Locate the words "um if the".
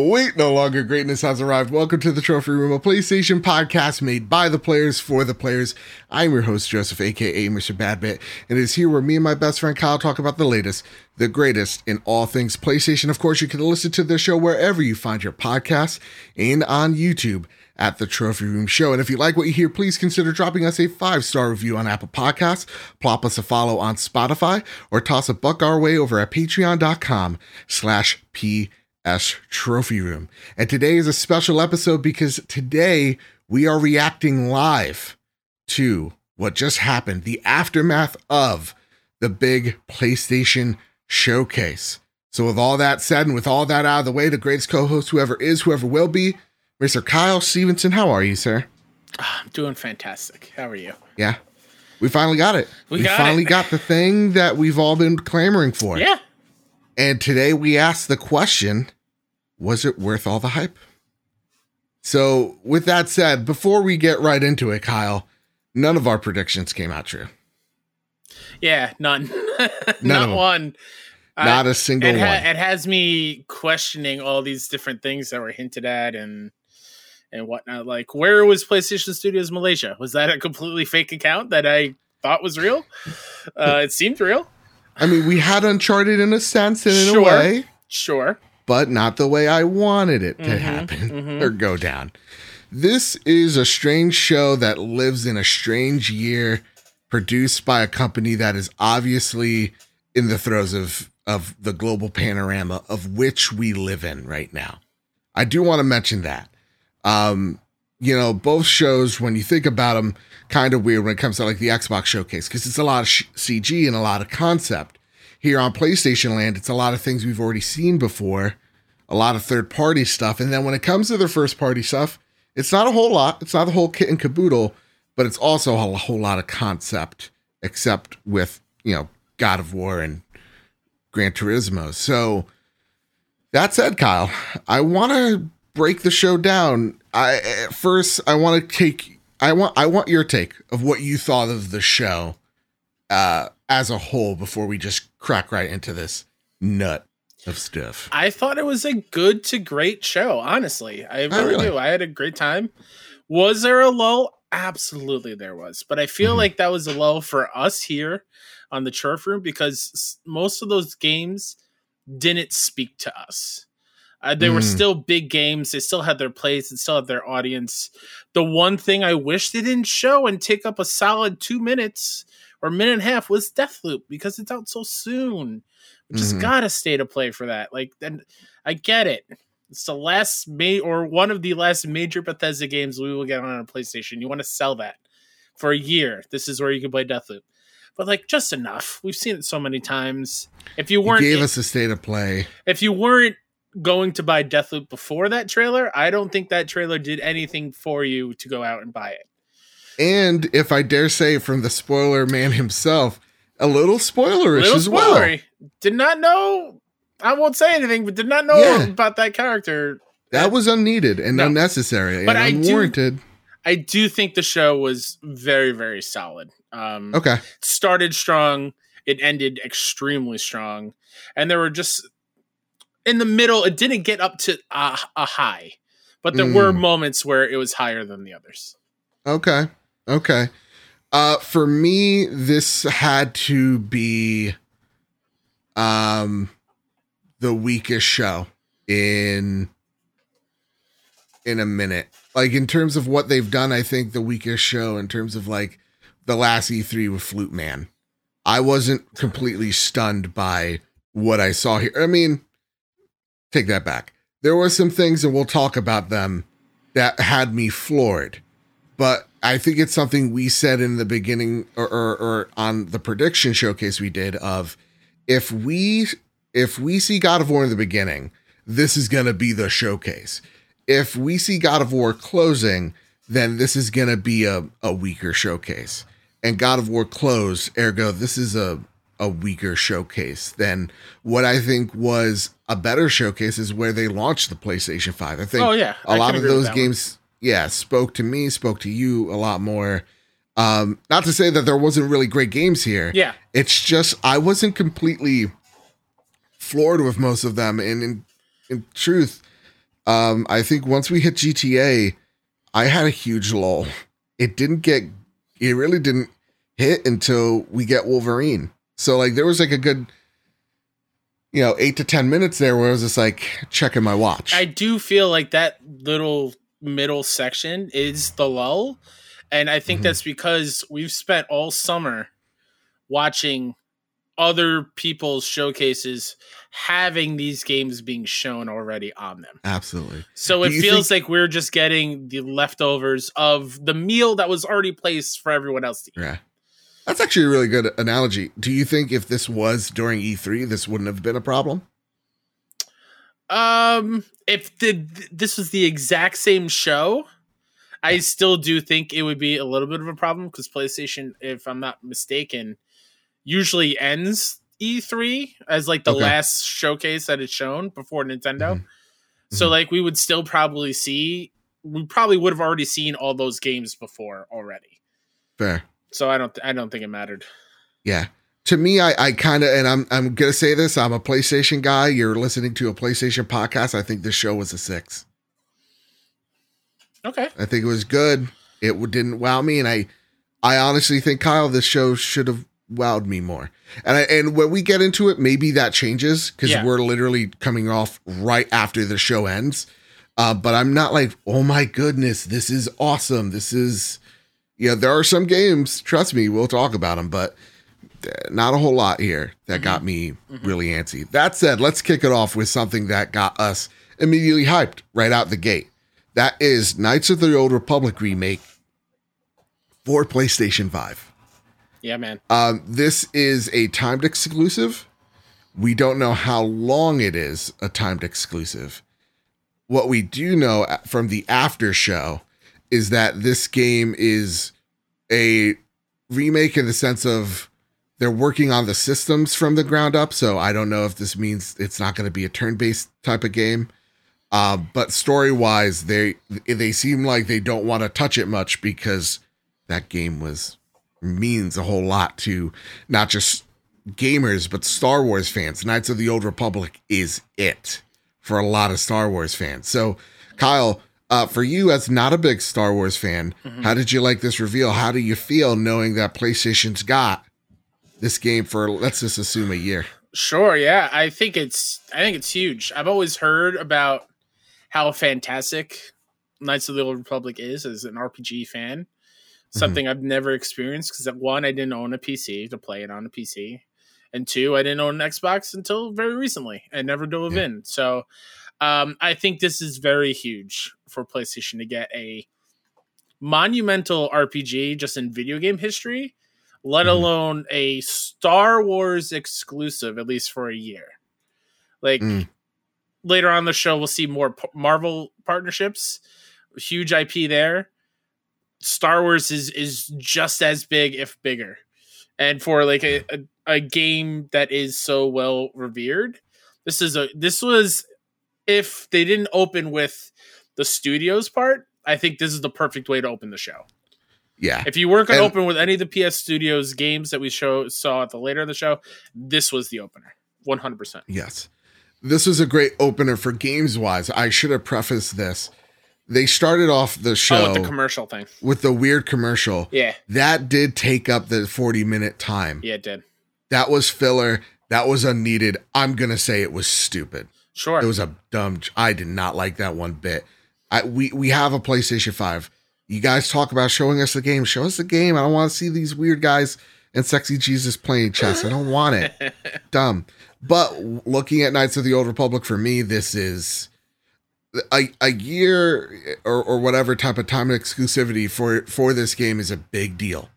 343.48-344.92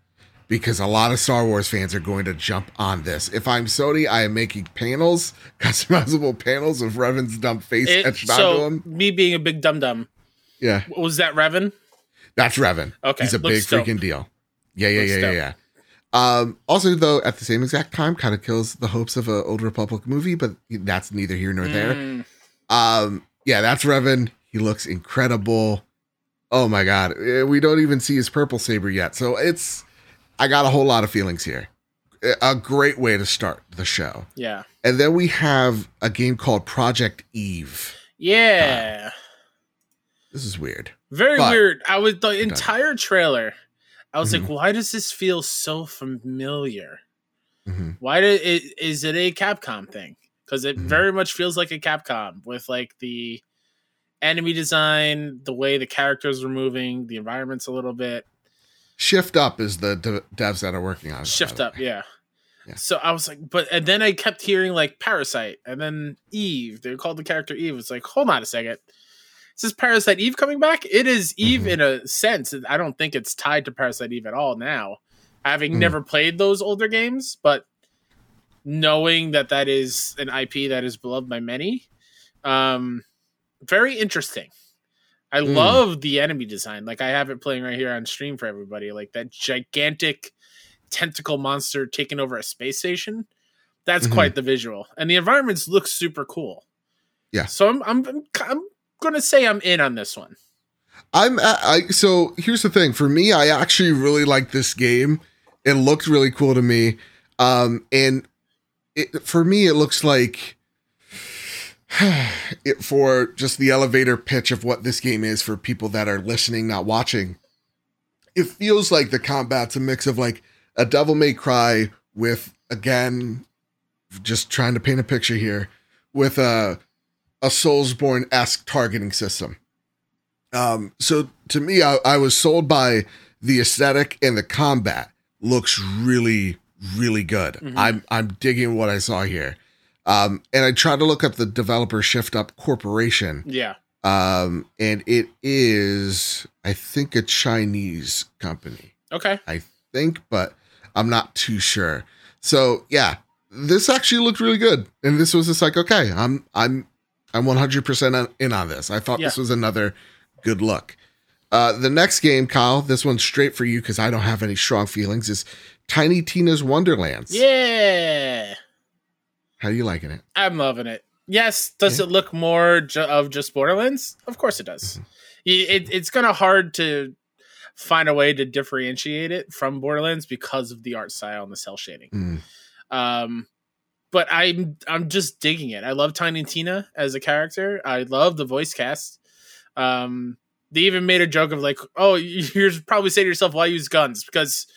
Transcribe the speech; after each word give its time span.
because 0.48 0.80
a 0.80 0.88
lot 0.88 1.12
of 1.12 1.20
Star 1.20 1.46
Wars 1.46 1.68
fans 1.70 1.94
are 1.94 2.00
going 2.00 2.26
to 2.26 2.34
jump 2.34 2.72
on 2.78 3.04
this. 3.04 3.30
If 3.30 3.48
I'm 3.48 3.66
Sony, 3.66 4.08
I 4.10 4.24
am 4.24 4.34
making 4.34 4.66
panels, 4.74 5.34
customizable 5.60 6.38
panels 6.44 6.82
of 6.82 6.98
Revan's 6.98 7.38
dumb 7.38 7.60
face 7.60 7.88
It- 7.90 8.06
etched 8.08 8.30
onto 8.30 8.42
so 8.42 8.66
him. 8.66 8.84
me 8.86 9.12
being 9.12 9.36
a 9.36 9.40
big 9.40 9.62
dum 9.62 9.80
dum, 9.80 10.08
Yeah, 10.60 10.84
was 10.98 11.18
that 11.18 11.36
Revan? 11.36 11.72
That's 12.40 12.58
Revan. 12.58 12.94
Okay, 13.04 13.24
he's 13.24 13.34
a 13.34 13.40
big 13.40 13.66
dope. 13.68 13.86
freaking 13.86 14.00
deal. 14.00 14.28
Yeah, 14.76 14.90
yeah, 14.90 15.00
Looks 15.02 15.12
yeah, 15.12 15.18
yeah, 15.18 15.22
dope. 15.22 15.36
yeah. 15.36 15.54
Um, 16.12 16.58
also, 16.68 16.96
though, 16.96 17.22
at 17.24 17.38
the 17.38 17.46
same 17.46 17.62
exact 17.62 17.94
time, 17.94 18.16
kind 18.16 18.34
of 18.34 18.42
kills 18.42 18.76
the 18.76 18.88
hopes 18.88 19.16
of 19.16 19.28
a 19.28 19.44
Old 19.44 19.62
Republic 19.62 20.08
movie, 20.08 20.34
but 20.36 20.52
that's 20.70 21.12
neither 21.12 21.36
here 21.36 21.54
nor 21.54 21.68
there. 21.68 21.94
Mm, 21.94 22.26
Um, 22.70 23.28
yeah, 23.46 23.62
that's 23.62 23.84
Revan. 23.84 24.30
He 24.52 24.58
looks 24.58 24.86
incredible. 24.88 25.84
Oh 26.52 26.68
my 26.68 26.84
god, 26.84 27.14
Eh, 27.22 27.44
we 27.44 27.60
don't 27.60 27.80
even 27.80 28.00
see 28.00 28.16
his 28.16 28.30
purple 28.30 28.58
saber 28.58 28.90
yet, 28.90 29.14
so 29.16 29.38
it's. 29.38 29.84
I 30.40 30.48
got 30.48 30.66
a 30.66 30.70
whole 30.70 30.86
lot 30.86 31.04
of 31.04 31.12
feelings 31.12 31.44
here. 31.44 31.68
Eh, 32.24 32.34
A 32.42 32.56
great 32.56 32.98
way 32.98 33.18
to 33.18 33.26
start 33.26 33.62
the 33.76 33.86
show, 33.86 34.26
yeah, 34.36 34.64
and 34.84 35.00
then 35.00 35.14
we 35.14 35.28
have 35.28 35.88
a 36.02 36.10
game 36.10 36.38
called 36.38 36.66
Project 36.66 37.24
Eve. 37.34 37.96
yeah. 38.18 39.12
This 40.32 40.46
is 40.46 40.58
weird. 40.60 40.92
Very 41.12 41.38
But- 41.38 41.52
weird. 41.52 41.82
I 41.88 41.98
was 41.98 42.20
the 42.20 42.40
entire 42.40 42.96
trailer. 42.96 43.54
I 44.14 44.20
was 44.20 44.34
Mhm. 44.34 44.42
like, 44.42 44.50
why 44.50 44.72
does 44.72 44.92
this 44.92 45.12
feel 45.12 45.42
so 45.42 45.86
familiar? 45.86 47.00
Mhm. 47.68 47.98
Why 48.00 48.22
did 48.22 48.42
it 48.42 48.64
is 48.80 49.04
it 49.04 49.16
a 49.16 49.32
Capcom 49.32 49.88
thing? 49.92 50.16
Because 50.46 50.66
it 50.66 50.78
Mhm. 50.78 50.88
very 50.88 51.12
much 51.12 51.34
feels 51.34 51.56
like 51.58 51.72
a 51.72 51.80
Capcom 51.80 52.44
with 52.46 52.68
like 52.70 52.98
the 53.00 53.42
enemy 54.22 54.52
design, 54.54 55.42
the 55.44 55.54
way 55.54 55.78
the 55.78 55.86
characters 55.86 56.44
are 56.44 56.50
moving, 56.50 57.08
the 57.08 57.16
environments 57.18 57.68
a 57.68 57.72
little 57.72 57.94
bit. 57.94 58.26
Shift 58.98 59.38
Up 59.38 59.62
is 59.62 59.78
the 59.78 59.96
de- 59.96 60.22
devs 60.36 60.60
that 60.62 60.74
are 60.74 60.82
working 60.82 61.12
on 61.14 61.22
it. 61.22 61.28
Shift 61.28 61.60
up, 61.60 61.78
yeah. 61.78 62.02
Yeah. 62.68 62.76
So 62.76 62.98
I 62.98 63.12
was 63.12 63.28
like, 63.28 63.38
but 63.50 63.68
and 63.72 63.86
then 63.86 64.02
I 64.02 64.12
kept 64.12 64.42
hearing 64.42 64.74
like 64.74 65.00
Parasite 65.00 65.60
and 65.66 65.80
then 65.80 66.18
Eve. 66.32 66.82
They 66.82 66.96
called 66.96 67.18
the 67.18 67.24
character 67.24 67.54
Eve. 67.54 67.78
It's 67.78 67.90
like, 67.90 68.04
hold 68.04 68.30
on 68.30 68.44
a 68.44 68.46
second. 68.46 68.78
Is 69.60 69.64
this 69.64 69.74
Parasite 69.74 70.22
Eve 70.22 70.38
coming 70.38 70.58
back? 70.58 70.86
It 70.86 71.06
is 71.06 71.34
Eve 71.36 71.64
Mhm. 71.64 71.68
in 71.68 71.82
a 71.82 72.08
sense. 72.08 72.54
I 72.70 72.78
don't 72.78 72.98
think 72.98 73.14
it's 73.14 73.36
tied 73.36 73.66
to 73.66 73.74
Parasite 73.74 74.14
Eve 74.14 74.26
at 74.26 74.34
all 74.34 74.56
now. 74.56 75.00
Having 75.44 75.74
Mm. 75.74 75.80
never 75.80 76.02
played 76.02 76.38
those 76.38 76.62
older 76.62 76.88
games, 76.88 77.38
but 77.44 77.66
knowing 78.64 79.32
that 79.32 79.50
that 79.50 79.68
is 79.68 80.16
an 80.18 80.30
IP 80.30 80.68
that 80.70 80.86
is 80.86 80.96
beloved 80.96 81.28
by 81.28 81.42
many, 81.42 81.90
um, 82.46 83.04
very 83.62 83.98
interesting. 83.98 84.50
I 85.32 85.42
Mm. 85.42 85.56
love 85.56 86.02
the 86.02 86.22
enemy 86.22 86.46
design. 86.46 86.86
Like 86.86 87.02
I 87.02 87.10
have 87.10 87.30
it 87.30 87.42
playing 87.42 87.64
right 87.64 87.78
here 87.78 87.92
on 87.92 88.06
stream 88.06 88.38
for 88.38 88.46
everybody. 88.46 88.94
Like 88.94 89.12
that 89.12 89.30
gigantic 89.30 90.32
tentacle 90.90 91.38
monster 91.38 91.86
taking 91.86 92.20
over 92.22 92.38
a 92.38 92.44
space 92.44 92.80
station. 92.80 93.28
That's 93.86 94.08
Mhm. 94.08 94.14
quite 94.14 94.36
the 94.36 94.42
visual, 94.42 94.88
and 94.98 95.10
the 95.10 95.16
environments 95.18 95.68
look 95.68 95.86
super 95.88 96.24
cool. 96.24 96.66
Yeah. 97.34 97.46
So 97.46 97.68
I'm 97.68 97.84
I'm 97.84 98.08
I'm, 98.08 98.24
I'm 98.42 98.62
gonna 99.00 99.22
say 99.22 99.48
I'm 99.48 99.62
in 99.62 99.80
on 99.80 99.96
this 99.96 100.16
one. 100.16 100.36
I'm 101.14 101.40
I, 101.40 101.58
I 101.64 101.82
so 101.88 102.34
here's 102.38 102.62
the 102.62 102.70
thing 102.70 102.94
for 102.94 103.10
me 103.10 103.32
I 103.32 103.48
actually 103.48 103.92
really 103.92 104.26
like 104.26 104.52
this 104.52 104.74
game. 104.74 105.22
It 105.66 105.74
looked 105.74 106.08
really 106.08 106.32
cool 106.32 106.54
to 106.54 106.62
me. 106.62 106.98
Um 107.38 107.86
and 107.92 108.28
it 108.96 109.24
for 109.24 109.44
me 109.44 109.68
it 109.68 109.74
looks 109.74 110.04
like 110.04 110.58
it 112.66 112.84
for 112.84 113.28
just 113.28 113.58
the 113.58 113.72
elevator 113.72 114.18
pitch 114.18 114.52
of 114.52 114.64
what 114.64 114.84
this 114.84 115.00
game 115.00 115.24
is 115.24 115.42
for 115.42 115.58
people 115.58 115.90
that 115.90 116.08
are 116.08 116.20
listening 116.20 116.68
not 116.68 116.86
watching. 116.86 117.38
It 118.36 118.46
feels 118.46 118.92
like 118.92 119.10
the 119.10 119.20
combat's 119.20 119.76
a 119.76 119.80
mix 119.80 120.06
of 120.06 120.18
like 120.18 120.44
a 120.76 120.86
Devil 120.86 121.16
May 121.16 121.34
Cry 121.34 121.92
with 122.14 122.54
again 122.70 123.46
just 124.22 124.50
trying 124.50 124.74
to 124.74 124.80
paint 124.80 125.00
a 125.00 125.04
picture 125.04 125.36
here 125.36 125.70
with 126.14 126.38
a 126.38 126.80
a 127.42 127.48
Soulsborne 127.48 128.26
esque 128.32 128.66
targeting 128.66 129.12
system. 129.12 129.58
Um, 130.52 130.94
so 131.00 131.30
to 131.50 131.60
me, 131.60 131.82
I, 131.84 131.98
I 132.04 132.18
was 132.18 132.36
sold 132.36 132.68
by 132.68 133.06
the 133.42 133.60
aesthetic 133.60 134.18
and 134.22 134.38
the 134.38 134.44
combat 134.44 135.12
looks 135.42 135.80
really, 135.80 136.58
really 136.96 137.24
good. 137.24 137.56
Mhm. 137.56 137.74
I'm 137.78 138.04
I'm 138.10 138.28
digging 138.40 138.76
what 138.76 138.90
I 138.90 138.98
saw 138.98 139.24
here. 139.24 139.56
Um, 140.06 140.42
and 140.52 140.66
I 140.66 140.72
tried 140.72 141.00
to 141.00 141.06
look 141.06 141.24
up 141.24 141.36
the 141.36 141.46
developer 141.46 142.02
Shift 142.02 142.36
Up 142.36 142.56
Corporation. 142.56 143.44
Yeah. 143.46 143.76
Um, 144.04 144.66
and 144.80 145.04
it 145.06 145.28
is, 145.44 146.48
I 146.64 146.74
think, 146.74 147.16
a 147.16 147.22
Chinese 147.22 148.26
company. 148.40 148.94
Okay. 149.12 149.40
I 149.46 149.62
think, 149.94 150.20
but 150.30 150.54
I'm 150.96 151.10
not 151.10 151.36
too 151.36 151.60
sure. 151.60 152.06
So 152.42 152.86
yeah, 152.90 153.18
this 153.52 153.88
actually 153.88 154.24
looked 154.24 154.40
really 154.40 154.58
good. 154.58 154.88
And 155.04 155.20
this 155.20 155.34
was 155.34 155.46
just 155.48 155.62
like, 155.62 155.78
okay, 155.78 156.12
I'm 156.12 156.46
I'm 156.54 156.88
I'm 157.34 157.46
100% 157.46 158.32
in 158.40 158.54
on 158.54 158.68
this. 158.70 158.90
I 158.90 159.00
thought 159.00 159.20
this 159.20 159.38
was 159.38 159.50
another 159.50 159.94
good 160.44 160.62
look. 160.62 160.98
Uh, 161.52 161.74
the 161.74 161.90
next 161.90 162.20
game, 162.20 162.46
Kyle, 162.48 162.82
this 162.82 163.04
one's 163.04 163.24
straight 163.24 163.56
for 163.56 163.66
you 163.66 163.82
because 163.82 163.98
I 164.00 164.10
don't 164.12 164.22
have 164.22 164.44
any 164.44 164.56
strong 164.56 164.86
feelings, 164.86 165.30
is 165.30 165.46
Tiny 165.88 166.22
Tina's 166.22 166.64
Wonderlands. 166.64 167.36
Yeah. 167.36 168.54
How 169.58 169.70
are 169.70 169.72
you 169.74 169.84
liking 169.84 170.12
it? 170.12 170.22
I'm 170.36 170.58
loving 170.58 170.88
it. 170.88 171.04
Yes, 171.28 171.72
does 171.78 172.00
Yeah. 172.00 172.06
it 172.06 172.12
look 172.12 172.34
more 172.34 172.82
ju- 172.82 173.02
of 173.02 173.30
just 173.30 173.54
Borderlands? 173.54 174.16
Of 174.28 174.38
course 174.38 174.60
it 174.60 174.66
does. 174.66 174.96
Mm-hmm. 174.96 175.04
It, 175.46 175.90
it's 175.94 176.10
kind 176.10 176.26
of 176.26 176.36
hard 176.38 176.74
to 176.76 177.16
find 177.76 178.10
a 178.10 178.14
way 178.14 178.34
to 178.34 178.46
differentiate 178.46 179.32
it 179.32 179.54
from 179.54 179.80
Borderlands 179.80 180.26
because 180.26 180.72
of 180.72 180.84
the 180.84 180.96
art 180.96 181.12
style 181.12 181.44
and 181.44 181.52
the 181.52 181.56
cell 181.58 181.78
shading. 181.78 182.10
Mm, 182.12 182.40
Um, 182.92 183.48
but 184.12 184.28
I'm 184.32 184.78
I'm 184.88 185.10
just 185.10 185.40
digging 185.40 185.70
it. 185.72 185.84
I 185.84 185.92
love 185.92 186.14
Tiny 186.14 186.44
Tina 186.44 186.88
as 186.96 187.16
a 187.16 187.20
character. 187.20 187.82
I 187.86 188.04
love 188.04 188.38
the 188.38 188.46
voice 188.46 188.74
cast. 188.74 189.20
Um, 189.78 190.38
they 190.72 190.82
even 190.82 191.06
made 191.06 191.22
a 191.22 191.28
joke 191.28 191.52
of 191.52 191.62
like, 191.62 191.80
"Oh, 191.96 192.16
you're 192.16 192.72
probably 192.88 193.10
saying 193.10 193.26
to 193.26 193.30
yourself, 193.30 193.54
why 193.54 193.66
use 193.68 193.88
guns?" 193.88 194.24
Because 194.24 194.68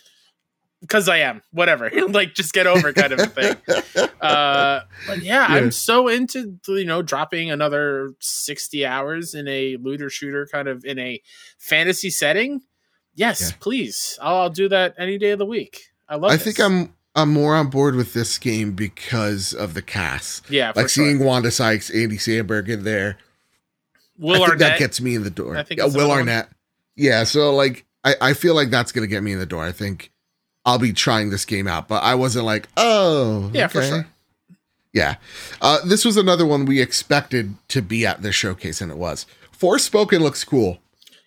because 0.80 1.08
I 1.08 1.18
am. 1.18 1.42
Whatever. 1.52 1.90
like, 2.08 2.34
just 2.34 2.52
get 2.52 2.66
over 2.66 2.92
kind 2.92 3.12
of 3.12 3.20
a 3.20 3.26
thing. 3.26 3.56
Uh, 4.22 4.82
but 5.08 5.18
yeah, 5.24 5.48
Yeah. 5.52 5.56
I'm 5.58 5.72
so 5.72 6.06
into 6.06 6.56
you 6.68 6.84
know 6.84 7.02
dropping 7.02 7.50
another 7.50 8.12
sixty 8.20 8.86
hours 8.86 9.34
in 9.34 9.48
a 9.48 9.76
looter 9.78 10.08
shooter 10.08 10.46
kind 10.46 10.68
of 10.68 10.84
in 10.84 10.96
a 11.00 11.20
fantasy 11.58 12.08
setting. 12.08 12.60
Yes, 13.16 13.40
Yeah. 13.50 13.56
please. 13.58 14.16
I'll, 14.22 14.36
I'll 14.36 14.50
do 14.50 14.68
that 14.68 14.94
any 14.96 15.18
day 15.18 15.32
of 15.32 15.40
the 15.40 15.44
week. 15.46 15.86
I 16.08 16.14
love. 16.14 16.30
I 16.30 16.36
this. 16.36 16.44
think 16.44 16.60
I'm 16.60 16.94
I'm 17.14 17.30
more 17.32 17.54
on 17.54 17.68
board 17.68 17.94
with 17.94 18.14
this 18.14 18.38
game 18.38 18.72
because 18.72 19.52
of 19.52 19.74
the 19.74 19.82
cast. 19.82 20.48
yeah, 20.50 20.68
Like 20.74 20.88
sure. 20.88 21.04
seeing 21.06 21.18
Wanda 21.18 21.50
Sykes, 21.50 21.90
Andy 21.90 22.16
Samberg 22.16 22.68
in 22.68 22.84
there. 22.84 23.18
Will 24.18 24.34
I 24.34 24.38
think 24.38 24.50
Arnett. 24.52 24.58
that 24.60 24.78
gets 24.78 25.00
me 25.00 25.14
in 25.14 25.22
the 25.24 25.30
door. 25.30 25.56
I 25.56 25.62
think 25.62 25.78
yeah, 25.80 25.84
Will 25.86 25.94
another 25.96 26.08
one. 26.08 26.18
Arnett. 26.20 26.48
Yeah, 26.96 27.24
so 27.24 27.54
like 27.54 27.84
I, 28.04 28.14
I 28.20 28.32
feel 28.34 28.54
like 28.54 28.70
that's 28.70 28.92
gonna 28.92 29.06
get 29.06 29.22
me 29.22 29.32
in 29.32 29.38
the 29.38 29.46
door. 29.46 29.64
I 29.64 29.72
think 29.72 30.10
I'll 30.64 30.78
be 30.78 30.92
trying 30.92 31.30
this 31.30 31.44
game 31.44 31.66
out, 31.66 31.88
but 31.88 32.02
I 32.02 32.14
wasn't 32.14 32.44
like, 32.46 32.68
oh 32.76 33.50
Yeah, 33.52 33.66
for 33.66 33.82
sure. 33.82 34.06
Yeah. 34.92 35.16
Uh, 35.60 35.78
this 35.86 36.04
was 36.04 36.16
another 36.18 36.44
one 36.46 36.66
we 36.66 36.80
expected 36.80 37.54
to 37.68 37.80
be 37.82 38.04
at 38.06 38.22
this 38.22 38.34
showcase, 38.34 38.80
and 38.80 38.90
it 38.92 38.98
was. 38.98 39.24
Forspoken 39.58 40.20
looks 40.20 40.44
cool. 40.44 40.78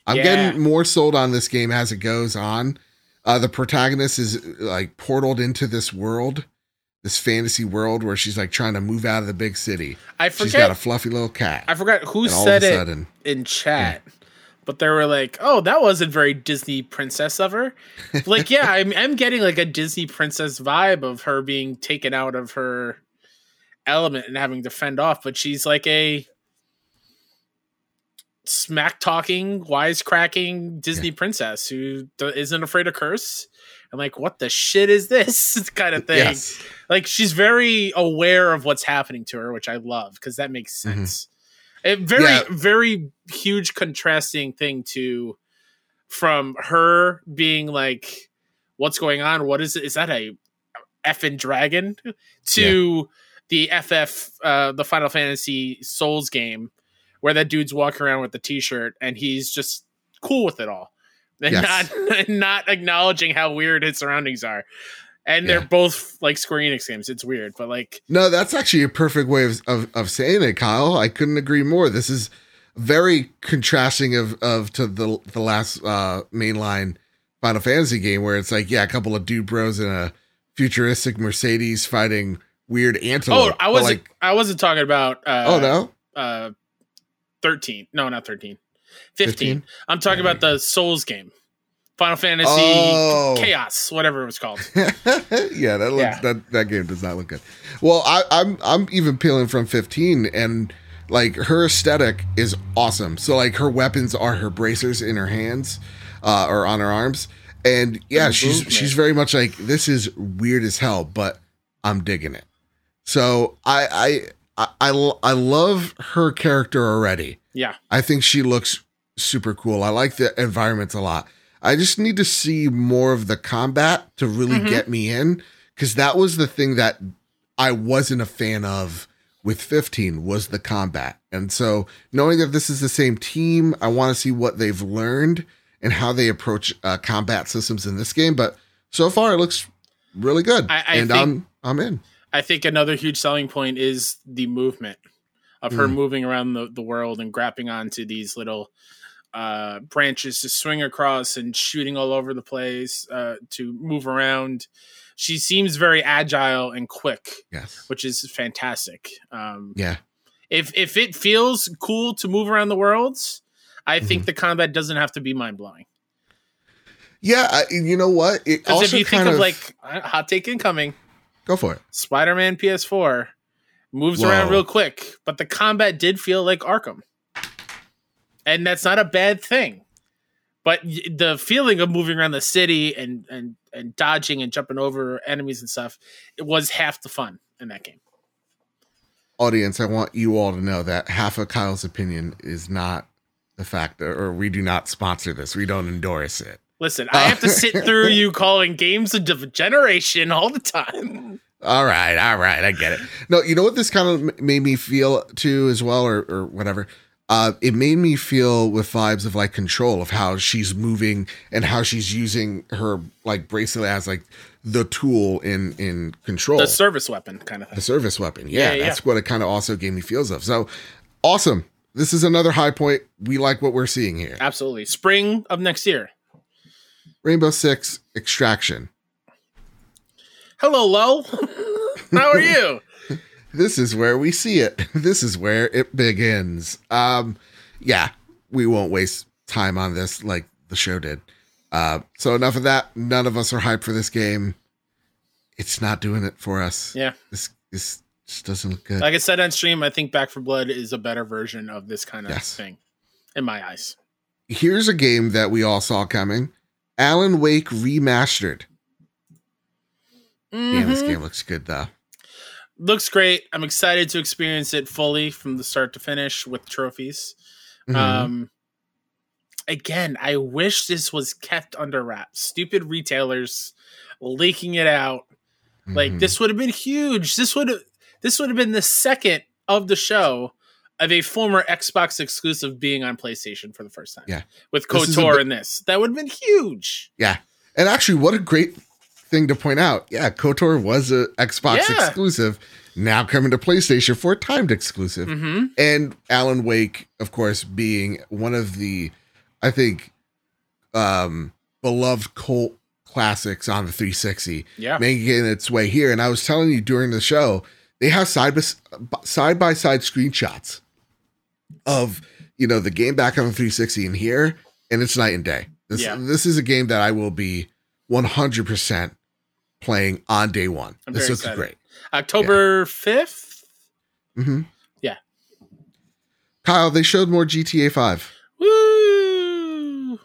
I'm 0.07 0.17
Yeah. 0.17 0.23
getting 0.23 0.61
more 0.61 0.85
sold 0.85 1.15
on 1.15 1.31
this 1.31 1.47
game 1.47 1.71
as 1.71 1.91
it 1.91 1.97
goes 1.97 2.35
on. 2.35 2.77
Uh, 3.25 3.39
the 3.39 3.49
protagonist 3.49 4.19
is 4.19 4.45
like 4.59 4.97
portaled 4.97 5.43
into 5.43 5.65
this 5.65 5.91
world, 5.91 6.45
this 7.03 7.17
fantasy 7.17 7.65
world 7.65 8.03
where 8.03 8.15
she's 8.15 8.37
like 8.37 8.51
trying 8.51 8.75
to 8.75 8.81
move 8.81 9.03
out 9.03 9.21
of 9.23 9.27
the 9.27 9.33
big 9.33 9.57
city. 9.57 9.97
I 10.19 10.29
She's 10.29 10.37
forget. 10.37 10.53
got 10.53 10.71
a 10.71 10.75
fluffy 10.75 11.09
little 11.09 11.29
cat. 11.29 11.63
I 11.67 11.73
forgot 11.73 12.03
who 12.03 12.29
said 12.29 12.63
it 12.63 12.73
sudden, 12.73 13.07
in 13.23 13.43
chat, 13.43 14.03
but 14.63 14.77
they 14.77 14.87
were 14.87 15.07
like, 15.07 15.37
"Oh, 15.41 15.61
that 15.61 15.81
wasn't 15.81 16.11
very 16.11 16.35
Disney 16.35 16.83
princess 16.83 17.39
of 17.39 17.51
her." 17.51 17.73
like, 18.27 18.51
yeah, 18.51 18.71
I'm, 18.71 18.93
I'm 18.95 19.15
getting 19.15 19.41
like 19.41 19.57
a 19.57 19.65
Disney 19.65 20.05
princess 20.05 20.59
vibe 20.59 21.01
of 21.01 21.23
her 21.23 21.41
being 21.41 21.77
taken 21.77 22.13
out 22.13 22.35
of 22.35 22.51
her 22.51 23.01
element 23.87 24.25
and 24.27 24.37
having 24.37 24.63
to 24.63 24.69
fend 24.69 24.99
off, 24.99 25.23
but 25.23 25.35
she's 25.35 25.65
like 25.65 25.87
a 25.87 26.25
smack 28.47 28.99
talking, 28.99 29.63
wisecracking 29.65 30.81
Disney 30.81 31.11
princess 31.11 31.67
who 31.67 32.07
isn't 32.19 32.63
afraid 32.63 32.83
to 32.83 32.91
curse. 32.91 33.47
And 33.91 33.99
like, 33.99 34.19
what 34.19 34.39
the 34.39 34.49
shit 34.49 34.89
is 34.89 35.07
this 35.07 35.69
kind 35.75 35.95
of 35.95 36.05
thing? 36.07 36.17
yes. 36.17 36.61
like 36.89 37.07
she's 37.07 37.31
very 37.31 37.93
aware 37.95 38.53
of 38.53 38.65
what's 38.65 38.83
happening 38.83 39.25
to 39.25 39.37
her, 39.37 39.53
which 39.53 39.69
I 39.69 39.77
love 39.77 40.13
because 40.15 40.35
that 40.37 40.51
makes 40.51 40.73
Mhm. 40.79 40.93
sense. 40.95 41.27
A 41.83 41.95
very, 41.95 42.23
Yeah. 42.23 42.43
very 42.49 43.11
huge 43.31 43.73
contrasting 43.75 44.53
thing 44.53 44.83
to 44.93 45.37
from 46.07 46.55
her 46.59 47.21
being 47.31 47.67
like, 47.67 48.29
"What's 48.77 48.97
going 48.99 49.21
on? 49.21 49.45
What 49.45 49.61
is 49.61 49.75
it? 49.75 49.83
Is 49.83 49.93
that 49.95 50.09
a 50.09 50.31
effing 51.05 51.37
dragon?" 51.37 51.95
To 52.47 53.09
the 53.49 53.69
FF, 53.71 54.31
uh, 54.43 54.71
the 54.71 54.83
Final 54.85 55.09
Fantasy 55.09 55.77
Souls 55.83 56.29
game, 56.31 56.71
where 57.25 57.33
that 57.33 57.49
dude's 57.49 57.73
walking 57.73 58.03
around 58.05 58.21
with 58.21 58.31
the 58.33 58.37
T-shirt 58.37 58.93
and 59.01 59.17
he's 59.17 59.49
just 59.49 59.83
cool 60.21 60.45
with 60.45 60.59
it 60.59 60.69
all, 60.69 60.91
and 61.41 61.53
Yes. 61.53 61.91
not 61.91 62.29
not 62.29 62.69
acknowledging 62.69 63.33
how 63.33 63.51
weird 63.51 63.81
his 63.81 63.97
surroundings 63.97 64.43
are. 64.43 64.63
And 65.25 65.49
they're 65.49 65.59
both 65.59 66.19
like 66.21 66.37
Square 66.37 66.59
Enix 66.59 66.87
games. 66.87 67.09
It's 67.09 67.25
weird, 67.25 67.55
but 67.57 67.67
like, 67.67 68.03
No, 68.07 68.29
that's 68.29 68.53
actually 68.53 68.83
a 68.83 68.89
perfect 68.89 69.27
way 69.27 69.45
of, 69.45 69.59
of, 69.65 69.89
of 69.95 70.11
saying 70.11 70.43
it, 70.43 70.53
Kyle. 70.53 70.97
I 70.97 71.09
couldn't 71.09 71.37
agree 71.37 71.63
more. 71.63 71.89
This 71.89 72.11
is 72.11 72.29
very 72.75 73.31
contrasting 73.41 74.15
of, 74.15 74.35
of 74.43 74.71
to 74.73 74.85
the 74.85 75.17
the 75.33 75.39
last 75.39 75.83
uh, 75.83 76.21
mainline 76.31 76.95
Final 77.41 77.59
Fantasy 77.59 77.97
game 77.97 78.21
where 78.21 78.37
it's 78.37 78.51
like, 78.51 78.69
yeah, 78.69 78.83
a 78.83 78.87
couple 78.87 79.15
of 79.15 79.25
dude 79.25 79.47
bros 79.47 79.79
in 79.79 79.89
a 79.89 80.13
futuristic 80.55 81.17
Mercedes 81.17 81.87
fighting 81.87 82.37
weird 82.67 82.99
oh, 83.01 83.05
antelope. 83.07 83.55
I 83.59 83.69
wasn't, 83.69 84.01
like, 84.01 84.15
I 84.21 84.33
wasn't 84.33 84.59
talking 84.59 84.83
about. 84.83 85.27
Uh, 85.27 85.45
oh 85.47 85.59
no, 85.59 85.91
uh, 86.15 86.51
thirteen. 87.49 87.87
No, 87.93 88.09
not 88.09 88.25
thirteen. 88.25 88.57
Fifteen. 89.15 89.57
15? 89.61 89.63
I'm 89.87 89.99
talking 89.99 90.21
about 90.21 90.39
the 90.41 90.57
Souls 90.57 91.03
game, 91.05 91.31
Final 91.97 92.15
Fantasy 92.15 92.49
Oh. 92.51 93.35
Chaos, 93.37 93.91
whatever 93.91 94.23
it 94.23 94.25
was 94.25 94.39
called. 94.39 94.59
yeah, 94.75 95.77
that 95.77 95.91
looks 95.91 96.01
Yeah. 96.01 96.19
that 96.21 96.51
that 96.51 96.65
game 96.65 96.85
does 96.85 97.03
not 97.03 97.17
look 97.17 97.27
good. 97.27 97.41
Well, 97.81 98.03
I, 98.05 98.23
I'm 98.31 98.57
I'm 98.63 98.87
even 98.91 99.17
peeling 99.17 99.47
from 99.47 99.65
15, 99.65 100.27
and 100.33 100.73
like 101.09 101.35
her 101.35 101.65
aesthetic 101.65 102.23
is 102.37 102.55
awesome. 102.75 103.17
So 103.17 103.35
like 103.35 103.55
her 103.57 103.69
weapons 103.69 104.15
are 104.15 104.35
her 104.35 104.49
bracers 104.49 105.01
in 105.01 105.17
her 105.17 105.27
hands, 105.27 105.79
uh, 106.23 106.47
or 106.49 106.65
on 106.65 106.79
her 106.79 106.91
arms, 106.91 107.27
and 107.65 107.99
yeah, 108.09 108.31
she's 108.31 108.61
she's 108.69 108.93
very 108.93 109.13
much 109.13 109.33
like 109.33 109.55
this 109.57 109.87
is 109.87 110.15
weird 110.15 110.63
as 110.63 110.77
hell, 110.79 111.03
but 111.03 111.39
I'm 111.83 112.03
digging 112.03 112.33
it. 112.33 112.45
So 113.03 113.57
I 113.65 114.21
I 114.57 114.67
I 114.81 114.89
I, 115.23 115.31
love 115.33 115.93
her 116.13 116.31
character 116.31 116.85
already. 116.85 117.39
Yeah. 117.53 117.75
I 117.91 118.01
think 118.01 118.23
she 118.23 118.41
looks 118.41 118.83
super 119.17 119.53
cool. 119.53 119.83
I 119.83 119.89
like 119.89 120.15
the 120.17 120.39
environments 120.41 120.93
a 120.93 121.01
lot. 121.01 121.27
I 121.61 121.75
just 121.75 121.97
need 121.99 122.17
to 122.17 122.25
see 122.25 122.67
more 122.69 123.11
of 123.13 123.27
the 123.27 123.37
combat 123.37 124.15
to 124.17 124.27
really 124.27 124.59
Mhm. 124.59 124.69
get 124.69 124.87
me 124.89 125.09
in 125.09 125.41
because 125.73 125.95
that 125.95 126.15
was 126.17 126.37
the 126.37 126.47
thing 126.47 126.75
that 126.75 126.99
I 127.57 127.71
wasn't 127.71 128.21
a 128.21 128.25
fan 128.25 128.63
of 128.65 129.07
with 129.43 129.61
15 129.61 130.23
was 130.23 130.47
the 130.47 130.59
combat. 130.59 131.19
And 131.31 131.51
so 131.51 131.85
knowing 132.11 132.39
that 132.39 132.47
this 132.51 132.69
is 132.69 132.79
the 132.81 132.89
same 132.89 133.17
team, 133.17 133.75
I 133.81 133.87
want 133.87 134.13
to 134.15 134.19
see 134.19 134.31
what 134.31 134.57
they've 134.57 134.81
learned 134.81 135.45
and 135.81 135.93
how 135.93 136.11
they 136.13 136.27
approach 136.29 136.73
uh, 136.83 136.97
combat 136.97 137.47
systems 137.47 137.85
in 137.85 137.95
this 137.97 138.11
game. 138.13 138.35
But 138.35 138.57
so 138.91 139.09
far, 139.09 139.33
it 139.33 139.37
looks 139.37 139.67
really 140.15 140.43
good, 140.43 140.65
I- 140.69 140.83
I 140.87 140.95
and 140.95 141.09
think- 141.09 141.19
I'm 141.21 141.47
I'm 141.63 141.79
in. 141.79 141.99
I 142.33 142.41
think 142.41 142.65
another 142.65 142.95
huge 142.95 143.17
selling 143.17 143.47
point 143.47 143.77
is 143.77 144.17
the 144.25 144.47
movement 144.47 144.97
of 145.61 145.73
her 145.73 145.87
Mm. 145.87 145.93
moving 145.93 146.25
around 146.25 146.53
the, 146.53 146.67
the 146.71 146.81
world 146.81 147.19
and 147.19 147.31
grabbing 147.33 147.69
onto 147.69 148.05
these 148.05 148.35
little 148.37 148.71
uh, 149.33 149.79
branches 149.79 150.39
to 150.41 150.49
swing 150.49 150.81
across 150.81 151.35
and 151.37 151.55
shooting 151.55 151.97
all 151.97 152.13
over 152.13 152.33
the 152.33 152.41
place 152.41 153.07
uh, 153.09 153.35
to 153.49 153.73
move 153.73 154.07
around. 154.07 154.67
She 155.17 155.37
seems 155.37 155.75
very 155.77 156.01
agile 156.03 156.71
and 156.71 156.87
quick, 156.87 157.29
Yes. 157.51 157.83
which 157.87 158.05
is 158.05 158.29
fantastic. 158.31 159.09
Um, 159.31 159.73
Yeah. 159.75 159.97
if 160.49 160.71
if 160.75 160.95
it 160.97 161.15
feels 161.15 161.69
cool 161.79 162.13
to 162.15 162.27
move 162.27 162.49
around 162.49 162.69
the 162.69 162.75
worlds, 162.77 163.41
I 163.87 163.99
think 163.99 164.21
Mm-hmm. 164.21 164.25
the 164.25 164.33
combat 164.33 164.73
doesn't 164.73 164.97
have 164.97 165.11
to 165.13 165.21
be 165.21 165.33
mind 165.33 165.57
blowing. 165.57 165.85
Yeah. 167.21 167.47
I, 167.51 167.63
you 167.71 167.97
know 167.97 168.09
what? 168.09 168.41
It 168.45 168.69
also 168.69 168.85
if 168.85 168.93
you 168.93 169.03
think 169.05 169.23
kind 169.23 169.29
of, 169.29 169.39
like 169.39 169.75
uh, 169.83 170.01
hot 170.01 170.27
take 170.27 170.47
incoming, 170.47 170.93
go 171.45 171.55
for 171.55 171.73
it. 171.73 171.81
Spider 171.91 172.35
Man 172.35 172.55
PS4 172.55 173.27
moves 173.91 174.21
Whoa. 174.21 174.29
around 174.29 174.51
real 174.51 174.63
quick, 174.63 175.15
but 175.25 175.37
the 175.37 175.45
combat 175.45 175.97
did 175.97 176.19
feel 176.19 176.43
like 176.43 176.59
Arkham. 176.59 176.99
And 178.45 178.65
that's 178.65 178.83
not 178.83 178.99
a 178.99 179.05
bad 179.05 179.41
thing. 179.41 179.81
But 180.63 180.81
the 180.83 181.37
feeling 181.39 181.79
of 181.79 181.89
moving 181.91 182.17
around 182.17 182.31
the 182.31 182.41
city 182.41 182.95
and, 182.95 183.25
and, 183.29 183.55
and 183.71 183.95
dodging 183.95 184.41
and 184.41 184.51
jumping 184.51 184.79
over 184.79 185.21
enemies 185.27 185.61
and 185.61 185.69
stuff, 185.69 185.99
it 186.37 186.45
was 186.45 186.71
half 186.71 187.01
the 187.01 187.09
fun 187.09 187.39
in 187.59 187.67
that 187.69 187.83
game. 187.83 187.99
audience, 189.37 189.79
I 189.79 189.85
want 189.85 190.15
you 190.15 190.37
all 190.37 190.51
to 190.51 190.61
know 190.61 190.81
that 190.83 191.07
half 191.09 191.37
of 191.37 191.49
Kyle's 191.49 191.83
opinion 191.83 192.35
is 192.43 192.69
not 192.69 193.07
the 193.57 193.65
fact, 193.65 194.01
or 194.01 194.33
we 194.33 194.49
do 194.49 194.61
not 194.61 194.87
sponsor 194.87 195.33
this. 195.33 195.55
We 195.55 195.65
don't 195.65 195.87
endorse 195.87 196.41
it. 196.41 196.59
Listen, 196.79 197.07
I 197.11 197.19
have 197.19 197.39
to 197.39 197.49
sit 197.49 197.71
through 197.85 198.07
you 198.07 198.31
calling 198.31 198.75
games 198.75 199.13
of 199.13 199.25
the 199.25 199.47
generation 199.47 200.31
all 200.31 200.49
the 200.49 200.59
time. 200.59 201.39
All 201.61 201.85
right, 201.85 202.17
all 202.17 202.37
right, 202.37 202.63
I 202.63 202.71
get 202.71 202.93
it. 202.93 202.99
No, 203.29 203.41
you 203.41 203.55
know 203.55 203.63
what 203.63 203.75
this 203.75 203.89
kind 203.89 204.07
of 204.07 204.41
made 204.41 204.61
me 204.61 204.75
feel 204.75 205.23
too, 205.35 205.69
as 205.69 205.81
well, 205.81 206.05
or 206.05 206.25
or 206.29 206.45
whatever. 206.45 206.87
Uh, 207.27 207.53
it 207.59 207.73
made 207.73 207.97
me 207.97 208.15
feel 208.15 208.69
with 208.69 208.91
vibes 208.91 209.25
of 209.25 209.33
like 209.33 209.51
control 209.51 209.99
of 209.99 210.11
how 210.11 210.37
she's 210.37 210.75
moving 210.75 211.27
and 211.51 211.65
how 211.65 211.81
she's 211.81 212.13
using 212.13 212.63
her 212.69 213.01
like 213.23 213.47
bracelet 213.47 213.89
as 213.89 214.05
like 214.05 214.23
the 214.63 214.83
tool 214.83 215.39
in 215.39 215.73
in 215.79 216.13
control. 216.23 216.59
The 216.59 216.67
service 216.67 217.09
weapon 217.09 217.39
kind 217.39 217.63
of 217.63 217.69
the 217.73 217.81
service 217.81 218.19
weapon. 218.19 218.47
Yeah, 218.47 218.71
Yeah, 218.71 218.73
yeah, 218.73 218.83
that's 218.85 219.03
what 219.03 219.17
it 219.17 219.23
kind 219.23 219.41
of 219.41 219.49
also 219.49 219.75
gave 219.75 219.93
me 219.93 220.01
feels 220.01 220.29
of. 220.29 220.43
So 220.43 220.67
awesome. 221.23 221.65
This 221.95 222.13
is 222.13 222.23
another 222.23 222.51
high 222.51 222.71
point. 222.71 223.01
We 223.19 223.37
like 223.37 223.61
what 223.61 223.73
we're 223.73 223.87
seeing 223.87 224.17
here. 224.17 224.37
Absolutely. 224.39 224.85
Spring 224.85 225.45
of 225.49 225.61
next 225.61 225.87
year. 225.87 226.11
Rainbow 227.25 227.49
Six 227.49 227.99
Extraction. 228.15 228.87
Hello, 230.59 230.85
Lo. 230.85 231.23
How 232.11 232.29
are 232.29 232.39
you? 232.39 232.81
This 233.51 233.79
is 233.79 233.95
where 233.95 234.15
we 234.17 234.31
see 234.31 234.59
it. 234.59 234.85
This 234.93 235.23
is 235.23 235.35
where 235.37 235.67
it 235.69 235.95
begins. 235.95 236.77
Um, 236.91 237.35
yeah, 237.79 238.09
we 238.51 238.67
won't 238.67 238.91
waste 238.91 239.25
time 239.47 239.77
on 239.77 239.95
this 239.95 240.23
like 240.23 240.45
the 240.69 240.75
show 240.75 240.99
did. 240.99 241.19
Uh, 241.71 241.99
so 242.17 242.35
enough 242.35 242.55
of 242.55 242.63
that. 242.63 242.95
None 242.95 243.25
of 243.25 243.35
us 243.35 243.51
are 243.51 243.59
hyped 243.59 243.83
for 243.83 243.91
this 243.91 244.11
game. 244.11 244.53
It's 245.57 245.81
not 245.81 246.01
doing 246.01 246.23
it 246.23 246.35
for 246.37 246.61
us. 246.61 246.95
Yeah. 246.95 247.13
This 247.31 247.49
this 247.71 248.03
just 248.27 248.45
doesn't 248.45 248.69
look 248.69 248.83
good. 248.85 249.01
Like 249.01 249.15
I 249.15 249.17
said 249.17 249.39
on 249.39 249.49
stream, 249.49 249.81
I 249.81 249.89
think 249.89 250.11
Back 250.11 250.29
4 250.29 250.43
Blood 250.43 250.69
is 250.69 250.93
a 250.93 250.97
better 250.99 251.25
version 251.25 251.69
of 251.71 251.87
this 251.87 252.05
kind 252.05 252.25
of 252.27 252.31
Yes. 252.31 252.55
thing, 252.55 252.77
in 253.35 253.43
my 253.43 253.67
eyes. 253.67 253.95
Here's 254.47 254.87
a 254.87 254.93
game 254.93 255.31
that 255.31 255.49
we 255.49 255.63
all 255.63 255.81
saw 255.81 256.05
coming. 256.05 256.49
Alan 256.97 257.39
Wake 257.39 257.69
remastered. 257.69 258.63
Damn, 260.51 260.89
this 260.89 261.01
Mhm. 261.03 261.07
game 261.07 261.21
looks 261.21 261.43
good 261.43 261.65
though. 261.65 261.87
Looks 262.77 263.09
great. 263.09 263.43
I'm 263.53 263.63
excited 263.63 264.09
to 264.09 264.19
experience 264.19 264.73
it 264.73 264.87
fully 264.87 265.31
from 265.31 265.57
the 265.57 265.63
start 265.63 265.93
to 265.93 265.99
finish 265.99 266.45
with 266.47 266.67
trophies. 266.67 267.35
Mhm. 267.89 267.95
Um, 267.95 268.49
again, 269.67 270.17
I 270.19 270.37
wish 270.37 270.87
this 270.87 271.11
was 271.11 271.33
kept 271.33 271.75
under 271.75 272.03
wraps. 272.03 272.41
Stupid 272.41 272.85
retailers 272.85 273.73
leaking 274.21 274.75
it 274.75 274.87
out. 274.87 275.27
Like 275.87 276.13
Mhm. 276.13 276.19
this 276.19 276.39
would 276.39 276.49
have 276.49 276.57
been 276.57 276.69
huge. 276.69 277.35
This 277.35 277.55
would 277.55 277.67
have 277.69 277.83
this 278.21 278.39
would 278.39 278.49
have 278.49 278.57
been 278.57 278.71
the 278.71 278.81
second 278.81 279.43
of 279.67 279.87
the 279.87 279.95
show 279.95 280.53
of 280.99 281.11
a 281.11 281.21
former 281.21 281.63
Xbox 281.69 282.19
exclusive 282.19 282.79
being 282.79 283.03
on 283.03 283.17
PlayStation 283.17 283.75
for 283.75 283.83
the 283.83 283.89
first 283.89 284.15
time. 284.15 284.25
Yeah. 284.27 284.43
With 284.71 284.87
This 284.87 285.09
is 285.09 285.17
a 285.17 285.21
KOTOR 285.21 285.41
in 285.41 285.49
this. 285.49 285.79
That 285.87 285.99
would 285.99 286.11
have 286.11 286.15
been 286.15 286.27
huge. 286.27 287.11
Yeah. 287.17 287.37
And 287.75 287.89
actually, 287.89 288.15
what 288.19 288.33
a 288.33 288.39
great 288.39 288.75
thing 289.11 289.47
to 289.49 289.55
point 289.55 289.79
out. 289.79 290.07
Yeah, 290.09 290.29
KOTOR 290.29 290.81
was 290.81 291.11
a 291.11 291.27
Xbox 291.37 291.89
Yeah. 291.89 292.05
exclusive, 292.07 292.57
now 292.95 293.25
coming 293.25 293.51
to 293.51 293.57
PlayStation 293.57 294.15
for 294.15 294.31
a 294.31 294.35
timed 294.37 294.71
exclusive. 294.71 295.27
Mm-hmm. 295.27 295.65
And 295.77 296.15
Alan 296.29 296.63
Wake, 296.63 297.09
of 297.19 297.31
course, 297.31 297.63
being 297.65 298.19
one 298.29 298.53
of 298.55 298.77
the, 298.77 299.11
I 299.61 299.71
think, 299.71 300.13
um, 300.93 301.51
beloved 301.81 302.35
cult 302.35 302.77
classics 303.05 303.67
on 303.67 303.85
the 303.85 303.91
360, 303.91 304.65
Yeah. 304.77 304.97
making 304.97 305.45
its 305.45 305.69
way 305.69 305.87
here. 305.87 306.11
And 306.11 306.21
I 306.21 306.29
was 306.29 306.45
telling 306.45 306.69
you 306.71 306.79
during 306.81 307.11
the 307.11 307.21
show, 307.21 307.63
they 307.99 308.09
have 308.09 308.27
side 308.27 308.55
by 308.55 308.61
side 309.23 309.57
by 309.59 309.73
side 309.73 310.01
screenshots 310.01 310.81
of 311.85 312.21
you 312.57 312.67
know 312.67 312.79
the 312.79 312.91
game 312.91 313.15
back 313.15 313.37
on 313.37 313.45
the 313.45 313.51
360 313.53 314.05
and 314.05 314.15
here, 314.15 314.57
and 314.91 315.01
it's 315.01 315.17
night 315.17 315.33
and 315.33 315.43
day. 315.43 315.67
This 315.89 316.01
Yeah. 316.03 316.15
this 316.17 316.45
is 316.45 316.57
a 316.57 316.63
game 316.63 316.87
that 316.87 317.01
I 317.01 317.11
will 317.11 317.31
be 317.31 317.67
100 318.07 318.65
percent 318.65 319.15
playing 319.81 320.21
on 320.27 320.51
day 320.51 320.67
one. 320.67 320.97
I'm 321.07 321.13
this 321.13 321.29
looks 321.29 321.47
great. 321.55 321.75
October 322.13 322.85
5th. 322.85 323.63
hmm 324.35 324.61
Yeah. 325.01 325.17
Kyle, 326.63 326.89
they 326.89 327.03
showed 327.03 327.29
more 327.29 327.45
GTA 327.45 327.91
5. 327.91 328.31
Woo! 328.59 330.19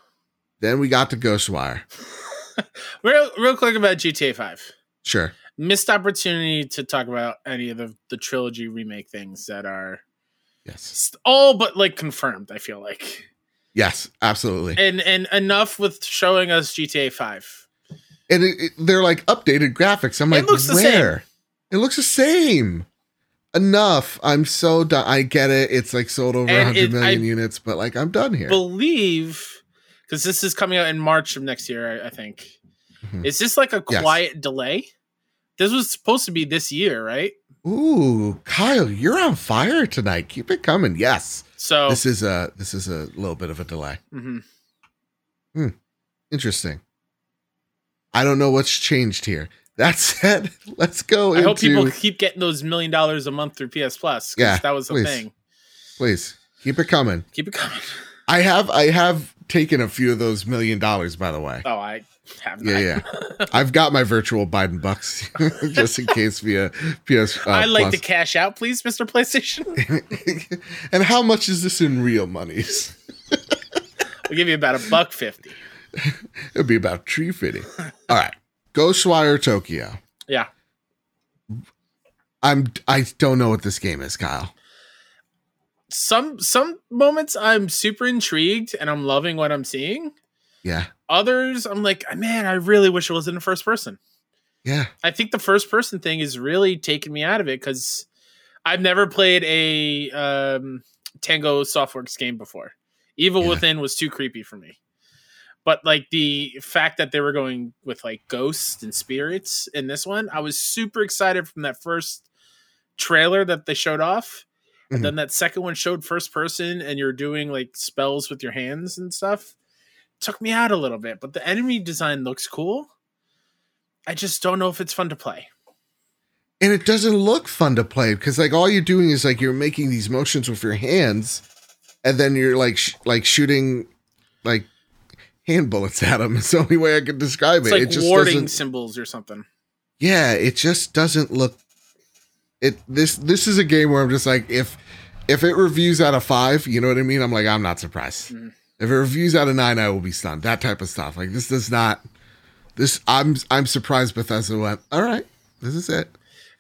Then 0.61 0.79
we 0.79 0.89
got 0.89 1.11
to 1.11 1.17
Ghostwire. 1.17 1.83
Real, 3.03 3.31
real 3.39 3.57
quick 3.57 3.75
about 3.77 3.97
GTA 3.97 4.35
5. 4.35 4.73
Sure. 5.03 5.33
Missed 5.57 5.89
opportunity 5.89 6.65
to 6.69 6.85
talk 6.85 7.07
about 7.07 7.37
any 7.47 7.71
of 7.71 7.79
the, 7.79 7.95
the 8.11 8.19
trilogy 8.19 8.69
remake 8.69 9.09
things 9.09 9.47
that 9.47 9.65
are 9.65 10.01
Yes. 10.65 11.13
all 11.25 11.57
but 11.57 11.77
like 11.77 11.97
confirmed, 11.97 12.51
I 12.53 12.59
feel 12.59 12.81
like. 12.81 13.25
Yes. 13.75 14.11
Absolutely. 14.21 14.75
And 14.79 15.01
and 15.01 15.29
enough 15.33 15.79
with 15.79 16.05
showing 16.05 16.51
us 16.51 16.75
GTA 16.75 17.13
5. 17.13 17.67
And 18.29 18.43
it, 18.45 18.57
it- 18.59 18.73
they're 18.79 19.03
like 19.03 19.25
updated 19.27 19.75
graphics. 19.75 20.21
I'm 20.21 20.33
It 20.33 20.37
like, 20.43 20.47
looks 20.51 20.73
where? 20.73 21.25
It 21.71 21.77
looks 21.79 21.97
the 21.97 22.03
same. 22.03 22.87
Enough. 23.55 24.21
I'm 24.23 24.45
so 24.45 24.85
done. 24.85 25.05
I 25.07 25.23
get 25.23 25.51
it. 25.51 25.71
It's 25.73 25.93
like 25.93 26.09
sold 26.09 26.37
over 26.37 26.49
And 26.49 26.69
100 26.69 26.77
it- 26.79 26.93
million 26.93 27.21
I 27.23 27.25
units, 27.25 27.59
but 27.59 27.77
like 27.77 27.97
I'm 27.97 28.11
done 28.11 28.35
here. 28.35 28.49
Believe 28.49 29.47
because 30.07 30.25
this 30.25 30.43
is 30.45 30.55
coming 30.55 30.77
out 30.79 30.89
in 30.89 30.99
March 30.99 31.37
of 31.37 31.43
next 31.45 31.69
year, 31.69 32.03
I, 32.03 32.07
I 32.07 32.11
think. 32.11 32.47
Mhm. 33.07 33.25
Is 33.25 33.39
this 33.39 33.57
like 33.57 33.73
a 33.73 33.83
Yes. 33.91 34.03
quiet 34.03 34.41
delay? 34.41 34.87
This 35.59 35.73
was 35.73 35.91
supposed 35.91 36.25
to 36.27 36.33
be 36.33 36.45
this 36.45 36.71
year, 36.73 37.05
right? 37.05 37.33
Ooh, 37.67 38.41
Kyle, 38.45 38.91
you're 38.91 39.21
on 39.21 39.35
fire 39.35 39.87
tonight. 39.87 40.29
Keep 40.29 40.51
it 40.51 40.63
coming. 40.63 40.97
Yes. 40.97 41.45
So 41.57 41.91
This 41.91 42.07
is 42.07 42.23
a 42.23 42.53
this 42.57 42.73
is 42.75 42.89
a 42.89 43.09
little 43.17 43.35
bit 43.35 43.51
of 43.51 43.61
a 43.61 43.65
delay. 43.65 43.99
mhm. 44.13 44.43
Interesting. 46.31 46.81
I 48.15 48.25
don't 48.25 48.39
know 48.39 48.51
what's 48.51 48.77
changed 48.79 49.25
here. 49.27 49.49
That 49.77 49.99
said, 49.99 50.51
let's 50.77 51.03
go 51.03 51.35
I 51.35 51.39
into 51.39 51.49
hope 51.49 51.59
people 51.61 51.91
keep 51.91 52.19
getting 52.19 52.41
those 52.41 52.63
million 52.63 52.91
dollars 52.91 53.27
a 53.27 53.31
month 53.31 53.57
through 53.57 53.69
PS 53.69 53.97
Plus. 53.97 54.35
Yeah, 54.39 54.59
that 54.59 54.71
was 54.71 54.89
the 54.89 54.95
please. 54.95 55.07
thing. 55.07 55.33
please 55.99 56.39
keep 56.63 56.79
it 56.79 56.85
coming. 56.87 57.25
Keep 57.33 57.49
it 57.49 57.55
coming. 57.55 57.79
I 58.29 58.43
have 58.43 58.71
I 58.71 58.87
have 58.91 59.35
taken 59.49 59.81
a 59.81 59.89
few 59.89 60.13
of 60.13 60.19
those 60.19 60.47
million 60.47 60.79
dollars 60.79 61.17
by 61.17 61.33
the 61.33 61.41
way. 61.41 61.63
Oh, 61.65 61.77
I 61.79 62.05
Have 62.43 62.63
Yeah, 62.63 62.79
yeah. 62.79 63.01
I've 63.53 63.73
got 63.73 63.93
my 63.93 64.03
virtual 64.03 64.47
Biden 64.47 64.81
bucks 64.81 65.29
just 65.73 65.99
in 65.99 66.07
case 66.07 66.41
via 66.41 66.71
PS. 67.07 67.39
Uh, 67.47 67.51
I'd 67.51 67.69
like 67.69 67.83
Plus. 67.83 67.95
to 67.95 68.01
cash 68.01 68.37
out, 68.37 68.57
please, 68.57 68.83
Mr. 68.83 69.07
PlayStation. 69.07 70.63
and 70.93 71.03
how 71.03 71.23
much 71.23 71.49
is 71.49 71.63
this 71.63 71.81
in 71.81 72.03
real 72.03 72.27
monies? 72.27 72.97
We'll 74.29 74.37
give 74.37 74.49
you 74.49 74.55
about 74.55 74.77
a 74.77 74.91
buck 74.91 75.13
fifty. 75.13 75.51
It'd 76.55 76.67
be 76.67 76.77
about 76.77 77.05
tree 77.05 77.33
fitting. 77.33 77.65
All 78.09 78.17
right, 78.17 78.35
Ghostwire 78.75 79.43
Tokyo. 79.43 79.99
Yeah. 80.29 80.47
I'm. 82.43 82.69
I 82.87 83.05
don't 83.19 83.39
know 83.39 83.49
what 83.49 83.63
this 83.63 83.79
game 83.79 84.01
is, 84.01 84.17
Kyle. 84.17 84.55
Some 85.91 86.39
some 86.39 86.79
moments 86.91 87.37
I'm 87.37 87.69
super 87.69 88.07
intrigued 88.07 88.77
and 88.81 88.89
I'm 88.89 89.05
loving 89.05 89.37
what 89.37 89.51
I'm 89.51 89.65
seeing. 89.65 90.13
Yeah, 90.63 90.87
Others 91.11 91.67
I'm 91.67 91.83
like, 91.83 92.05
man, 92.17 92.47
I 92.47 92.53
really 92.53 92.89
wish 92.89 93.11
it 93.11 93.13
was 93.13 93.29
in 93.29 93.35
the 93.35 93.41
first 93.43 93.65
person. 93.65 93.99
yeah, 94.65 94.87
I 95.05 95.11
think 95.11 95.31
the 95.33 95.39
first 95.39 95.71
person 95.71 95.99
thing 95.99 96.21
is 96.21 96.39
really 96.39 96.79
taking 96.79 97.13
me 97.13 97.23
out 97.23 97.41
of 97.43 97.49
it 97.49 97.61
because 97.61 98.07
I've 98.65 98.81
never 98.81 99.07
played 99.07 99.43
a 99.45 100.11
um, 100.13 100.83
Tango 101.21 101.63
Softworks 101.65 102.17
game 102.17 102.37
before. 102.39 102.73
Evil 103.17 103.43
Yeah. 103.43 103.49
Within 103.51 103.81
was 103.81 103.95
too 103.97 104.09
creepy 104.09 104.43
for 104.43 104.57
me. 104.57 104.79
But 105.65 105.85
like 105.85 106.07
the 106.11 106.53
fact 106.63 106.97
that 106.99 107.13
they 107.13 107.21
were 107.21 107.33
going 107.33 107.75
with 107.85 108.03
like 108.05 108.23
ghosts 108.29 108.83
and 108.83 108.95
spirits 108.95 109.69
in 109.75 109.89
this 109.89 110.07
one, 110.07 110.31
I 110.33 110.41
was 110.41 110.59
super 110.59 111.03
excited 111.03 111.47
from 111.49 111.63
that 111.63 111.83
first 111.83 112.29
trailer 112.97 113.45
that 113.45 113.67
they 113.67 113.75
showed 113.75 114.01
off. 114.01 114.47
Mhm. 114.91 114.97
And 114.97 115.05
then 115.05 115.15
that 115.17 115.33
second 115.33 115.63
one 115.63 115.75
showed 115.75 116.05
first 116.05 116.33
person 116.33 116.81
and 116.81 116.99
you're 116.99 117.13
doing 117.13 117.51
like 117.51 117.77
spells 117.77 118.31
with 118.31 118.43
your 118.43 118.53
hands 118.53 118.97
and 118.99 119.13
stuff. 119.13 119.55
Took 120.21 120.41
me 120.41 120.51
out 120.53 120.71
a 120.71 120.77
little 120.77 120.99
bit, 120.99 121.19
but 121.21 121.33
the 121.33 121.47
enemy 121.47 121.79
design 121.79 122.25
looks 122.25 122.47
cool. 122.47 122.89
I 124.07 124.15
just 124.15 124.43
don't 124.43 124.59
know 124.59 124.69
if 124.69 124.81
it's 124.81 124.93
fun 124.93 125.09
to 125.09 125.17
play. 125.17 125.49
and 126.61 126.73
it 126.73 126.85
doesn't 126.85 127.17
look 127.17 127.49
fun 127.49 127.75
to 127.77 127.85
play 127.85 128.15
because 128.15 128.39
like 128.39 128.53
all 128.53 128.69
you're 128.69 128.83
doing 128.83 129.11
is 129.11 129.25
like 129.25 129.41
you're 129.41 129.53
making 129.53 129.89
these 129.91 130.11
motions 130.11 130.49
with 130.49 130.63
your 130.63 130.75
hands, 130.75 131.43
and 132.05 132.19
then 132.19 132.35
you're 132.37 132.57
like 132.57 132.77
sh- 132.77 132.95
like 133.07 133.25
shooting 133.25 133.87
like 134.45 134.65
hand 135.47 135.71
bullets 135.71 136.03
at 136.03 136.19
them. 136.19 136.37
It's 136.39 136.51
the 136.51 136.59
only 136.59 136.77
way 136.77 136.97
I 136.97 137.01
could 137.01 137.19
describe 137.19 137.63
It's 137.63 137.69
it. 137.69 137.73
like 137.73 137.83
it 137.83 137.91
just 137.91 138.07
warding 138.09 138.47
symbols 138.49 138.99
or 138.99 139.05
something. 139.07 139.45
yeah 139.99 140.33
it 140.33 140.57
just 140.57 140.93
doesn't 140.95 141.31
look 141.31 141.57
it 142.61 142.79
this 142.89 143.17
this 143.17 143.47
is 143.47 143.57
a 143.59 143.65
game 143.65 143.91
where 143.91 144.03
i'm 144.03 144.11
just 144.11 144.25
like 144.27 144.49
if 144.51 144.77
if 145.29 145.43
it 145.45 145.55
reviews 145.57 146.01
out 146.01 146.15
of 146.15 146.23
five 146.25 146.67
you 146.67 146.81
know 146.81 146.89
what 146.89 146.99
i 146.99 147.03
mean 147.03 147.21
i'm 147.23 147.33
like 147.33 147.47
i'm 147.47 147.63
not 147.63 147.79
surprised 147.81 148.33
Mhm. 148.33 148.53
If 148.81 148.91
it 148.91 148.95
reviews 148.97 149.37
out 149.37 149.47
of 149.47 149.55
nine 149.55 149.79
i 149.79 149.89
will 149.89 150.01
be 150.01 150.11
stunned 150.11 150.43
that 150.43 150.61
type 150.61 150.81
of 150.81 150.89
stuff 150.89 151.17
like 151.17 151.31
this 151.33 151.47
does 151.49 151.71
not 151.71 152.01
this 152.77 153.01
i'm 153.07 153.37
i'm 153.51 153.67
surprised 153.67 154.15
bethesda 154.15 154.59
went 154.59 154.81
all 154.91 155.03
right 155.03 155.27
this 155.63 155.75
is 155.75 155.89
it 155.89 156.09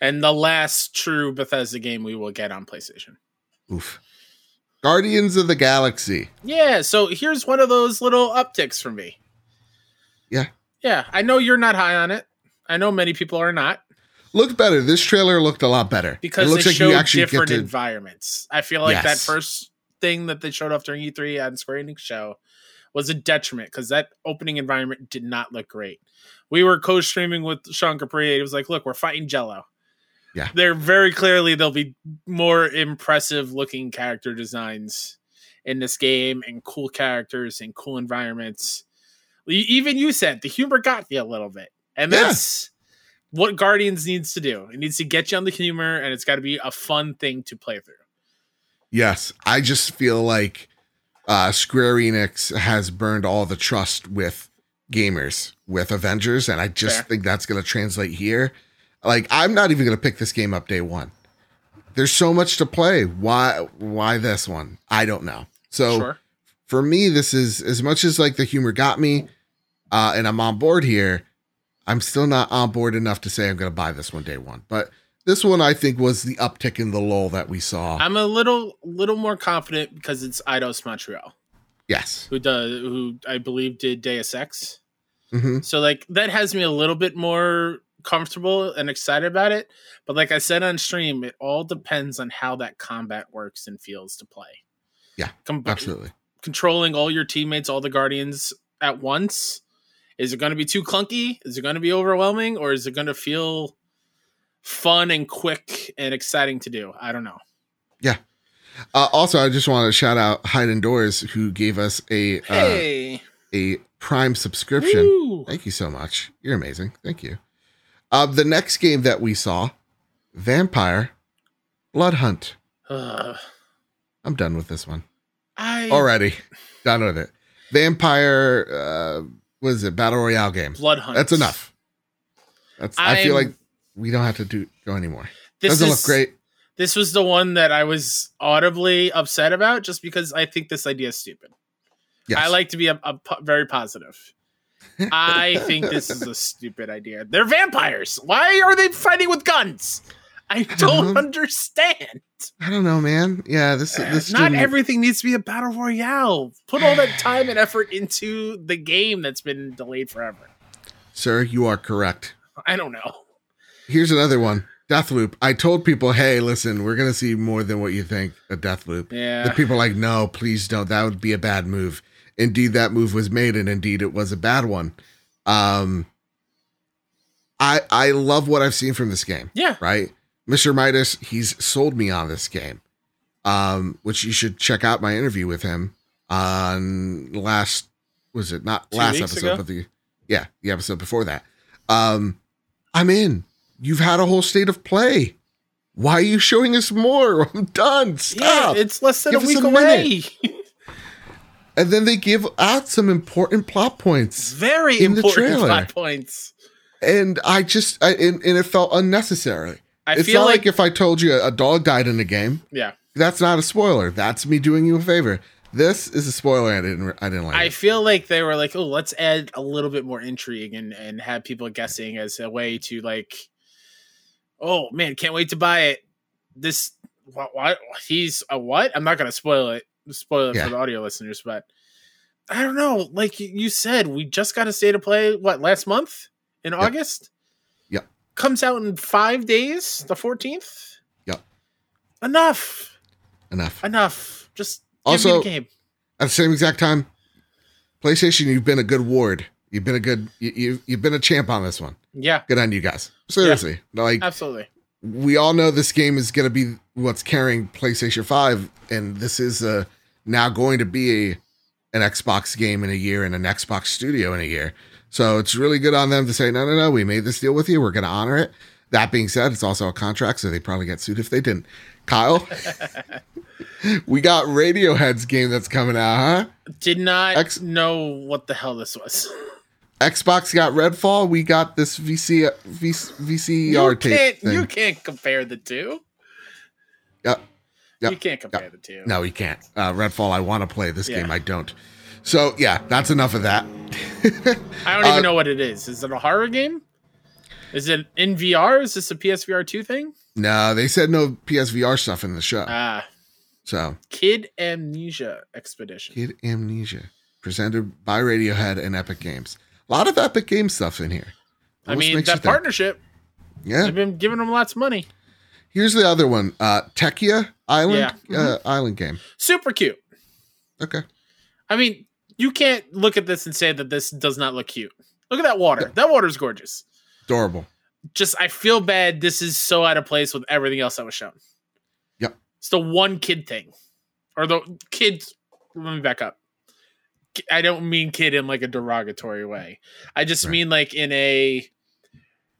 And 0.01 0.23
the 0.23 0.33
last 0.33 0.95
true 0.95 1.33
Bethesda 1.33 1.79
game 1.79 2.05
we 2.05 2.15
will 2.15 2.31
get 2.31 2.53
on 2.53 2.65
PlayStation. 2.67 3.17
oof 3.73 4.01
guardians 4.83 5.37
of 5.37 5.47
the 5.47 5.55
galaxy 5.55 6.31
Yeah, 6.45 6.83
so 6.83 7.07
here's 7.09 7.47
one 7.47 7.61
of 7.61 7.69
those 7.69 8.01
little 8.01 8.31
upticks 8.31 8.81
for 8.83 8.91
me. 8.91 9.19
Yeah. 10.31 10.47
Yeah, 10.83 11.05
I 11.13 11.21
know 11.23 11.37
you're 11.39 11.59
not 11.59 11.75
high 11.75 11.97
on 11.97 12.11
it. 12.11 12.27
I 12.69 12.77
know 12.79 12.91
many 12.93 13.13
people 13.13 13.39
are 13.39 13.53
not 13.53 13.83
looked 14.33 14.57
better 14.57 14.81
this 14.81 15.03
trailer 15.03 15.41
looked 15.43 15.63
a 15.63 15.67
lot 15.69 15.91
better 15.91 16.19
because 16.23 16.49
it 16.49 16.51
looks 16.53 16.65
they 16.65 16.71
like 16.71 16.77
showed 16.77 16.89
you 16.91 16.95
actually 16.95 17.23
different 17.25 17.49
to 17.49 17.59
environments. 17.59 18.47
I 18.51 18.61
feel 18.63 18.81
like 18.83 19.03
that 19.03 19.19
first 19.19 19.70
thing 20.01 20.27
that 20.27 20.41
they 20.41 20.51
showed 20.51 20.73
off 20.73 20.85
during 20.85 21.03
E3 21.03 21.45
on 21.45 21.57
Square 21.57 21.85
Enix 21.85 21.99
show 21.99 22.37
was 22.93 23.09
a 23.09 23.15
detriment 23.15 23.69
because 23.71 23.89
that 23.91 24.09
opening 24.25 24.57
environment 24.57 25.11
did 25.11 25.23
not 25.23 25.53
look 25.53 25.69
great. 25.69 26.01
We 26.51 26.65
were 26.65 26.81
co-streaming 26.81 27.43
with 27.43 27.61
Sean 27.71 27.99
Capri. 27.99 28.37
It 28.37 28.43
was 28.43 28.53
like, 28.53 28.69
look, 28.69 28.85
we're 28.85 28.95
fighting 28.95 29.29
Jello. 29.29 29.65
Yeah. 30.35 30.49
They're 30.55 30.75
very 30.75 31.13
clearly 31.13 31.55
they'll 31.55 31.71
be 31.71 31.95
more 32.27 32.67
impressive 32.69 33.53
looking 33.53 33.91
character 33.91 34.35
designs 34.35 35.19
in 35.65 35.79
this 35.79 35.97
game 35.97 36.43
and 36.47 36.63
cool 36.65 36.89
characters 36.89 37.61
and 37.61 37.75
cool 37.75 37.99
environments. 37.99 38.85
Even 39.47 39.97
you 39.99 40.13
said 40.13 40.43
the 40.43 40.49
humor 40.49 40.79
got 40.79 41.07
you 41.11 41.21
a 41.21 41.25
little 41.25 41.49
bit. 41.49 41.71
And 41.97 42.13
Yeah. 42.13 42.23
that's 42.25 42.71
what 43.31 43.57
Guardians 43.57 44.07
needs 44.07 44.33
to 44.35 44.41
do. 44.41 44.69
It 44.73 44.79
needs 44.79 44.97
to 44.99 45.05
get 45.05 45.31
you 45.31 45.39
on 45.39 45.45
the 45.45 45.51
humor 45.51 45.97
and 45.97 46.13
it's 46.13 46.25
got 46.25 46.37
to 46.37 46.43
be 46.43 46.59
a 46.63 46.71
fun 46.71 47.15
thing 47.15 47.43
to 47.45 47.57
play 47.57 47.81
through. 47.81 47.95
Yes, 48.90 49.33
I 49.46 49.61
just 49.61 49.92
feel 49.92 50.22
like 50.22 50.68
uh, 51.29 51.53
Square 51.53 51.96
Enix 51.96 52.57
has 52.57 52.90
burned 52.90 53.24
all 53.24 53.46
the 53.46 53.57
trust 53.57 54.09
with 54.09 54.50
gamers 54.92 55.53
with 55.68 55.92
Avengers, 55.92 56.48
and 56.48 56.61
I 56.61 56.68
just 56.68 56.96
Fair. 56.96 57.05
think 57.05 57.22
that's 57.22 57.46
going 57.46 57.62
to 57.62 57.66
translate 57.66 58.12
here. 58.12 58.53
Like, 59.05 59.29
I'm 59.31 59.55
not 59.55 59.70
even 59.70 59.87
going 59.87 59.96
to 59.96 60.03
pick 60.03 60.18
this 60.18 60.33
game 60.33 60.53
up 60.53 60.66
day 60.66 60.81
one. 60.81 61.12
There's 61.94 62.12
so 62.12 62.35
much 62.35 62.57
to 62.59 62.66
play. 62.66 63.05
Why? 63.05 63.68
Why 63.79 64.18
this 64.18 64.48
one? 64.48 64.79
I 64.88 65.07
don't 65.07 65.24
know. 65.24 65.46
So 65.70 65.98
sure. 65.98 66.18
for 66.66 66.83
me, 66.83 67.09
this 67.09 67.33
is 67.33 67.62
as 67.62 67.83
much 67.83 68.05
as 68.05 68.18
like 68.18 68.37
the 68.37 68.44
humor 68.44 68.72
got 68.72 68.98
me, 68.98 69.29
uh, 69.92 70.14
and 70.16 70.26
I'm 70.26 70.40
on 70.40 70.59
board 70.59 70.85
here. 70.85 71.22
I'm 71.87 72.00
still 72.00 72.26
not 72.26 72.50
on 72.50 72.70
board 72.70 72.94
enough 72.94 73.20
to 73.22 73.31
say 73.31 73.48
I'm 73.48 73.57
going 73.57 73.70
to 73.70 73.74
buy 73.74 73.92
this 73.92 74.12
one 74.12 74.24
day 74.24 74.38
one, 74.38 74.64
but. 74.68 74.90
This 75.31 75.45
one 75.45 75.61
I 75.61 75.75
think 75.75 76.01
was 76.01 76.25
the 76.25 76.35
uptick 76.37 76.81
in 76.81 76.90
the 76.90 77.01
lull 77.01 77.29
that 77.29 77.49
we 77.49 77.61
saw. 77.61 77.97
I'm 77.99 78.16
a 78.16 78.27
little 78.27 78.79
little 78.83 79.14
more 79.14 79.37
confident 79.37 79.95
because 79.95 80.25
it's 80.25 80.43
Eidos 80.45 80.85
Montreal 80.85 81.35
yes. 81.90 82.27
who 82.31 82.38
does 82.38 82.71
who 82.71 83.19
I 83.29 83.38
believe 83.38 83.79
did 83.79 84.01
Deus 84.01 84.35
Ex. 84.35 84.81
hmm 85.31 85.61
So 85.61 85.81
like 85.81 86.07
that 86.09 86.31
has 86.31 86.55
me 86.55 86.62
a 86.62 86.71
little 86.71 86.95
bit 86.95 87.16
more 87.16 87.79
comfortable 88.03 88.73
and 88.73 88.88
excited 88.88 89.27
about 89.27 89.53
it. 89.53 89.69
But 90.07 90.16
like 90.16 90.33
I 90.33 90.38
said 90.38 90.62
on 90.62 90.79
stream, 90.79 91.23
it 91.25 91.35
all 91.38 91.64
depends 91.64 92.19
on 92.19 92.31
how 92.31 92.57
that 92.57 92.79
combat 92.79 93.27
works 93.33 93.66
and 93.66 93.81
feels 93.81 94.16
to 94.16 94.27
play. 94.27 94.64
Yeah, 95.19 95.31
Com- 95.45 95.64
Absolutely. 95.66 96.11
Controlling 96.43 96.95
all 96.95 97.11
your 97.11 97.25
teammates, 97.25 97.69
all 97.69 97.83
the 97.83 97.90
guardians 97.90 98.55
at 98.81 99.03
once. 99.03 99.61
Is 100.16 100.33
it 100.33 100.38
going 100.38 100.51
to 100.51 100.57
be 100.57 100.64
too 100.64 100.83
clunky? 100.83 101.38
Is 101.45 101.57
it 101.59 101.62
going 101.62 101.75
to 101.75 101.81
be 101.81 101.93
overwhelming, 101.93 102.57
or 102.57 102.73
is 102.73 102.87
it 102.87 102.95
going 102.95 103.07
to 103.07 103.14
feel 103.14 103.77
fun 104.62 105.11
and 105.11 105.29
quick 105.29 105.92
and 105.99 106.12
exciting 106.14 106.59
to 106.61 106.70
do? 106.70 106.92
I 107.01 107.12
don't 107.12 107.25
know. 107.25 107.38
Yeah. 108.01 108.16
Uh, 108.94 109.09
also, 109.12 109.38
I 109.38 109.49
just 109.49 109.68
want 109.68 109.88
to 109.88 109.92
shout 109.92 110.16
out 110.16 110.46
Hide 110.46 110.68
Indoors 110.68 111.20
who 111.20 111.51
gave 111.51 111.79
us 111.79 112.01
a 112.11 112.40
uh, 112.49 113.18
a 113.55 113.79
Prime 113.99 114.35
subscription. 114.35 115.01
Woo! 115.05 115.44
Thank 115.44 115.66
you 115.66 115.73
so 115.73 115.90
much. 115.90 116.33
You're 116.40 116.55
amazing. 116.55 116.92
Thank 117.05 117.23
you. 117.23 117.38
Uh, 118.11 118.27
the 118.27 118.44
next 118.44 118.79
game 118.79 119.03
that 119.03 119.20
we 119.20 119.35
saw, 119.35 119.70
Vampire 120.35 121.11
Blood 121.92 122.14
Hunt. 122.14 122.57
I'm 122.88 124.35
done 124.37 124.57
with 124.57 124.68
this 124.68 124.87
one 124.87 125.05
I 125.57 125.90
already. 125.90 126.35
done 126.85 127.05
with 127.05 127.18
it. 127.18 127.31
Vampire, 127.73 128.66
uh, 128.73 129.23
what 129.61 129.70
is 129.70 129.85
it? 129.85 129.94
Battle 129.94 130.18
Royale 130.18 130.51
game. 130.51 130.73
blood 130.73 130.99
hunt. 130.99 131.16
That's 131.16 131.33
enough. 131.33 131.73
That's. 132.79 132.99
I 132.99 133.23
feel 133.23 133.35
like 133.35 133.53
we 133.94 134.11
don't 134.11 134.24
have 134.24 134.37
to 134.37 134.44
do 134.44 134.66
go 134.85 134.96
anymore. 134.96 135.29
This 135.61 135.72
Doesn't 135.72 135.88
is, 135.88 136.09
look 136.09 136.14
great. 136.14 136.35
This 136.76 136.96
was 136.96 137.12
the 137.12 137.22
one 137.22 137.55
that 137.55 137.72
I 137.72 137.85
was 137.85 138.31
audibly 138.40 139.12
upset 139.12 139.53
about, 139.53 139.83
just 139.83 140.03
because 140.03 140.33
I 140.33 140.46
think 140.46 140.68
this 140.68 140.87
idea 140.87 141.09
is 141.09 141.16
stupid. 141.16 141.50
Yes. 142.29 142.38
I 142.38 142.48
like 142.48 142.70
to 142.70 142.76
be 142.76 142.87
a, 142.87 142.98
a 143.03 143.14
po- 143.14 143.42
very 143.42 143.66
positive. 143.66 144.16
I 145.12 145.57
think 145.66 145.90
this 145.90 146.11
is 146.11 146.22
a 146.22 146.35
stupid 146.35 146.88
idea. 146.88 147.24
They're 147.24 147.44
vampires. 147.44 148.18
Why 148.24 148.62
are 148.64 148.74
they 148.74 148.88
fighting 148.88 149.29
with 149.29 149.44
guns? 149.44 150.03
I 150.48 150.64
don't 150.64 151.16
understand. 151.16 152.22
I 152.61 152.70
don't 152.70 152.83
know, 152.83 153.00
man. 153.00 153.44
Yeah, 153.46 153.76
this 153.76 153.98
uh, 153.98 154.11
this 154.11 154.33
Not 154.33 154.53
everything 154.53 155.00
needs 155.00 155.20
to 155.20 155.29
be 155.29 155.35
a 155.35 155.38
battle 155.38 155.72
royale. 155.72 156.53
Put 156.66 156.83
all 156.83 156.96
that 156.96 157.18
time 157.18 157.48
and 157.48 157.59
effort 157.59 157.92
into 157.92 158.57
the 158.57 158.76
game 158.76 159.22
that's 159.22 159.42
been 159.42 159.74
delayed 159.74 160.11
forever. 160.11 160.50
Sir, 161.12 161.42
you 161.42 161.66
are 161.66 161.76
correct. 161.76 162.35
I 162.66 162.76
don't 162.76 162.92
know. 162.92 163.14
Here's 163.90 164.11
another 164.11 164.38
one. 164.40 164.64
Deathloop. 164.88 165.35
I 165.40 165.53
told 165.53 165.85
people, 165.85 166.12
hey, 166.12 166.40
listen, 166.40 166.83
we're 166.85 166.96
gonna 166.96 167.14
see 167.14 167.35
more 167.35 167.62
than 167.62 167.81
what 167.81 167.92
you 167.92 168.03
think 168.03 168.33
a 168.48 168.57
Deathloop. 168.57 169.12
Yeah. 169.12 169.44
The 169.44 169.50
people 169.50 169.74
are 169.74 169.79
like, 169.79 169.94
no, 169.94 170.26
please 170.26 170.66
don't. 170.66 170.88
That 170.88 171.05
would 171.05 171.20
be 171.20 171.33
a 171.33 171.38
bad 171.38 171.66
move. 171.66 172.03
Indeed, 172.37 172.68
that 172.72 172.90
move 172.92 173.12
was 173.14 173.31
made, 173.31 173.55
and 173.55 173.68
indeed, 173.68 174.03
it 174.03 174.12
was 174.12 174.33
a 174.33 174.37
bad 174.37 174.64
one. 174.64 174.94
Um, 175.46 176.07
I 177.59 177.81
I 177.90 178.11
love 178.12 178.48
what 178.48 178.62
I've 178.62 178.74
seen 178.74 178.94
from 178.94 179.11
this 179.11 179.24
game. 179.24 179.50
Yeah. 179.55 179.76
Right, 179.81 180.11
Mr. 180.48 180.74
Midas, 180.74 181.16
he's 181.20 181.62
sold 181.62 181.96
me 181.96 182.11
on 182.11 182.29
this 182.29 182.48
game. 182.48 182.81
Um, 183.44 183.98
which 184.03 184.24
you 184.24 184.33
should 184.33 184.59
check 184.59 184.85
out 184.85 185.00
my 185.00 185.16
interview 185.16 185.46
with 185.46 185.62
him 185.62 185.94
on 186.29 187.33
last 187.33 187.88
was 188.33 188.53
it 188.53 188.64
not 188.64 188.90
Two 188.90 188.98
last 188.98 189.16
episode, 189.20 189.46
ago? 189.46 189.57
but 189.59 189.66
the 189.66 189.87
yeah 190.29 190.46
the 190.62 190.70
episode 190.70 190.98
before 190.98 191.24
that. 191.24 191.44
Um, 191.88 192.38
I'm 192.94 193.09
in. 193.11 193.44
You've 193.81 194.01
had 194.01 194.21
a 194.21 194.27
whole 194.27 194.43
state 194.43 194.69
of 194.69 194.85
play. 194.85 195.37
Why 195.95 196.12
are 196.14 196.21
you 196.21 196.38
showing 196.38 196.77
us 196.77 196.93
more? 196.93 197.49
I'm 197.55 197.64
done. 197.66 198.19
Stop. 198.19 198.77
Yeah, 198.77 198.81
it's 198.83 199.03
less 199.03 199.23
than 199.25 199.33
Give 199.33 199.43
a 199.43 199.47
week 199.47 199.62
a 199.62 199.66
away. 199.66 200.23
and 201.77 201.90
then 201.90 202.05
they 202.05 202.16
give 202.16 202.47
out 202.59 202.88
some 202.88 203.09
important 203.09 203.66
plot 203.66 203.99
points, 203.99 204.53
Very 204.53 205.03
In 205.03 205.14
the 205.14 205.23
important 205.23 205.47
trailer. 205.47 205.66
plot 205.66 205.95
points. 205.95 206.53
and 207.03 207.38
I 207.45 207.62
just 207.62 208.03
I, 208.03 208.14
and, 208.14 208.43
and 208.43 208.59
it 208.59 208.64
felt 208.64 208.90
unnecessary. 208.93 209.79
I 210.07 210.14
it's 210.14 210.27
feel 210.27 210.40
not 210.40 210.47
like, 210.47 210.61
like, 210.61 210.66
if 210.66 210.81
I 210.81 210.90
told 210.90 211.23
you 211.23 211.40
a 211.40 211.51
dog 211.51 211.85
died 211.85 212.07
in 212.09 212.19
a 212.19 212.25
game, 212.25 212.62
yeah. 212.73 212.93
that's 213.14 213.40
not 213.40 213.59
a 213.59 213.62
spoiler. 213.62 214.11
That's 214.11 214.45
me 214.47 214.59
doing 214.59 214.85
you 214.87 214.97
a 214.97 215.01
favor. 215.01 215.40
This 215.73 216.09
is 216.09 216.27
a 216.27 216.33
spoiler. 216.33 216.73
I 216.73 216.81
didn't. 216.81 217.16
I 217.23 217.29
didn't 217.29 217.45
like. 217.45 217.55
I 217.55 217.64
it. 217.64 217.73
feel 217.73 218.03
like 218.03 218.27
they 218.27 218.43
were 218.43 218.57
like, 218.57 218.75
oh, 218.75 218.87
let's 218.87 219.14
add 219.19 219.51
a 219.55 219.62
little 219.62 219.90
bit 219.90 220.05
more 220.05 220.21
intrigue 220.21 220.75
and 220.75 220.93
and 220.93 221.21
have 221.21 221.45
people 221.45 221.69
guessing 221.71 222.16
as 222.19 222.40
a 222.40 222.51
way 222.51 222.79
to 222.79 223.01
like, 223.03 223.33
oh 224.61 224.88
man, 224.92 225.14
can't 225.14 225.35
wait 225.35 225.51
to 225.51 225.57
buy 225.57 225.81
it. 225.83 226.05
This 226.57 226.92
what, 227.25 227.55
what 227.55 227.79
he's 228.07 228.42
a 228.51 228.59
what? 228.59 228.92
I'm 228.94 229.05
not 229.05 229.18
gonna 229.18 229.33
spoil 229.33 229.70
it. 229.70 229.85
Spoil 230.11 230.51
it 230.51 230.57
Yeah. 230.57 230.64
for 230.64 230.70
the 230.70 230.77
audio 230.77 231.03
listeners, 231.03 231.42
but 231.44 231.64
I 232.49 232.62
don't 232.62 232.75
know. 232.75 233.09
Like 233.12 233.38
you- 233.38 233.68
said, 233.68 234.09
we 234.09 234.25
just 234.25 234.55
got 234.57 234.66
a 234.66 234.73
state 234.73 234.94
of 234.96 235.03
play. 235.03 235.37
What 235.37 235.61
last 235.61 235.87
month 235.87 236.27
in 236.64 236.75
August? 236.75 237.31
Yep. 237.90 238.09
Comes 238.35 238.62
out 238.64 238.83
in 238.83 238.96
five 238.96 239.46
days, 239.46 240.05
the 240.09 240.14
14th. 240.16 240.96
Yep. 241.27 241.40
Enough. 242.23 242.99
Enough. 243.53 243.85
Enough. 243.85 244.51
Just 244.57 244.81
give 245.07 245.12
Also- 245.12 245.29
me 245.38 245.44
the 245.44 245.44
game. 245.51 245.66
At 246.18 246.25
the 246.25 246.35
same 246.35 246.53
exact 246.53 246.79
time, 246.81 247.07
PlayStation, 248.03 248.46
you've 248.46 248.64
been 248.64 248.79
a 248.81 248.85
good 248.85 249.03
ward. 249.03 249.46
You've 249.71 249.85
been 249.85 249.95
a 249.95 250.01
good. 250.01 250.29
You, 250.39 250.53
you 250.55 250.83
you've 250.87 251.03
been 251.03 251.15
a 251.15 251.19
champ 251.21 251.49
on 251.49 251.63
this 251.63 251.81
one. 251.81 251.97
Yeah, 252.13 252.43
Good 252.49 252.59
on 252.59 252.73
you 252.73 252.81
guys. 252.81 253.11
Seriously, 253.29 253.81
like 253.95 254.23
absolutely. 254.23 254.67
we 255.03 255.37
all 255.37 255.53
know 255.53 255.71
this 255.71 255.93
game 255.93 256.19
is 256.19 256.33
going 256.33 256.47
to 256.47 256.51
be 256.51 256.75
what's 256.95 257.23
carrying 257.23 257.69
PlayStation 257.69 258.25
5 258.25 258.69
and 258.91 259.17
this 259.19 259.39
is 259.39 259.63
uh, 259.63 259.85
now 260.27 260.49
going 260.49 260.81
to 260.81 260.85
be 260.85 261.31
a, 261.31 261.39
an 261.95 262.03
Xbox 262.03 262.57
game 262.59 262.83
in 262.83 262.91
a 262.91 262.95
year 262.95 263.25
and 263.25 263.35
an 263.35 263.43
Xbox 263.45 263.87
studio 263.87 264.35
in 264.35 264.41
a 264.41 264.45
year. 264.45 264.75
So 265.11 265.39
it's 265.39 265.55
really 265.55 265.79
good 265.79 265.95
on 265.95 266.11
them 266.11 266.27
to 266.27 266.33
say 266.33 266.51
no 266.51 266.67
no 266.67 266.77
no, 266.77 266.91
we 266.91 267.05
made 267.05 267.25
this 267.25 267.39
deal 267.39 267.53
with 267.55 267.69
you, 267.69 267.81
we're 267.81 267.93
going 267.93 268.03
to 268.05 268.11
honor 268.11 268.37
it. 268.37 268.51
That 268.91 269.13
being 269.13 269.29
said, 269.29 269.53
it's 269.53 269.63
also 269.63 269.87
a 269.87 269.93
contract 269.93 270.41
so 270.41 270.51
they 270.51 270.59
probably 270.59 270.87
get 270.87 271.01
sued 271.01 271.21
if 271.21 271.31
they 271.31 271.41
didn't. 271.41 271.65
Kyle, 272.07 272.45
we 274.07 274.21
got 274.21 274.47
Radiohead's 274.47 275.27
game 275.27 275.49
that's 275.51 275.69
coming 275.69 275.97
out, 275.97 276.17
huh? 276.17 276.73
Did 276.81 276.99
not 276.99 277.37
X- 277.37 277.61
know 277.61 277.99
what 278.05 278.49
the 278.49 278.55
hell 278.55 278.75
this 278.75 278.97
was. 278.97 279.33
Xbox 280.01 280.55
got 280.55 280.73
Redfall, 280.73 281.29
we 281.29 281.43
got 281.43 281.77
this 281.77 281.99
VC, 281.99 282.51
VC 282.67 283.13
VCR 283.13 283.91
you 283.91 283.95
tape 283.97 284.41
can't 284.41 284.55
you 284.55 284.67
can't 284.67 285.05
compare 285.05 285.45
the 285.45 285.57
two. 285.59 286.01
Yep. 287.25 287.41
Yep. 288.01 288.11
You 288.13 288.17
can't 288.17 288.41
compare 288.41 288.71
the 288.71 288.79
two. 288.79 289.03
No, 289.07 289.21
he 289.23 289.31
can't. 289.31 289.59
Uh, 289.77 289.93
Redfall, 289.93 290.31
I 290.31 290.41
want 290.41 290.67
to 290.67 290.75
play 290.75 290.91
this 290.91 291.09
Yeah. 291.09 291.21
game. 291.21 291.31
I 291.31 291.39
don't. 291.39 291.73
So 292.23 292.55
yeah, 292.59 292.81
that's 292.89 293.11
enough 293.11 293.35
of 293.35 293.43
that. 293.43 293.65
I 294.87 294.95
don't 294.95 295.05
Uh, 295.05 295.09
even 295.11 295.23
know 295.23 295.35
what 295.35 295.47
it 295.49 295.61
is. 295.61 295.87
Is 295.87 296.03
it 296.03 296.11
a 296.11 296.19
horror 296.19 296.49
game? 296.49 296.81
Is 297.75 297.89
it 297.89 298.07
in 298.17 298.37
VR? 298.37 298.83
Is 298.83 298.95
this 298.95 299.11
a 299.11 299.15
PSVR 299.15 299.67
two 299.67 299.83
thing? 299.83 300.15
no, 300.37 300.75
they 300.75 300.89
said 300.89 301.11
no 301.11 301.37
PSVR 301.47 301.99
stuff 301.99 302.25
in 302.25 302.35
the 302.35 302.41
show. 302.41 302.65
Ah, 302.67 303.07
so 303.65 303.97
Kid 304.09 304.49
A 304.59 304.77
Mnesia 304.77 305.41
Expedition. 305.55 306.15
Kid 306.15 306.31
A 306.43 306.47
Mnesia, 306.57 307.11
presented 307.43 308.03
by 308.05 308.21
Radiohead 308.21 308.79
and 308.83 308.97
Epic 308.97 309.21
Games. 309.21 309.59
A 309.90 309.94
lot 309.94 310.09
of 310.09 310.16
Epic 310.16 310.46
Game 310.46 310.68
stuff 310.68 311.00
in 311.00 311.11
here. 311.11 311.26
I 311.87 311.96
mean, 311.96 312.22
that 312.24 312.42
partnership. 312.42 313.00
Yeah. 313.64 313.83
They've 313.83 313.94
been 313.94 314.18
giving 314.18 314.38
them 314.38 314.50
lots 314.50 314.72
of 314.72 314.76
money. 314.76 315.07
Here's 315.72 315.92
the 315.92 316.07
other 316.07 316.29
one. 316.29 316.55
Uh, 316.61 316.83
Tchia 316.94 317.48
Island. 317.68 318.14
Yeah. 318.29 318.38
Uh, 318.38 318.59
island 318.64 318.96
game. 318.96 319.18
Super 319.37 319.72
cute. 319.72 319.98
Okay. 320.81 321.00
I 321.68 321.76
mean, 321.76 322.07
you 322.38 322.53
can't 322.53 322.85
look 322.92 323.16
at 323.16 323.26
this 323.26 323.46
and 323.46 323.55
say 323.55 323.72
that 323.72 323.90
this 323.90 324.11
does 324.11 324.38
not 324.38 324.55
look 324.55 324.68
cute. 324.68 324.92
Look 325.31 325.40
at 325.40 325.44
that 325.44 325.59
water. 325.59 325.92
That 325.94 326.09
water's 326.09 326.37
gorgeous. 326.37 326.85
Adorable. 327.24 327.66
Just 328.14 328.35
I 328.40 328.48
feel 328.48 328.81
bad. 328.81 329.20
This 329.20 329.42
is 329.42 329.59
so 329.59 329.85
out 329.85 329.96
of 329.96 330.07
place 330.07 330.33
with 330.33 330.44
everything 330.48 330.81
else 330.81 330.96
that 330.96 331.05
was 331.05 331.14
shown. 331.14 331.33
Yep. 332.18 332.37
It's 332.59 332.70
the 332.70 332.81
one 332.81 333.18
kid 333.18 333.46
thing, 333.46 333.72
or 334.37 334.46
the 334.46 334.61
kids. 334.90 335.35
Let 335.74 335.94
me 335.94 336.00
back 336.00 336.22
up. 336.22 336.39
I 337.51 337.62
don't 337.62 337.88
mean 337.88 338.11
kid 338.11 338.35
in 338.35 338.47
like 338.47 338.62
a 338.62 338.66
derogatory 338.69 339.45
way. 339.47 339.79
I 340.16 340.25
just 340.25 340.45
Right. 340.45 340.51
mean 340.53 340.69
like 340.69 340.95
in 340.95 341.12
a 341.12 341.66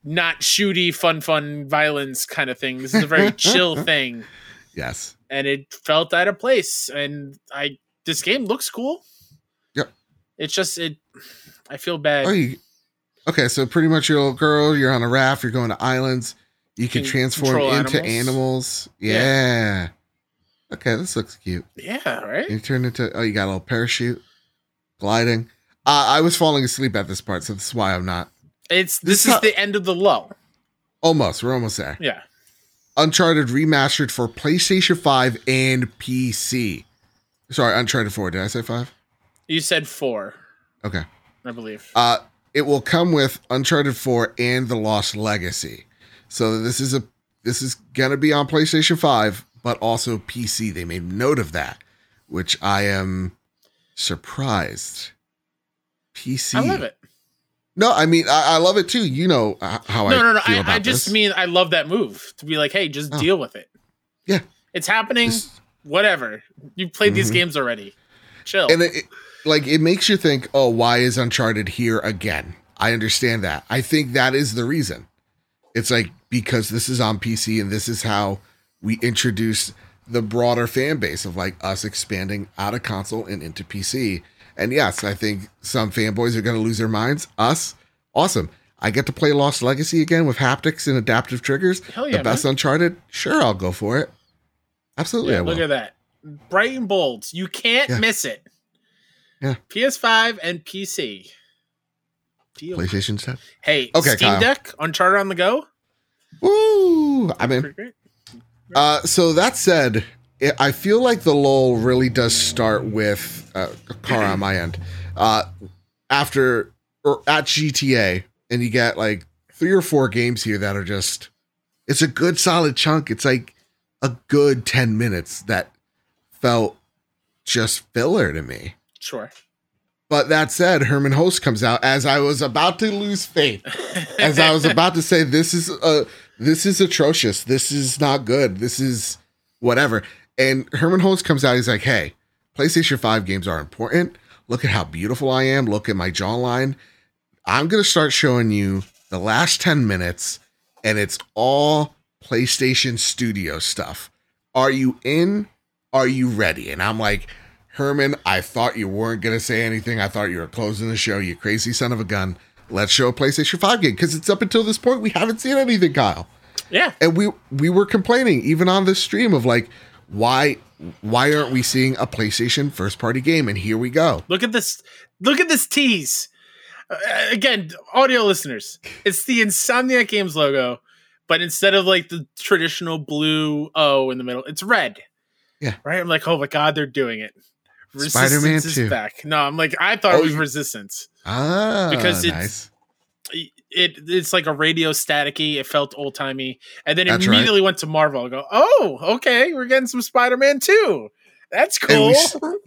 not 0.05 0.41
shooty, 0.41 0.95
fun, 0.95 1.21
fun 1.21 1.69
violence 1.69 2.25
kind 2.27 2.49
of 2.51 2.59
thing. 2.59 2.79
This 2.79 2.95
is 2.95 3.03
a 3.03 3.07
very 3.07 3.33
chill 3.37 3.77
thing, 3.83 4.25
Yes. 4.75 5.17
and 5.29 5.47
it 5.47 5.73
felt 5.85 6.15
out 6.15 6.29
of 6.29 6.39
place. 6.39 6.89
And 6.89 7.37
I 7.53 7.79
this 8.07 8.23
game 8.23 8.45
looks 8.47 8.71
cool. 8.71 9.03
Yep. 9.75 9.93
It's 10.39 10.55
just 10.55 10.79
it. 10.79 10.97
I 11.69 11.77
feel 11.77 11.99
bad. 11.99 12.27
Oh, 12.27 12.31
you, 12.31 12.57
okay. 13.29 13.49
So 13.49 13.67
pretty 13.67 13.89
much 13.89 14.09
you're 14.09 14.19
a 14.19 14.23
little 14.23 14.37
girl. 14.39 14.77
You're 14.77 14.93
on 14.93 15.03
a 15.03 15.09
raft. 15.09 15.43
You're 15.43 15.53
going 15.53 15.71
to 15.71 15.83
islands. 15.83 16.35
You 16.77 16.89
can 16.89 17.03
Can 17.03 17.11
transform 17.11 17.61
into 17.61 17.99
animals. 18.03 18.09
animals. 18.09 18.89
Yeah. 18.99 19.13
Yeah. 19.15 19.89
Okay, 20.73 20.95
this 20.95 21.17
looks 21.17 21.37
cute. 21.37 21.65
yeah. 21.77 22.21
Right. 22.21 22.49
You 22.49 22.59
turn 22.61 22.85
into 22.85 23.11
oh, 23.13 23.23
you 23.23 23.33
got 23.33 23.45
a 23.45 23.47
little 23.47 23.61
parachute, 23.61 24.23
gliding. 25.01 25.49
Uh, 25.87 26.07
I 26.09 26.21
was 26.21 26.37
falling 26.37 26.63
asleep 26.65 26.95
at 26.95 27.09
this 27.09 27.21
part, 27.21 27.43
so 27.43 27.55
this 27.55 27.69
is 27.69 27.75
why 27.75 27.95
I'm 27.95 28.05
not. 28.05 28.31
It's 28.71 28.99
This 29.01 29.25
this, 29.25 29.35
is 29.35 29.41
the 29.41 29.59
end 29.59 29.75
of 29.75 29.85
the 29.85 29.95
low. 29.95 30.31
Almost, 31.03 31.43
we're 31.43 31.55
almost 31.55 31.77
there. 31.79 31.97
Yeah. 32.01 32.21
Uncharted 32.97 33.49
remastered 33.49 34.11
for 34.11 34.29
PlayStation 34.29 34.99
5 34.99 35.39
and 35.49 35.99
PC. 35.99 36.85
Sorry, 37.51 37.75
Uncharted 37.79 38.13
4. 38.13 38.31
Did 38.31 38.43
I 38.43 38.47
say 38.47 38.63
5? 38.63 38.93
You 39.49 39.61
said 39.61 39.89
four, 39.89 40.35
Okay. 40.85 41.03
I 41.45 41.51
believe. 41.51 41.91
Uh 41.97 42.19
it 42.53 42.63
will 42.63 42.81
come 42.81 43.13
with 43.13 43.41
Uncharted 43.49 43.97
4 43.97 44.35
and 44.39 44.69
The 44.69 44.77
Lost 44.77 45.17
Legacy. 45.17 45.87
So 46.29 46.61
this 46.61 46.81
is 46.81 46.95
a 46.95 47.03
this 47.43 47.63
is 47.63 47.75
going 47.95 48.11
to 48.11 48.17
be 48.17 48.33
on 48.33 48.47
PlayStation 48.47 48.99
5 48.99 49.45
but 49.63 49.79
also 49.79 50.19
PC. 50.19 50.73
They 50.73 50.85
made 50.85 51.03
note 51.13 51.39
of 51.39 51.53
that, 51.53 51.83
which 52.29 52.57
I 52.63 52.83
am 52.83 53.37
surprised. 54.01 55.11
PC. 56.15 56.55
I 56.57 56.61
love 56.61 56.83
it. 56.83 56.97
No, 57.77 57.93
I 57.93 58.05
mean 58.07 58.27
I, 58.29 58.55
I 58.55 58.57
love 58.59 58.77
it 58.77 58.89
too. 58.89 59.07
You 59.07 59.29
know 59.29 59.57
how 59.61 60.07
I 60.07 60.11
No, 60.11 60.23
no, 60.23 60.33
no. 60.35 60.41
I, 60.45 60.63
I 60.67 60.79
just 60.79 61.07
this. 61.07 61.13
mean 61.13 61.33
I 61.37 61.45
love 61.47 61.71
that 61.71 61.89
move 61.89 62.33
to 62.39 62.47
be 62.47 62.59
like, 62.59 62.73
hey, 62.73 62.89
just 62.89 63.15
Oh. 63.15 63.19
deal 63.21 63.39
with 63.39 63.57
it. 63.57 63.69
Yeah. 64.27 64.41
It's 64.75 64.87
happening. 64.87 65.29
This- 65.29 65.49
Whatever. 65.83 66.43
You've 66.75 66.93
played 66.93 67.15
these 67.15 67.31
Mhm. 67.31 67.35
games 67.35 67.57
already. 67.57 67.95
Chill. 68.45 68.69
and 68.71 68.83
it, 68.83 68.95
it- 68.97 69.05
like 69.47 69.67
it 69.67 69.81
makes 69.81 70.09
you 70.11 70.17
think, 70.19 70.49
oh, 70.53 70.69
why 70.69 70.99
is 70.99 71.17
Uncharted 71.17 71.71
here 71.71 71.99
again? 72.01 72.57
I 72.77 72.93
understand 72.93 73.43
that. 73.45 73.65
I 73.71 73.81
think 73.81 74.13
that 74.13 74.35
is 74.35 74.55
the 74.55 74.65
reason. 74.65 75.07
It's 75.75 75.91
like 75.91 76.11
because 76.29 76.69
this 76.69 76.89
is 76.91 77.01
on 77.01 77.19
PC 77.19 77.61
and 77.61 77.71
this 77.71 77.89
is 77.89 78.03
how 78.03 78.41
we 78.83 78.99
introduce 79.03 79.73
the 80.09 80.23
broader 80.23 80.67
fan 80.67 80.99
base 80.99 81.25
of 81.25 81.37
like 81.37 81.57
us 81.65 81.85
expanding 81.85 82.49
out 82.59 82.75
of 82.75 82.83
console 82.83 83.27
and 83.27 83.43
into 83.43 83.63
PC. 83.65 84.23
And 84.57 84.73
yes, 84.73 85.05
I 85.05 85.15
think 85.15 85.49
some 85.61 85.91
fanboys 85.91 86.37
are 86.37 86.43
going 86.43 86.57
to 86.57 86.63
lose 86.63 86.79
their 86.79 86.89
minds. 86.89 87.29
Us, 87.39 87.75
awesome. 88.15 88.51
I 88.79 88.91
get 88.91 89.07
to 89.07 89.13
play 89.13 89.33
Lost 89.33 89.63
Legacy 89.63 90.01
again 90.03 90.27
with 90.27 90.39
haptics 90.39 90.87
and 90.89 90.97
adaptive 90.97 91.43
triggers. 91.43 91.85
Hell 91.89 92.09
yeah, 92.09 92.19
the 92.19 92.23
best 92.25 92.45
Uncharted. 92.45 92.97
Sure, 93.09 93.41
I'll 93.43 93.55
go 93.55 93.73
for 93.73 93.99
it. 93.99 94.11
Absolutely, 94.99 95.35
I 95.35 95.37
Yeah, 95.39 95.41
will. 95.43 95.53
look 95.55 95.61
at 95.63 95.69
that. 95.69 95.97
Bright 96.51 96.77
and 96.77 96.89
bold. 96.89 97.27
You 97.33 97.47
can't 97.47 97.89
Yeah. 97.91 97.99
miss 97.99 98.25
it. 98.25 98.47
Yeah. 99.41 99.55
PS5 99.71 100.39
and 100.43 100.65
PC. 100.65 101.31
Deal. 102.57 102.77
PlayStation 102.79 103.19
stuff. 103.19 103.41
Hey, 103.63 103.91
Okay, 103.95 104.11
Steam 104.17 104.29
Kyle. 104.29 104.41
Deck, 104.41 104.71
Uncharted 104.79 105.19
on 105.21 105.29
the 105.29 105.35
go. 105.35 105.67
Woo! 106.43 107.31
I'm 107.39 107.53
in. 107.53 107.63
Great. 107.73 107.95
Uh, 108.75 109.01
so 109.03 109.33
that 109.33 109.57
said, 109.57 110.05
it, 110.39 110.55
I 110.59 110.73
feel 110.73 111.03
like 111.03 111.23
the 111.23 111.35
lull 111.35 111.77
really 111.77 112.09
does 112.09 112.35
start 112.35 112.85
with 112.85 113.51
uh, 113.55 113.69
a 113.89 113.95
car 113.95 114.25
on 114.25 114.39
my 114.39 114.57
end. 114.57 114.79
Uh, 115.17 115.45
after 116.09 116.73
or 117.05 117.23
at 117.27 117.45
GTA, 117.45 118.25
and 118.51 118.63
you 118.63 118.71
get 118.71 118.99
like 118.99 119.27
three 119.53 119.73
or 119.73 119.83
four 119.83 120.09
games 120.09 120.45
here 120.45 120.59
that 120.59 120.77
are 120.77 120.85
just. 120.85 121.29
It's 121.87 122.03
a 122.03 122.07
good 122.07 122.39
solid 122.39 122.77
chunk. 122.77 123.11
It's 123.11 123.25
like 123.25 123.55
a 124.03 124.17
good 124.29 124.65
ten 124.65 124.97
minutes 124.97 125.43
that 125.43 125.73
felt 126.31 126.77
just 127.45 127.81
filler 127.93 128.33
to 128.33 128.43
me. 128.43 128.75
Sure. 128.99 129.31
But 130.09 130.29
that 130.29 130.51
said, 130.51 130.83
Hermen 130.83 131.13
Hulst 131.13 131.41
comes 131.41 131.63
out 131.63 131.85
as 131.85 132.05
I 132.05 132.19
was 132.19 132.43
about 132.43 132.81
to 132.81 132.91
lose 132.91 133.27
faith 133.27 133.65
as 134.19 134.41
I 134.41 134.53
was 134.53 134.65
about 134.65 134.95
to 134.95 135.03
say, 135.03 135.23
this 135.23 135.55
is 135.55 135.71
uh 135.71 136.05
this 136.41 136.67
is 136.67 136.81
atrocious. 136.81 137.45
This 137.45 137.71
is 137.71 138.01
not 138.01 138.25
good. 138.25 138.57
This 138.57 138.81
is 138.81 139.19
whatever. 139.61 140.03
And 140.39 140.69
Hermen 140.73 141.01
Hulst 141.01 141.25
comes 141.25 141.45
out. 141.45 141.57
He's 141.57 141.69
like, 141.69 141.83
"Hey, 141.83 142.15
PlayStation 142.57 142.99
Five 142.99 143.27
games 143.27 143.47
are 143.47 143.61
important. 143.61 144.17
Look 144.49 144.65
at 144.65 144.71
how 144.71 144.85
beautiful 144.85 145.31
I 145.31 145.45
am. 145.45 145.67
Look 145.67 145.89
at 145.89 145.97
my 145.97 146.11
jawline. 146.11 146.75
I'm 147.47 147.69
gonna 147.69 147.85
start 147.85 148.13
showing 148.13 148.51
you 148.51 148.83
the 149.11 149.19
last 149.19 149.61
ten 149.61 149.87
minutes, 149.87 150.41
and 150.83 150.99
it's 150.99 151.19
all 151.35 151.95
PlayStation 152.25 152.99
Studio 152.99 153.59
stuff. 153.59 154.11
Are 154.55 154.71
you 154.71 154.99
in? 155.05 155.47
Are 155.93 156.09
you 156.09 156.29
ready?" 156.29 156.71
And 156.71 156.83
I'm 156.83 156.99
like, 156.99 157.29
Herman, 157.75 158.17
I 158.27 158.41
thought 158.41 158.77
you 158.77 158.89
weren't 158.89 159.23
going 159.23 159.37
to 159.37 159.45
say 159.45 159.63
anything. 159.63 160.01
I 160.01 160.09
thought 160.09 160.25
you 160.31 160.39
were 160.39 160.47
closing 160.47 160.89
the 160.89 160.97
show, 160.97 161.19
you 161.19 161.37
crazy 161.37 161.73
son 161.73 161.93
of 161.93 162.01
a 162.01 162.05
gun. 162.05 162.37
Let's 162.71 162.93
show 162.93 163.09
a 163.09 163.13
PlayStation 163.13 163.59
5 163.59 163.81
game 163.81 163.93
because 163.93 164.15
it's 164.15 164.31
up 164.31 164.43
until 164.43 164.63
this 164.63 164.79
point 164.79 165.01
we 165.01 165.11
haven't 165.11 165.41
seen 165.41 165.57
anything, 165.57 165.93
Kyle. 165.93 166.27
Yeah. 166.71 166.93
And 167.01 167.17
we 167.17 167.31
we 167.51 167.69
were 167.69 167.87
complaining 167.87 168.43
even 168.43 168.69
on 168.69 168.85
this 168.85 168.99
stream 169.01 169.35
of 169.35 169.45
like 169.45 169.69
why 170.09 170.57
why 171.03 171.33
aren't 171.35 171.53
we 171.53 171.63
seeing 171.63 171.97
a 171.99 172.07
PlayStation 172.07 172.71
first 172.73 172.99
party 172.99 173.21
game? 173.21 173.49
And 173.49 173.59
here 173.59 173.77
we 173.77 173.91
go. 173.91 174.23
Look 174.29 174.43
at 174.43 174.53
this. 174.53 174.83
Look 175.21 175.41
at 175.41 175.49
this 175.49 175.67
tease. 175.67 176.29
Uh, 176.89 176.97
again, 177.31 177.71
audio 177.93 178.23
listeners, 178.25 178.79
it's 179.05 179.25
the 179.25 179.41
Insomniac 179.43 180.09
Games 180.09 180.35
logo, 180.35 180.81
but 181.29 181.41
instead 181.41 181.75
of 181.75 181.85
like 181.87 182.09
the 182.09 182.27
traditional 182.39 182.99
blue 182.99 183.71
O 183.75 184.11
in 184.11 184.19
the 184.19 184.25
middle, 184.25 184.43
it's 184.45 184.63
red. 184.63 184.99
Yeah. 185.61 185.75
Right? 185.85 186.01
I'm 186.01 186.09
like, 186.09 186.27
oh 186.27 186.39
my 186.39 186.47
God, 186.47 186.75
they're 186.75 186.87
doing 186.87 187.21
it. 187.21 187.33
Spider-Man 187.97 188.55
Resistance 188.55 188.65
is 188.67 188.75
2. 188.87 188.91
back. 188.91 189.25
No, 189.25 189.37
I'm 189.39 189.57
like, 189.57 189.75
I 189.79 189.97
thought 189.97 190.15
Oh, 190.15 190.19
it 190.19 190.23
was 190.23 190.35
Resistance. 190.35 191.09
Ah, 191.25 191.89
Because 191.91 192.25
it's- 192.25 192.41
nice. 192.41 192.67
It 193.73 194.01
it's 194.09 194.33
like 194.33 194.47
a 194.47 194.53
radio 194.53 194.91
staticky. 194.91 195.55
It 195.55 195.65
felt 195.67 195.95
old 195.97 196.17
timey, 196.17 196.59
and 196.85 196.99
then 196.99 197.07
it 197.07 197.11
That's 197.11 197.27
right. 197.29 197.35
immediately 197.37 197.61
went 197.61 197.79
to 197.79 197.87
Marvel. 197.87 198.27
I 198.27 198.29
go, 198.29 198.45
oh, 198.51 198.99
okay, 199.15 199.53
we're 199.55 199.67
getting 199.67 199.87
some 199.87 200.03
Spider 200.03 200.37
Man 200.37 200.59
too. 200.59 201.11
That's 201.53 201.79
cool. 201.79 202.13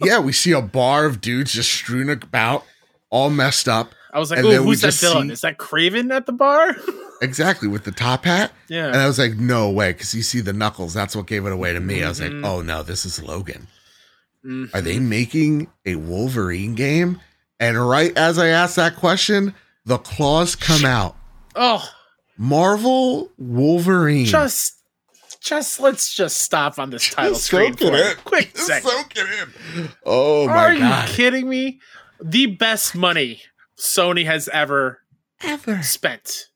we 0.00 0.08
yeah, 0.08 0.18
we 0.20 0.32
see 0.32 0.52
a 0.52 0.62
bar 0.62 1.04
of 1.04 1.20
dudes 1.20 1.52
just 1.52 1.70
strewn 1.70 2.08
about, 2.08 2.64
all 3.10 3.28
messed 3.28 3.68
up. 3.68 3.92
I 4.14 4.18
was 4.18 4.30
like, 4.30 4.38
and 4.38 4.48
oh, 4.48 4.62
who's 4.62 4.80
that 4.80 4.94
villain? 4.94 5.28
see- 5.28 5.32
Is 5.34 5.40
that 5.42 5.58
Kraven 5.58 6.10
at 6.10 6.24
the 6.26 6.32
bar? 6.32 6.74
Exactly 7.22 7.68
with 7.68 7.84
the 7.84 7.92
top 7.92 8.24
hat. 8.24 8.52
yeah. 8.68 8.86
And 8.88 8.96
I 8.96 9.06
was 9.06 9.18
like, 9.18 9.34
no 9.36 9.70
way, 9.70 9.92
because 9.92 10.14
you 10.14 10.22
see 10.22 10.40
the 10.40 10.52
knuckles. 10.52 10.92
That's 10.92 11.14
what 11.16 11.26
gave 11.26 11.46
it 11.46 11.52
away 11.52 11.72
to 11.72 11.80
me. 11.80 12.02
I 12.02 12.08
was 12.08 12.20
like, 12.20 12.32
Mhm. 12.32 12.44
oh 12.44 12.60
no, 12.60 12.82
this 12.82 13.06
is 13.06 13.22
Logan. 13.22 13.68
Mhm. 14.44 14.74
Are 14.74 14.80
they 14.82 14.98
making 14.98 15.68
a 15.86 15.94
Wolverine 15.94 16.74
game? 16.74 17.20
And 17.60 17.88
right 17.88 18.16
as 18.16 18.38
I 18.38 18.48
asked 18.48 18.76
that 18.76 18.96
question, 18.96 19.54
the 19.84 19.98
claws 19.98 20.56
come 20.56 20.84
out. 20.84 21.16
Oh, 21.54 21.86
Marvel 22.36 23.30
Wolverine. 23.38 24.26
just, 24.26 24.74
just 25.40 25.78
let's 25.78 26.14
just 26.14 26.38
stop 26.38 26.78
on 26.78 26.90
this 26.90 27.10
title 27.10 27.32
Just 27.34 27.44
screen 27.46 27.74
for 27.74 27.94
a 27.94 28.14
quick 28.16 28.52
Just 28.54 28.66
second. 28.66 28.90
soak 28.90 29.12
it 29.16 29.48
in. 29.78 29.88
Oh 30.04 30.46
my 30.48 30.52
Are 30.52 30.76
god. 30.76 31.08
you 31.08 31.14
kidding 31.14 31.48
me? 31.48 31.80
The 32.22 32.46
best 32.46 32.94
money 32.94 33.42
Sony 33.78 34.24
has 34.24 34.48
ever 34.48 35.00
Ever. 35.42 35.82
spent, 35.82 36.48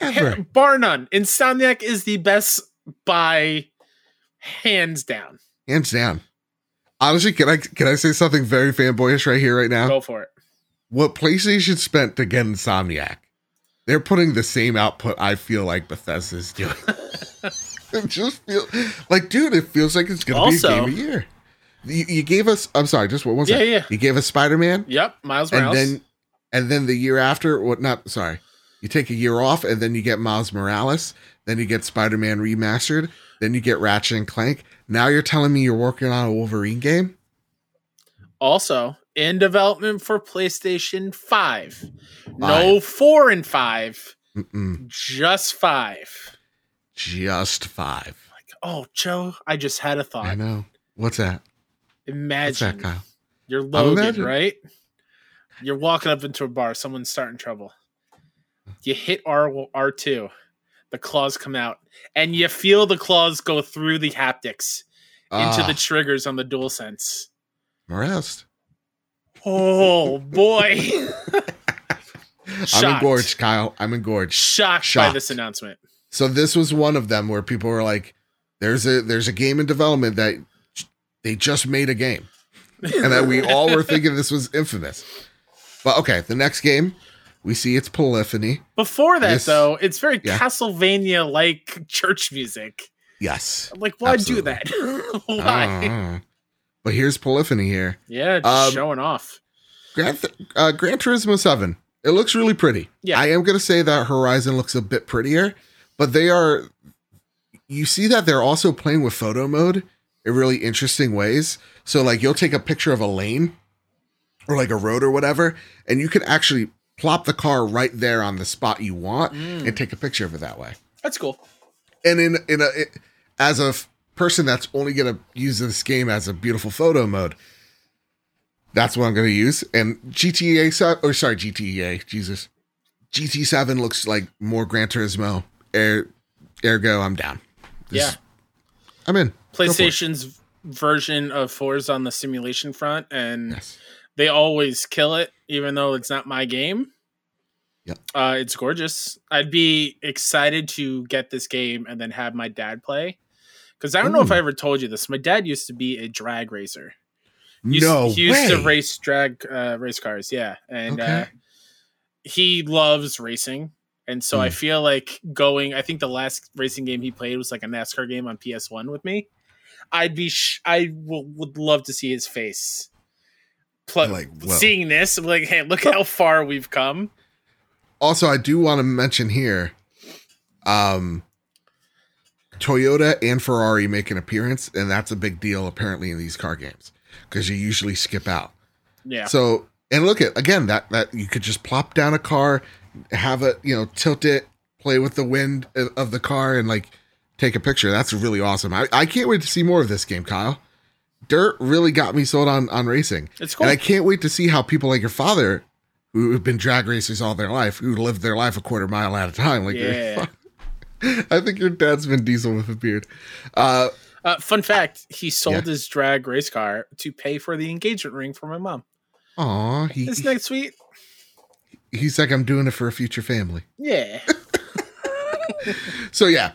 Ever. 0.00 0.42
bar 0.52 0.78
none. 0.78 1.06
Insomniac 1.12 1.82
is 1.82 2.04
the 2.04 2.16
best 2.16 2.62
by 3.04 3.66
hands 4.38 5.04
down. 5.04 5.38
Hands 5.66 5.90
down. 5.90 6.22
Honestly, 7.00 7.32
can 7.32 7.48
I 7.48 7.56
can 7.58 7.86
I 7.86 7.94
say 7.94 8.12
something 8.12 8.44
very 8.44 8.72
fanboyish 8.72 9.26
right 9.26 9.40
here, 9.40 9.56
right 9.58 9.70
now? 9.70 9.88
Go 9.88 10.00
for 10.00 10.22
it. 10.22 10.28
What 10.90 11.14
PlayStation 11.14 11.76
spent 11.76 12.16
to 12.16 12.24
get 12.24 12.46
Insomniac, 12.46 13.16
they're 13.86 14.00
putting 14.00 14.34
the 14.34 14.42
same 14.42 14.76
output 14.76 15.14
I 15.20 15.34
feel 15.36 15.64
like 15.64 15.86
Bethesda's 15.88 16.52
doing. 16.52 16.72
it 17.92 18.06
just 18.06 18.42
feel 18.46 18.62
like, 19.10 19.28
dude, 19.28 19.54
it 19.54 19.68
feels 19.68 19.94
like 19.94 20.10
it's 20.10 20.24
gonna 20.24 20.40
Also- 20.40 20.68
be 20.68 20.74
a 20.74 20.80
game 20.80 20.88
a 20.88 20.96
year. 21.10 21.26
You, 21.84 22.04
you 22.08 22.22
gave 22.24 22.48
us. 22.48 22.68
I'm 22.74 22.86
sorry, 22.86 23.06
just 23.08 23.24
one 23.24 23.36
one 23.36 23.46
Yeah, 23.46 23.56
second. 23.58 23.72
yeah. 23.72 23.84
You 23.90 23.96
gave 23.98 24.16
us 24.16 24.26
Spider 24.26 24.58
Man, 24.58 24.84
Yep, 24.88 25.16
Miles 25.22 25.52
Morales. 25.52 25.78
and 25.78 25.90
then 25.94 26.00
and 26.52 26.70
then 26.70 26.86
the 26.86 26.94
year 26.94 27.18
after, 27.18 27.60
what? 27.60 27.80
Not 27.80 28.10
sorry. 28.10 28.40
You 28.80 28.88
take 28.88 29.10
a 29.10 29.14
year 29.14 29.40
off, 29.40 29.62
and 29.64 29.80
then 29.80 29.94
you 29.94 30.02
get 30.02 30.18
Miles 30.18 30.52
Morales. 30.52 31.14
Then 31.46 31.58
you 31.58 31.64
get 31.66 31.84
Spider 31.84 32.18
Man 32.18 32.38
remastered. 32.40 33.10
Then 33.40 33.54
you 33.54 33.60
get 33.60 33.78
Ratchet 33.78 34.16
and 34.18 34.26
Clank. 34.26 34.64
Now 34.88 35.08
you're 35.08 35.22
telling 35.22 35.52
me 35.52 35.60
you're 35.60 35.76
working 35.76 36.08
on 36.08 36.28
a 36.28 36.32
Wolverine 36.32 36.80
game? 36.80 37.14
also 38.40 38.96
in 39.16 39.36
development 39.36 40.00
for 40.00 40.20
PlayStation 40.20 41.12
5. 41.12 41.86
No 42.36 42.78
4 42.78 43.30
and 43.30 43.44
5, 43.44 44.16
Mm-mm. 44.36 44.86
just 44.88 45.54
5. 45.54 46.36
Just 46.94 47.66
five. 47.66 48.16
Oh, 48.62 48.86
Joe, 48.94 49.34
I 49.46 49.56
just 49.56 49.80
had 49.80 49.98
a 49.98 50.04
thought. 50.04 50.26
I 50.26 50.34
know. 50.36 50.64
What's 50.94 51.16
that? 51.16 51.42
What's 51.42 52.16
Imagine 52.16 52.76
that, 52.78 52.82
Kyle? 52.82 53.02
you're 53.48 53.62
Logan, 53.62 54.22
right? 54.22 54.54
You're 55.62 55.78
walking 55.78 56.12
up 56.12 56.22
into 56.22 56.44
a 56.44 56.48
bar, 56.48 56.74
someone's 56.74 57.10
starting 57.10 57.38
trouble. 57.38 57.72
You 58.84 58.94
hit 58.94 59.20
R 59.26 59.50
R2, 59.74 60.30
the 60.90 60.98
claws 60.98 61.36
come 61.36 61.54
out, 61.56 61.78
and 62.14 62.34
you 62.34 62.48
feel 62.48 62.86
the 62.86 62.96
claws 62.98 63.40
go 63.40 63.62
through 63.62 63.98
the 63.98 64.10
haptics 64.10 64.84
into 65.30 65.62
Ah, 65.62 65.64
the 65.66 65.74
triggers 65.74 66.26
on 66.26 66.36
the 66.36 66.44
dual 66.44 66.70
sense. 66.70 67.28
Morales. 67.88 68.44
Oh 69.44 70.18
boy. 70.18 70.80
I'm 72.74 72.94
engorged, 72.94 73.38
Kyle. 73.38 73.74
I'm 73.78 73.92
engorged. 73.92 74.32
Shocked, 74.34 74.82
by 74.84 74.86
Shocked. 74.86 75.14
this 75.14 75.30
announcement. 75.30 75.78
So 76.10 76.28
this 76.28 76.56
was 76.56 76.72
one 76.72 76.96
of 76.96 77.08
them 77.08 77.28
where 77.28 77.42
people 77.42 77.68
were 77.70 77.82
like, 77.82 78.14
"There's 78.60 78.86
a 78.86 79.02
there's 79.02 79.28
a 79.28 79.32
game 79.32 79.60
in 79.60 79.66
development 79.66 80.16
that 80.16 80.34
they 81.22 81.36
just 81.36 81.66
made 81.66 81.90
a 81.90 81.94
game," 81.94 82.26
and 82.82 83.12
that 83.12 83.26
we 83.26 83.42
all 83.42 83.68
were 83.74 83.82
thinking 83.82 84.16
this 84.16 84.30
was 84.30 84.52
infamous. 84.54 85.04
But 85.84 85.98
okay, 85.98 86.22
the 86.22 86.34
next 86.34 86.62
game 86.62 86.96
we 87.48 87.54
see 87.54 87.76
it's 87.76 87.88
Polyphony. 87.88 88.60
Before 88.76 89.18
that, 89.18 89.32
This- 89.32 89.46
though, 89.46 89.76
it's 89.80 89.98
very 89.98 90.20
yeah. 90.22 90.38
Castlevania 90.38 91.28
like 91.30 91.82
church 91.88 92.30
music. 92.30 92.82
Yes. 93.20 93.72
I'm 93.74 93.80
like, 93.80 93.94
why 93.98 94.12
Absolutely. 94.12 94.52
do 94.68 94.70
that? 94.92 95.22
why? 95.26 95.88
Ah. 95.90 96.20
But 96.84 96.92
here's 96.94 97.16
Polyphony 97.18 97.68
here. 97.68 97.96
yeah, 98.06 98.40
just 98.40 98.68
Um, 98.68 98.72
showing 98.74 98.98
off. 98.98 99.40
Gran, 99.94 100.16
uh, 100.54 100.72
Gran 100.72 100.98
Turismo 100.98 101.38
7. 101.38 101.76
It 102.04 102.10
looks 102.10 102.34
really 102.34 102.54
pretty. 102.54 102.88
Yeah. 103.02 103.18
I 103.18 103.30
am 103.30 103.42
going 103.42 103.58
to 103.58 103.64
say 103.64 103.80
that 103.82 104.06
Horizon 104.06 104.56
looks 104.56 104.74
a 104.74 104.82
bit 104.82 105.06
prettier, 105.06 105.54
but 105.96 106.12
they 106.12 106.28
are. 106.30 106.64
You 107.66 107.84
see 107.86 108.06
that 108.08 108.24
they're 108.26 108.42
also 108.42 108.70
playing 108.72 109.02
with 109.02 109.12
photo 109.14 109.48
mode 109.48 109.82
in 110.24 110.34
really 110.34 110.58
interesting 110.58 111.14
ways. 111.14 111.58
So, 111.84 112.02
like, 112.02 112.22
you'll 112.22 112.34
take 112.34 112.52
a 112.52 112.60
picture 112.60 112.92
of 112.92 113.00
a 113.00 113.06
lane 113.06 113.56
or 114.46 114.56
like 114.56 114.70
a 114.70 114.76
road 114.76 115.02
or 115.02 115.10
whatever, 115.10 115.56
and 115.86 115.98
you 116.00 116.08
can 116.08 116.22
actually 116.22 116.68
plop 116.98 117.24
the 117.24 117.32
car 117.32 117.64
right 117.66 117.90
there 117.94 118.22
on 118.22 118.36
the 118.36 118.44
spot 118.44 118.80
you 118.82 118.94
want 118.94 119.32
Mm. 119.32 119.66
and 119.66 119.76
take 119.76 119.92
a 119.92 119.96
picture 119.96 120.24
of 120.26 120.34
it 120.34 120.38
that 120.40 120.58
way. 120.58 120.74
That's 121.02 121.16
cool. 121.18 121.38
And 122.04 122.20
in 122.20 122.36
in 122.48 122.60
a 122.60 122.66
it, 122.76 122.88
as 123.38 123.58
a 123.60 123.68
f- 123.68 123.88
person 124.16 124.44
that's 124.46 124.68
only 124.74 124.92
going 124.92 125.14
to 125.14 125.20
use 125.34 125.58
this 125.60 125.82
game 125.82 126.08
as 126.08 126.26
a 126.28 126.34
beautiful 126.34 126.70
photo 126.70 127.06
mode, 127.06 127.34
that's 128.74 128.96
what 128.96 129.06
I'm 129.06 129.14
going 129.14 129.26
to 129.28 129.32
use. 129.32 129.64
And 129.72 129.98
GTA 130.10 131.02
or 131.02 131.12
sorry 131.12 131.36
GTA 131.36 132.04
Jesus, 132.06 132.48
GT 133.12 133.46
seven 133.46 133.80
looks 133.80 134.06
like 134.06 134.28
more 134.40 134.66
Gran 134.66 134.88
Turismo. 134.88 135.44
Er, 135.74 136.08
ergo, 136.64 137.00
I'm 137.00 137.14
down. 137.16 137.40
This- 137.90 138.02
Yeah. 138.02 138.14
I'm 139.06 139.16
in. 139.16 139.28
Go 139.28 139.34
for 139.56 139.62
it. 139.64 139.68
PlayStation's 139.70 140.38
version 140.64 141.30
of 141.32 141.50
Forza 141.50 141.92
on 141.94 142.04
the 142.04 142.12
simulation 142.12 142.72
front, 142.72 143.06
and 143.10 143.52
Yes. 143.52 143.78
they 144.16 144.28
always 144.28 144.84
kill 144.86 145.14
it, 145.14 145.32
even 145.48 145.74
though 145.74 145.94
it's 145.94 146.10
not 146.10 146.26
my 146.26 146.44
game. 146.44 146.92
Yep. 147.86 147.98
Uh, 148.14 148.36
it's 148.38 148.54
gorgeous. 148.54 149.18
I'd 149.30 149.50
be 149.50 149.96
excited 150.02 150.68
to 150.70 151.06
get 151.06 151.30
this 151.30 151.46
game 151.46 151.86
and 151.88 151.98
then 152.00 152.10
have 152.10 152.34
my 152.34 152.48
dad 152.48 152.82
play. 152.82 153.16
Because 153.78 153.94
I 153.94 154.02
don't 154.02 154.12
know 154.12 154.20
if 154.22 154.32
I 154.32 154.38
ever 154.38 154.52
told 154.52 154.82
you 154.82 154.88
this. 154.88 155.08
My 155.08 155.16
dad 155.18 155.46
used 155.46 155.66
to 155.68 155.72
be 155.72 155.98
a 155.98 156.08
drag 156.08 156.50
racer. 156.52 156.92
Used- 157.64 157.86
no 157.86 158.10
he 158.10 158.22
used 158.26 158.40
way. 158.40 158.48
to 158.56 158.62
race 158.62 158.98
drag 158.98 159.44
uh, 159.50 159.76
race 159.80 160.00
cars, 160.00 160.30
yeah, 160.32 160.56
and 160.68 161.00
uh, 161.00 161.24
he 162.24 162.62
loves 162.62 163.18
racing. 163.20 163.72
And 164.06 164.22
so 164.24 164.40
I 164.40 164.48
Hmm. 164.48 164.54
feel 164.54 164.82
like 164.82 165.20
going. 165.32 165.74
I 165.74 165.82
think 165.82 166.00
the 166.00 166.08
last 166.08 166.50
racing 166.56 166.84
game 166.86 167.02
he 167.02 167.10
played 167.10 167.36
was 167.36 167.50
like 167.52 167.62
a 167.62 167.66
NASCAR 167.66 168.08
game 168.08 168.26
on 168.26 168.36
PS 168.38 168.70
One 168.70 168.90
with 168.90 169.04
me. 169.04 169.28
I'd 169.92 170.14
be. 170.14 170.28
Sh- 170.28 170.60
I 170.64 170.90
would 170.94 171.58
love 171.58 171.82
to 171.84 171.92
see 171.92 172.10
his 172.10 172.26
face. 172.26 172.90
Pl- 173.88 174.08
Like, 174.08 174.28
whoa. 174.42 174.54
seeing 174.56 174.88
this, 174.88 175.18
I'm 175.18 175.24
like, 175.24 175.44
hey, 175.44 175.62
look 175.62 175.82
how 175.84 176.04
far 176.04 176.44
we've 176.44 176.70
come. 176.70 177.10
Also, 178.00 178.28
I 178.28 178.36
do 178.36 178.58
want 178.60 178.78
to 178.78 178.82
mention 178.84 179.28
here, 179.30 179.72
um, 180.66 181.22
Toyota 182.60 183.16
and 183.22 183.42
Ferrari 183.42 183.86
make 183.86 184.10
an 184.10 184.16
appearance, 184.18 184.70
and 184.74 184.90
that's 184.90 185.10
a 185.10 185.16
big 185.16 185.40
deal 185.40 185.66
apparently 185.66 186.10
in 186.10 186.18
these 186.18 186.36
car 186.36 186.56
games 186.56 186.92
because 187.28 187.48
you 187.48 187.56
usually 187.56 187.94
skip 187.94 188.26
out. 188.26 188.52
Yeah, 189.04 189.26
So, 189.26 189.66
and 189.90 190.04
look 190.04 190.20
at 190.20 190.36
again 190.36 190.66
that 190.66 190.90
that 190.90 191.14
you 191.14 191.26
could 191.26 191.42
just 191.42 191.62
plop 191.62 191.94
down 191.94 192.14
a 192.14 192.18
car, 192.18 192.62
have 193.12 193.42
it, 193.42 193.58
you 193.62 193.74
know, 193.74 193.86
tilt 193.94 194.24
it, 194.24 194.46
play 194.80 194.98
with 194.98 195.14
the 195.14 195.24
wind 195.24 195.66
of- 195.74 195.90
of 195.96 196.10
the 196.10 196.20
car, 196.20 196.58
and 196.58 196.68
like 196.68 196.88
take 197.38 197.54
a 197.54 197.60
picture. 197.60 197.90
That's 197.90 198.12
really 198.12 198.40
awesome. 198.40 198.74
I, 198.74 198.86
I 198.92 199.06
can't 199.06 199.28
wait 199.28 199.40
to 199.42 199.46
see 199.48 199.62
more 199.62 199.80
of 199.80 199.88
this 199.88 200.04
game, 200.04 200.24
Kyle. 200.24 200.60
Dirt 201.26 201.56
really 201.58 201.90
got 201.92 202.14
me 202.14 202.24
sold 202.24 202.48
on 202.48 202.68
on 202.70 202.86
racing, 202.86 203.28
it's 203.40 203.54
cool. 203.54 203.64
and 203.66 203.70
I 203.72 203.76
can't 203.76 204.04
wait 204.04 204.20
to 204.22 204.28
see 204.28 204.48
how 204.48 204.62
people 204.62 204.88
like 204.88 205.00
your 205.00 205.10
father, 205.10 205.64
who 206.14 206.30
have 206.32 206.44
been 206.44 206.56
drag 206.56 206.86
racers 206.86 207.20
all 207.20 207.34
their 207.34 207.50
life, 207.50 207.78
who 207.78 207.94
lived 207.96 208.22
their 208.22 208.36
life 208.36 208.56
a 208.56 208.60
quarter 208.62 208.86
mile 208.88 209.16
at 209.16 209.28
a 209.28 209.32
time, 209.32 209.64
like 209.64 209.76
Yeah. 209.76 210.26
I 211.30 211.40
think 211.40 211.58
your 211.58 211.70
dad's 211.70 212.06
been 212.06 212.24
Diesel 212.24 212.54
with 212.54 212.68
a 212.68 212.74
beard. 212.76 213.06
Uh, 213.54 213.88
Uh, 214.24 214.36
fun 214.40 214.62
fact: 214.62 215.06
He 215.10 215.30
sold 215.30 215.54
Yeah. 215.66 215.70
his 215.72 215.86
drag 215.86 216.26
race 216.26 216.50
car 216.50 216.86
to 216.98 217.12
pay 217.12 217.38
for 217.38 217.56
the 217.56 217.70
engagement 217.70 218.14
ring 218.14 218.32
for 218.32 218.46
my 218.46 218.58
mom. 218.58 218.84
Aw, 219.36 219.86
he, 219.86 220.08
Isn't 220.08 220.24
that 220.24 220.42
sweet? 220.42 220.74
he's 221.92 222.18
like, 222.18 222.30
I'm 222.32 222.44
doing 222.44 222.66
it 222.66 222.72
for 222.72 222.86
a 222.88 222.92
future 222.92 223.22
family. 223.22 223.62
Yeah. 223.78 224.20
So 226.12 226.26
yeah, 226.26 226.52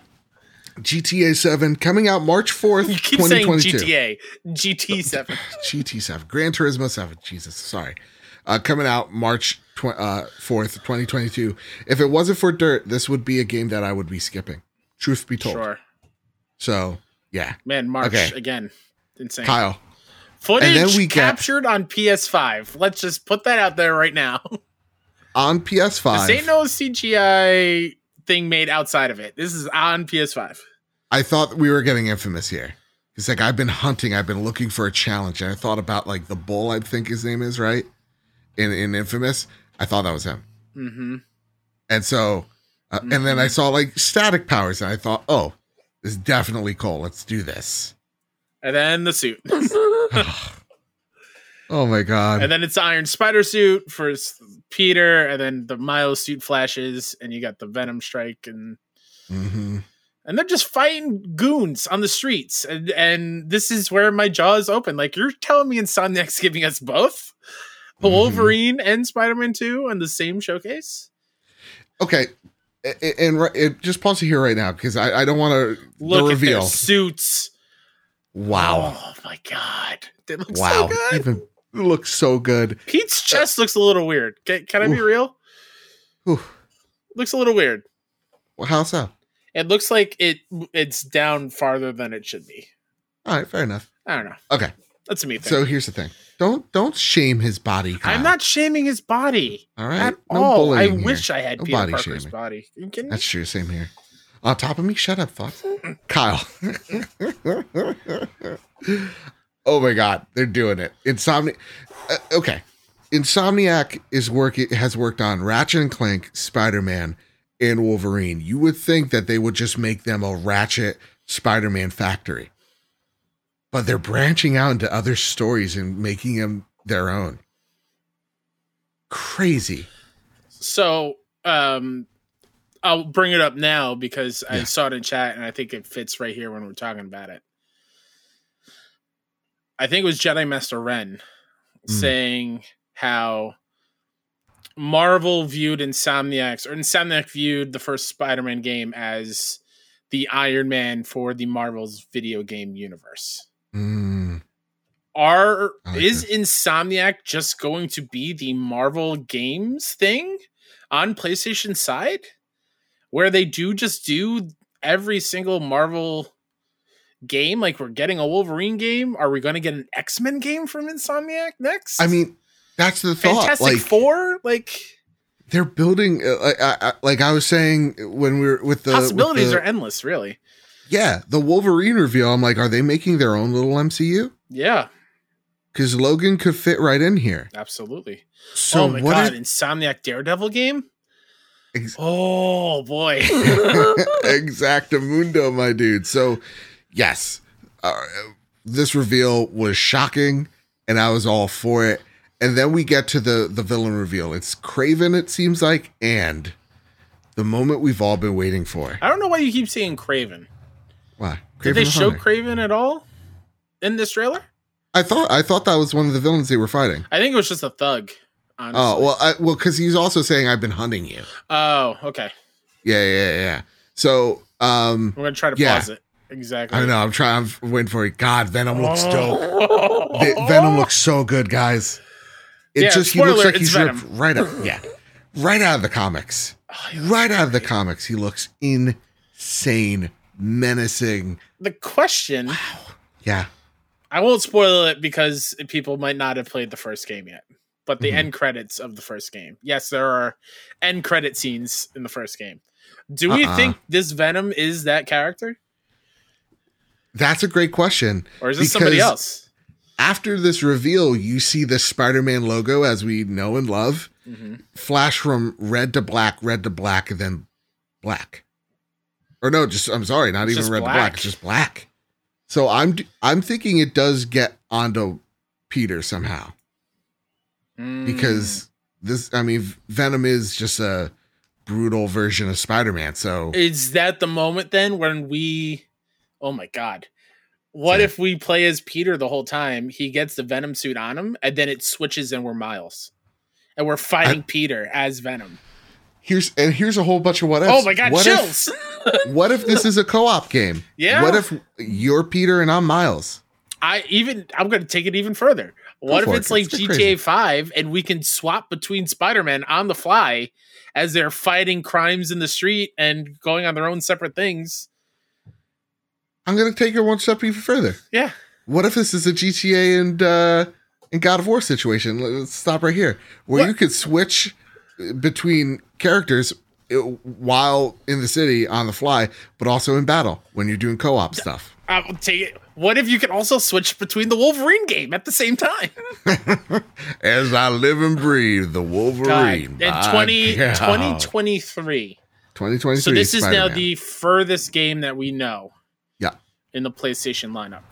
GTA 0.80 1.36
7 1.36 1.76
coming 1.76 2.08
out 2.08 2.24
March 2.24 2.52
4th, 2.52 2.88
You 2.90 2.96
keep 2.96 3.22
saying 3.22 3.46
2022. 3.46 3.78
GTA, 3.78 4.18
GT 4.48 5.04
Seven. 5.04 5.38
GT 5.66 6.02
7, 6.02 6.28
Gran 6.28 6.52
Turismo 6.52 6.90
7. 6.90 7.18
Jesus, 7.24 7.56
sorry. 7.56 7.96
Uh, 8.46 8.60
coming 8.60 8.88
out 8.88 9.12
March 9.14 9.62
tw- 9.76 9.86
uh, 9.98 10.26
4th, 10.40 10.74
2022. 10.82 11.56
If 11.88 12.00
it 12.00 12.08
wasn't 12.08 12.38
for 12.40 12.52
Dirt, 12.52 12.88
this 12.88 13.08
would 13.08 13.24
be 13.24 13.40
a 13.40 13.44
game 13.44 13.70
that 13.70 13.84
I 13.84 13.94
would 13.94 14.08
be 14.10 14.20
skipping. 14.20 14.62
Truth 15.00 15.28
be 15.28 15.38
told. 15.38 15.56
Sure, 15.56 15.80
So 16.58 16.98
yeah, 17.32 17.56
man. 17.66 17.90
March 17.90 18.08
Okay. 18.08 18.32
again. 18.36 18.70
Insane. 19.18 19.46
Kyle. 19.46 19.80
Footage 20.40 20.98
we 20.98 21.08
captured 21.08 21.66
on 21.66 21.86
PS5. 21.86 22.78
Let's 22.78 23.00
just 23.00 23.26
put 23.26 23.44
that 23.46 23.60
out 23.60 23.78
there 23.78 23.94
right 23.96 24.14
now. 24.14 24.42
On 25.36 25.60
PS5, 25.62 26.28
This 26.28 26.38
ain't 26.38 26.46
no 26.46 26.62
CGI 26.64 27.96
thing 28.26 28.50
made 28.50 28.70
outside 28.70 29.12
of 29.12 29.20
it. 29.20 29.36
This 29.36 29.54
is 29.54 29.68
on 29.68 30.06
PS5. 30.06 30.60
I 31.12 31.22
thought 31.22 31.56
we 31.56 31.70
were 31.70 31.82
getting 31.82 32.08
infamous 32.08 32.50
here. 32.50 32.76
It's 33.16 33.28
like 33.30 33.42
I've 33.42 33.56
been 33.56 33.68
hunting, 33.68 34.14
I've 34.16 34.26
been 34.26 34.44
looking 34.44 34.70
for 34.70 34.88
a 34.88 34.92
challenge, 34.92 35.42
and 35.42 35.52
I 35.52 35.56
thought 35.56 35.78
about 35.78 36.08
like 36.08 36.28
the 36.28 36.36
bull, 36.36 36.72
I 36.72 36.80
think 36.80 37.08
his 37.08 37.24
name 37.24 37.42
is, 37.42 37.60
right? 37.60 37.86
In 38.58 38.72
in 38.72 38.96
Infamous. 38.96 39.48
I 39.80 39.86
thought 39.86 40.04
that 40.04 40.12
was 40.14 40.24
him. 40.24 40.44
Mm-hmm. 40.76 41.16
And 41.90 42.06
so, 42.06 42.46
uh, 42.92 43.00
and 43.02 43.26
then 43.26 43.38
I 43.38 43.48
saw 43.48 43.70
like 43.70 43.98
static 43.98 44.48
powers, 44.48 44.82
and 44.82 44.92
I 44.92 44.96
thought, 44.96 45.24
oh, 45.28 45.54
this 46.02 46.14
is 46.14 46.18
definitely 46.18 46.74
Cole. 46.74 47.02
Let's 47.02 47.24
do 47.24 47.44
this. 47.44 47.94
And 48.64 48.76
then 48.76 49.04
the 49.04 49.14
suit. 49.14 49.42
Oh 51.70 51.88
my 51.88 52.04
god! 52.04 52.44
and 52.44 52.52
then 52.52 52.62
it's 52.62 52.78
Iron 52.78 53.08
Spider 53.08 53.42
suit 53.42 53.90
for 53.90 54.14
Peter, 54.74 55.28
and 55.28 55.40
then 55.40 55.68
the 55.68 55.78
Miles 55.78 56.24
suit 56.26 56.42
flashes, 56.44 57.16
and 57.22 57.32
you 57.34 57.40
got 57.42 57.60
the 57.60 57.68
Venom 57.68 58.02
strike, 58.02 58.48
and 58.48 58.78
hmm 59.28 59.80
and 60.26 60.38
they're 60.38 60.46
just 60.46 60.68
fighting 60.68 61.22
goons 61.36 61.86
on 61.88 62.00
the 62.02 62.08
streets, 62.08 62.64
and 62.66 62.90
and 62.92 63.50
this 63.50 63.70
is 63.72 63.92
where 63.92 64.12
my 64.12 64.30
jaw 64.30 64.56
is 64.56 64.70
open. 64.70 64.96
Like 64.98 65.16
you're 65.18 65.32
telling 65.32 65.70
me 65.70 65.78
Insomniac's 65.78 66.40
giving 66.42 66.64
us 66.64 66.80
both 66.80 67.34
Mhm. 68.02 68.10
Wolverine 68.10 68.80
and 68.80 69.06
Spider 69.06 69.36
Man 69.36 69.54
Two 69.54 69.90
on 69.90 70.00
the 70.00 70.08
same 70.08 70.40
showcase. 70.40 71.10
Okay, 72.02 72.28
A- 72.86 72.96
a- 73.06 73.28
and, 73.28 73.40
ri- 73.40 73.76
just 73.82 74.02
pause 74.02 74.22
it 74.22 74.26
here 74.28 74.42
right 74.42 74.58
now 74.58 74.72
because 74.72 74.98
I, 74.98 75.22
I 75.22 75.26
don't 75.26 75.38
want 75.38 75.52
to 75.78 75.84
Look 76.00 76.28
the 76.28 76.34
at 76.34 76.40
their 76.40 76.56
reveal. 76.56 76.62
suits. 76.64 77.52
Wow! 78.34 78.96
Oh 78.98 79.14
my 79.24 79.40
god, 79.50 80.00
they 80.26 80.36
look 80.38 80.58
wow! 80.58 80.88
so 80.90 80.96
good. 80.96 81.20
Even 81.20 81.48
looks 81.74 82.12
so 82.14 82.40
good. 82.40 82.80
Pete's 82.86 83.20
uh, 83.22 83.26
chest 83.26 83.58
looks 83.58 83.76
a 83.76 83.80
little 83.80 84.06
weird. 84.08 84.36
Can, 84.46 84.66
can 84.66 84.82
I 84.82 84.88
be 84.88 85.00
real? 85.02 85.36
Whew. 86.26 86.40
Looks 87.16 87.34
a 87.34 87.38
little 87.38 87.54
weird. 87.56 87.84
Well, 88.58 88.68
how 88.68 88.84
so? 88.84 89.10
It 89.54 89.68
looks 89.68 89.92
like 89.92 90.16
it 90.20 90.38
it's 90.74 91.04
down 91.04 91.50
farther 91.50 91.92
than 91.92 92.14
it 92.14 92.26
should 92.26 92.48
be. 92.48 92.68
All 93.26 93.38
right, 93.38 93.48
fair 93.48 93.64
enough. 93.64 93.90
I 94.06 94.16
don't 94.16 94.26
know. 94.26 94.36
Okay, 94.52 94.72
That's 95.08 95.24
a 95.24 95.28
me 95.28 95.38
thing. 95.38 95.50
so 95.50 95.64
here's 95.66 95.86
the 95.86 95.92
thing: 95.92 96.10
don't 96.40 96.70
don't 96.72 96.96
shame 96.96 97.40
his 97.40 97.60
body. 97.60 97.96
Kyle. 97.98 98.16
I'm 98.16 98.24
not 98.24 98.42
shaming 98.42 98.86
his 98.86 99.00
body 99.00 99.70
All 99.78 99.88
right, 99.88 100.00
at 100.02 100.16
no 100.32 100.44
all. 100.44 100.74
I 100.74 100.88
here. 100.90 101.06
wish 101.06 101.30
I 101.30 101.40
had 101.42 101.60
No 101.60 101.66
Peter 101.66 101.78
body 101.78 101.92
Parker's 101.94 102.24
shaming. 102.24 102.30
body. 102.32 102.66
That's 103.10 103.24
true. 103.24 103.46
Same 103.46 103.70
here. 103.70 103.90
On 104.42 104.56
top 104.58 104.78
of 104.80 104.86
me, 104.86 104.94
shut 104.96 105.20
up, 105.20 105.30
thoughts. 105.30 105.64
Kyle. 106.08 106.46
oh 109.66 109.80
my 109.80 109.94
god, 109.94 110.26
they're 110.34 110.46
doing 110.46 110.80
it. 110.80 110.94
Insomni. 111.06 111.54
Uh, 112.10 112.18
okay, 112.32 112.62
Insomniac 113.12 114.02
is 114.12 114.32
working 114.32 114.70
has 114.72 114.98
worked 114.98 115.22
on 115.22 115.44
Ratchet 115.44 115.82
and 115.82 115.92
Clank, 115.92 116.36
Spider 116.36 116.82
Man, 116.82 117.16
and 117.60 117.84
Wolverine. 117.84 118.42
You 118.42 118.58
would 118.60 118.76
think 118.76 119.12
that 119.12 119.28
they 119.28 119.38
would 119.38 119.54
just 119.54 119.78
make 119.78 120.04
them 120.04 120.24
a 120.24 120.36
Ratchet 120.36 120.98
Spider 121.28 121.70
Man 121.70 121.92
factory, 121.92 122.50
but 123.72 123.86
they're 123.86 123.98
branching 123.98 124.58
out 124.58 124.72
into 124.72 124.92
other 124.92 125.16
stories 125.16 125.78
and 125.78 126.00
making 126.00 126.38
them 126.38 126.66
their 126.86 127.10
own. 127.10 127.40
Crazy. 129.10 129.86
So, 130.50 131.16
um, 131.46 132.08
I'll 132.82 133.06
bring 133.06 133.32
it 133.32 133.42
up 133.42 133.56
now 133.56 133.96
because 133.96 134.44
I 134.50 134.64
saw 134.64 134.88
it 134.88 134.94
in 134.94 135.04
chat 135.04 135.36
and 135.36 135.46
I 135.46 135.52
think 135.52 135.74
it 135.74 135.86
fits 135.86 136.20
right 136.20 136.36
here 136.36 136.52
when 136.52 136.66
we're 136.66 136.74
talking 136.74 137.02
about 137.02 137.30
it. 137.30 137.42
I 139.80 139.88
think 139.88 140.04
it 140.04 140.06
was 140.06 140.20
Jedi 140.20 140.48
Master 140.48 140.82
Ren 140.82 141.20
Mm. 141.88 142.00
saying 142.00 142.64
how 142.94 143.56
Marvel 144.78 145.44
viewed 145.46 145.80
Insomniacs 145.82 146.66
or 146.66 146.74
Insomniac 146.76 147.30
viewed 147.30 147.74
the 147.74 147.80
first 147.80 148.08
Spider-Man 148.08 148.62
game 148.62 148.94
as 148.96 149.60
the 150.12 150.28
Iron 150.30 150.70
Man 150.70 151.04
for 151.04 151.34
the 151.34 151.46
Marvel's 151.46 152.08
video 152.14 152.42
game 152.44 152.76
universe. 152.76 153.48
Mm, 153.76 154.44
Are 155.16 155.72
like 155.86 156.02
is 156.02 156.24
Insomniac 156.26 157.24
just 157.26 157.60
going 157.60 157.88
to 157.90 158.02
be 158.02 158.32
the 158.34 158.54
Marvel 158.54 159.16
games 159.18 159.94
thing 159.94 160.38
on 160.90 161.16
PlayStation 161.16 161.76
side? 161.76 162.22
Where 163.10 163.30
they 163.30 163.46
do 163.46 163.74
just 163.74 164.06
do 164.06 164.50
every 164.82 165.20
single 165.20 165.60
Marvel 165.60 166.34
game? 167.28 167.60
Like 167.60 167.80
we're 167.80 167.90
getting 167.90 168.20
a 168.20 168.28
Wolverine 168.28 168.78
game. 168.78 169.16
Are 169.18 169.30
we 169.30 169.40
gonna 169.40 169.60
get 169.60 169.74
an 169.74 169.88
X-Men 169.96 170.40
game 170.40 170.68
from 170.68 170.88
Insomniac 170.88 171.52
next? 171.60 172.02
I 172.02 172.08
mean, 172.08 172.38
that's 172.78 173.02
the 173.02 173.16
thought. 173.16 173.42
Fantastic 173.42 173.68
like 173.68 173.78
Four? 173.78 174.40
Like 174.44 174.80
they're 175.50 175.66
building 175.66 176.22
uh, 176.26 176.38
like 176.42 176.62
I, 176.62 176.78
I, 176.82 176.94
like 177.02 177.22
I 177.22 177.32
was 177.32 177.46
saying 177.46 177.96
when 178.00 178.40
we 178.40 178.48
were 178.48 178.60
with 178.64 178.84
the 178.84 178.92
with 178.92 179.00
possibilities 179.02 179.52
the- 179.52 179.58
are 179.58 179.62
endless, 179.62 180.04
really. 180.04 180.40
yeah 180.90 181.22
the 181.28 181.40
Wolverine 181.40 181.96
reveal. 181.96 182.34
I'm 182.34 182.42
like, 182.42 182.58
are 182.58 182.70
they 182.70 182.82
making 182.82 183.18
their 183.20 183.36
own 183.36 183.52
little 183.54 183.72
MCU? 183.76 184.32
Yeah, 184.50 184.88
Because 185.72 185.96
Logan 186.00 186.38
could 186.38 186.56
fit 186.56 186.80
right 186.80 187.02
in 187.02 187.18
here. 187.18 187.50
absolutely. 187.56 188.24
So 188.56 188.84
oh 188.84 188.88
my 188.90 189.02
what? 189.02 189.12
god, 189.14 189.34
Is, 189.34 189.40
Insomniac 189.42 190.04
Daredevil 190.04 190.50
game? 190.50 190.84
Ex- 191.76 191.96
Oh 191.98 192.84
boy. 192.84 193.22
Exactamundo, 194.24 195.54
my 195.54 195.74
dude. 195.74 196.06
So 196.08 196.40
yes, 196.94 197.42
uh, 197.84 198.02
this 198.66 198.96
reveal 198.96 199.48
was 199.48 199.76
shocking, 199.78 200.48
and 200.88 201.00
I 201.00 201.10
was 201.10 201.26
all 201.26 201.48
for 201.48 201.86
it. 201.86 202.02
And 202.42 202.58
then 202.58 202.72
we 202.74 202.84
get 202.84 203.08
to 203.10 203.20
the 203.20 203.48
the 203.50 203.64
villain 203.64 203.94
reveal. 203.94 204.34
It's 204.34 204.54
Kraven. 204.56 205.18
It 205.18 205.30
seems 205.30 205.62
like, 205.62 205.92
and 206.02 206.54
the 207.36 207.44
moment 207.44 207.80
we've 207.80 208.02
all 208.02 208.18
been 208.18 208.36
waiting 208.36 208.66
for. 208.66 208.98
I 209.02 209.08
don't 209.10 209.20
know 209.20 209.28
why 209.28 209.38
you 209.38 209.52
keep 209.52 209.70
saying 209.70 209.96
Kraven. 209.98 210.48
Why? 211.18 211.40
Did 211.62 211.76
they 211.76 211.86
show 211.86 212.12
Kraven 212.12 212.62
at 212.62 212.72
all 212.72 213.08
in 213.82 213.96
this 213.96 214.12
trailer? 214.12 214.42
I 214.94 215.04
thought 215.04 215.32
I 215.32 215.42
thought 215.42 215.66
that 215.66 215.76
was 215.76 215.94
one 215.94 216.08
of 216.08 216.14
the 216.14 216.20
villains 216.20 216.50
they 216.50 216.58
were 216.58 216.68
fighting. 216.68 217.06
I 217.12 217.18
think 217.20 217.34
it 217.34 217.36
was 217.36 217.50
just 217.50 217.64
a 217.64 217.70
thug. 217.70 218.12
Honestly. 218.60 218.82
Oh 218.82 219.00
well, 219.00 219.18
I, 219.20 219.34
well, 219.40 219.56
because 219.56 219.78
he's 219.78 219.96
also 219.96 220.22
saying 220.22 220.48
I've 220.48 220.62
been 220.62 220.72
hunting 220.72 221.06
you. 221.06 221.24
Oh, 221.50 221.98
okay. 222.04 222.30
Yeah, 222.84 223.04
yeah, 223.04 223.32
yeah. 223.36 223.62
So, 223.96 224.44
um, 224.60 225.14
I'm 225.18 225.24
gonna 225.24 225.32
try 225.32 225.50
to 225.50 225.56
Yeah. 225.60 225.80
pause 225.80 225.90
it. 225.90 226.03
Exactly. 226.34 226.76
I 226.76 226.82
don't 226.82 226.90
know. 226.90 226.98
I'm 226.98 227.12
trying. 227.12 227.48
I'm 227.62 227.72
waiting 227.72 227.90
for 227.90 228.06
it. 228.06 228.18
God, 228.18 228.50
Venom 228.50 228.82
looks 228.82 229.04
dope. 229.04 229.40
Oh. 229.42 230.20
Ve- 230.24 230.34
Venom 230.48 230.78
looks 230.78 230.96
so 230.98 231.24
good, 231.24 231.50
guys. 231.50 232.02
It 232.74 232.84
Yeah, 232.84 232.90
just 232.90 233.14
he 233.14 233.24
looks 233.24 233.46
like 233.46 233.56
he's 233.56 233.76
ripped 233.76 234.04
right 234.10 234.36
out. 234.36 234.50
Yeah, 234.66 234.80
right 235.38 235.62
out 235.62 235.76
of 235.76 235.82
the 235.84 235.90
comics. 235.90 236.56
Oh, 236.72 236.76
he 236.92 236.98
looks 237.00 237.12
Right 237.12 237.32
out 237.32 237.46
of 237.48 237.52
the 237.54 237.62
comics, 237.62 238.06
he 238.06 238.16
looks 238.16 238.50
insane, 239.38 240.10
menacing. 240.40 241.40
The 241.60 241.72
question 241.72 242.50
Yeah, 243.24 243.46
I 244.12 244.22
won't 244.22 244.42
spoil 244.42 244.86
it 244.86 245.02
because 245.02 245.56
people 245.68 245.98
might 245.98 246.18
not 246.18 246.38
have 246.38 246.50
played 246.50 246.72
the 246.72 246.78
first 246.78 247.08
game 247.08 247.28
yet. 247.28 247.44
But 247.86 248.00
the 248.00 248.12
Mhm. 248.12 248.16
end 248.16 248.34
credits 248.34 248.80
of 248.80 248.96
the 248.96 249.02
first 249.02 249.32
game. 249.34 249.58
Yes, 249.62 249.90
there 249.90 250.08
are 250.08 250.38
end 250.82 251.04
credit 251.04 251.36
scenes 251.38 251.90
in 251.96 252.04
the 252.04 252.10
first 252.10 252.40
game. 252.40 252.62
Do 253.14 253.30
we 253.30 253.44
Uh-uh. 253.44 253.56
think 253.58 253.78
this 253.90 254.12
Venom 254.12 254.54
is 254.54 254.86
that 254.86 255.06
character? 255.06 255.60
That's 257.14 257.44
a 257.44 257.48
great 257.48 257.72
question. 257.72 258.26
Or 258.42 258.50
is 258.50 258.58
this 258.58 258.72
somebody 258.72 259.00
else? 259.00 259.50
After 260.00 260.40
this 260.40 260.64
reveal, 260.64 261.16
you 261.16 261.40
see 261.40 261.64
the 261.64 261.80
Spider-Man 261.80 262.48
logo 262.48 262.84
as 262.84 263.06
we 263.06 263.24
know 263.24 263.56
and 263.58 263.70
love. 263.70 264.10
hmm 264.26 264.56
flash 264.76 265.20
from 265.20 265.56
red 265.60 265.94
to 265.94 266.02
black, 266.02 266.38
red 266.42 266.64
to 266.64 266.70
black, 266.70 267.12
and 267.12 267.20
then 267.20 267.46
black. 268.02 268.44
Or 269.42 269.52
no, 269.52 269.68
just 269.68 269.88
I'm 269.90 270.06
sorry, 270.06 270.32
not 270.32 270.48
It's 270.50 270.58
even 270.58 270.72
red 270.72 270.80
to 270.80 270.84
black. 270.86 270.96
black, 270.96 271.14
it's 271.14 271.24
just 271.24 271.42
black. 271.42 271.88
So 272.48 272.68
I'm 272.70 272.96
I'm 273.22 273.42
thinking 273.42 273.78
it 273.80 273.94
does 273.94 274.26
get 274.26 274.58
onto 274.72 275.20
Peter 275.70 276.02
somehow 276.02 276.54
Mm. 277.80 278.06
because 278.06 278.70
this 279.02 279.30
I 279.34 279.42
mean 279.42 279.74
Venom 279.90 280.26
is 280.26 280.56
just 280.56 280.80
a 280.80 281.12
brutal 281.66 282.08
version 282.08 282.48
of 282.50 282.58
Spider-Man. 282.60 283.16
So 283.16 283.52
is 283.54 283.92
that 283.94 284.20
the 284.20 284.28
moment 284.28 284.72
then 284.72 284.98
when 285.00 285.28
we 285.28 285.86
oh 286.44 286.52
my 286.52 286.68
god 286.68 287.08
What 287.72 288.00
if 288.00 288.20
we 288.20 288.36
play 288.36 288.66
as 288.66 288.82
Peter 288.82 289.18
the 289.18 289.28
whole 289.28 289.44
time? 289.44 289.90
He 289.90 290.12
gets 290.12 290.36
the 290.36 290.44
Venom 290.44 290.76
suit 290.76 290.96
on 290.96 291.18
him, 291.18 291.36
and 291.42 291.56
then 291.56 291.70
it 291.70 291.82
switches, 291.82 292.32
and 292.32 292.44
we're 292.44 292.54
Miles, 292.54 293.12
and 293.76 293.88
we're 293.88 293.98
fighting 293.98 294.44
Peter 294.44 294.88
as 294.94 295.20
Venom. 295.20 295.58
Here's 296.22 296.52
and 296.56 296.74
here's 296.74 296.98
a 296.98 297.04
whole 297.04 297.20
bunch 297.20 297.42
of 297.42 297.50
what 297.50 297.64
ifs. 297.64 297.72
Oh 297.74 297.84
my 297.84 297.94
god, 297.96 298.12
what 298.12 298.24
chills! 298.24 298.70
If, 299.06 299.28
what 299.34 299.52
if 299.52 299.66
this 299.66 299.84
is 299.84 299.98
a 299.98 300.04
co-op 300.04 300.50
game? 300.50 300.84
Yeah. 300.96 301.22
What 301.22 301.36
if 301.36 301.54
you're 301.78 302.24
Peter 302.24 302.62
and 302.62 302.72
I'm 302.72 302.86
Miles? 302.86 303.42
I 303.82 304.06
even 304.08 304.46
I'm 304.58 304.70
going 304.70 304.82
to 304.82 304.88
take 304.88 305.06
it 305.06 305.16
even 305.16 305.34
further. 305.34 305.74
What 306.00 306.24
if 306.24 306.30
it. 306.30 306.36
it's 306.36 306.52
like 306.52 306.72
Let's 306.72 306.82
GTA 306.82 306.88
crazy. 306.88 307.16
5 307.16 307.72
and 307.76 307.92
we 307.92 308.02
can 308.02 308.24
swap 308.24 308.70
between 308.70 309.08
Spider-Man 309.08 309.66
on 309.66 309.88
the 309.88 309.96
fly 309.96 310.52
as 310.96 311.12
they're 311.14 311.32
fighting 311.32 311.84
crimes 311.84 312.32
in 312.32 312.40
the 312.40 312.48
street 312.48 312.92
and 312.98 313.38
going 313.42 313.66
on 313.66 313.76
their 313.76 313.88
own 313.88 314.00
separate 314.00 314.36
things? 314.36 314.88
I'm 316.48 316.56
gonna 316.58 316.74
take 316.74 316.96
it 316.96 317.02
one 317.02 317.20
step 317.20 317.44
even 317.44 317.62
further. 317.62 317.96
Yeah. 318.12 318.32
What 318.66 318.86
if 318.86 318.96
this 318.96 319.14
is 319.14 319.26
a 319.28 319.34
GTA 319.34 320.00
and 320.00 320.22
uh 320.22 320.66
and 321.12 321.22
God 321.22 321.40
of 321.40 321.48
War 321.48 321.62
situation? 321.62 322.20
Let's 322.20 322.54
stop 322.54 322.84
right 322.84 322.94
here, 322.96 323.20
where 323.46 323.62
What? 323.64 323.68
you 323.68 323.74
could 323.74 323.92
switch 323.92 324.56
between 325.20 325.80
characters 326.00 326.54
uh, 326.92 326.96
while 326.98 327.96
in 328.08 328.20
the 328.22 328.28
city 328.28 328.68
on 328.68 328.88
the 328.88 328.94
fly, 328.94 329.30
but 329.58 329.68
also 329.68 329.98
in 329.98 330.06
battle 330.06 330.44
when 330.54 330.68
you're 330.68 330.78
doing 330.78 330.98
co-op 330.98 331.36
stuff. 331.36 331.76
I'll 331.88 332.14
take 332.16 332.42
it. 332.42 332.58
What 332.76 332.98
if 332.98 333.08
you 333.10 333.20
can 333.20 333.30
also 333.30 333.58
switch 333.60 334.00
between 334.00 334.30
the 334.30 334.38
Wolverine 334.38 334.86
game 334.88 335.14
at 335.14 335.26
the 335.26 335.32
same 335.32 335.56
time? 335.58 335.90
As 337.22 337.54
I 337.54 337.70
live 337.70 338.02
and 338.02 338.18
breathe, 338.18 338.74
the 338.74 338.82
God. 338.82 338.90
Wolverine. 338.92 339.72
In 339.74 339.92
by 339.92 340.12
20, 340.12 340.56
God. 340.56 340.76
2023. 340.76 342.20
2023. 342.56 343.02
So 343.02 343.12
this 343.12 343.34
is 343.34 343.44
now 343.44 343.50
Spider-Man. 343.68 343.78
the 343.78 343.96
furthest 343.96 344.72
game 344.72 345.02
that 345.02 345.18
we 345.18 345.32
know. 345.32 345.72
In 346.74 346.84
the 346.84 346.92
PlayStation 346.92 347.52
lineup. 347.52 347.84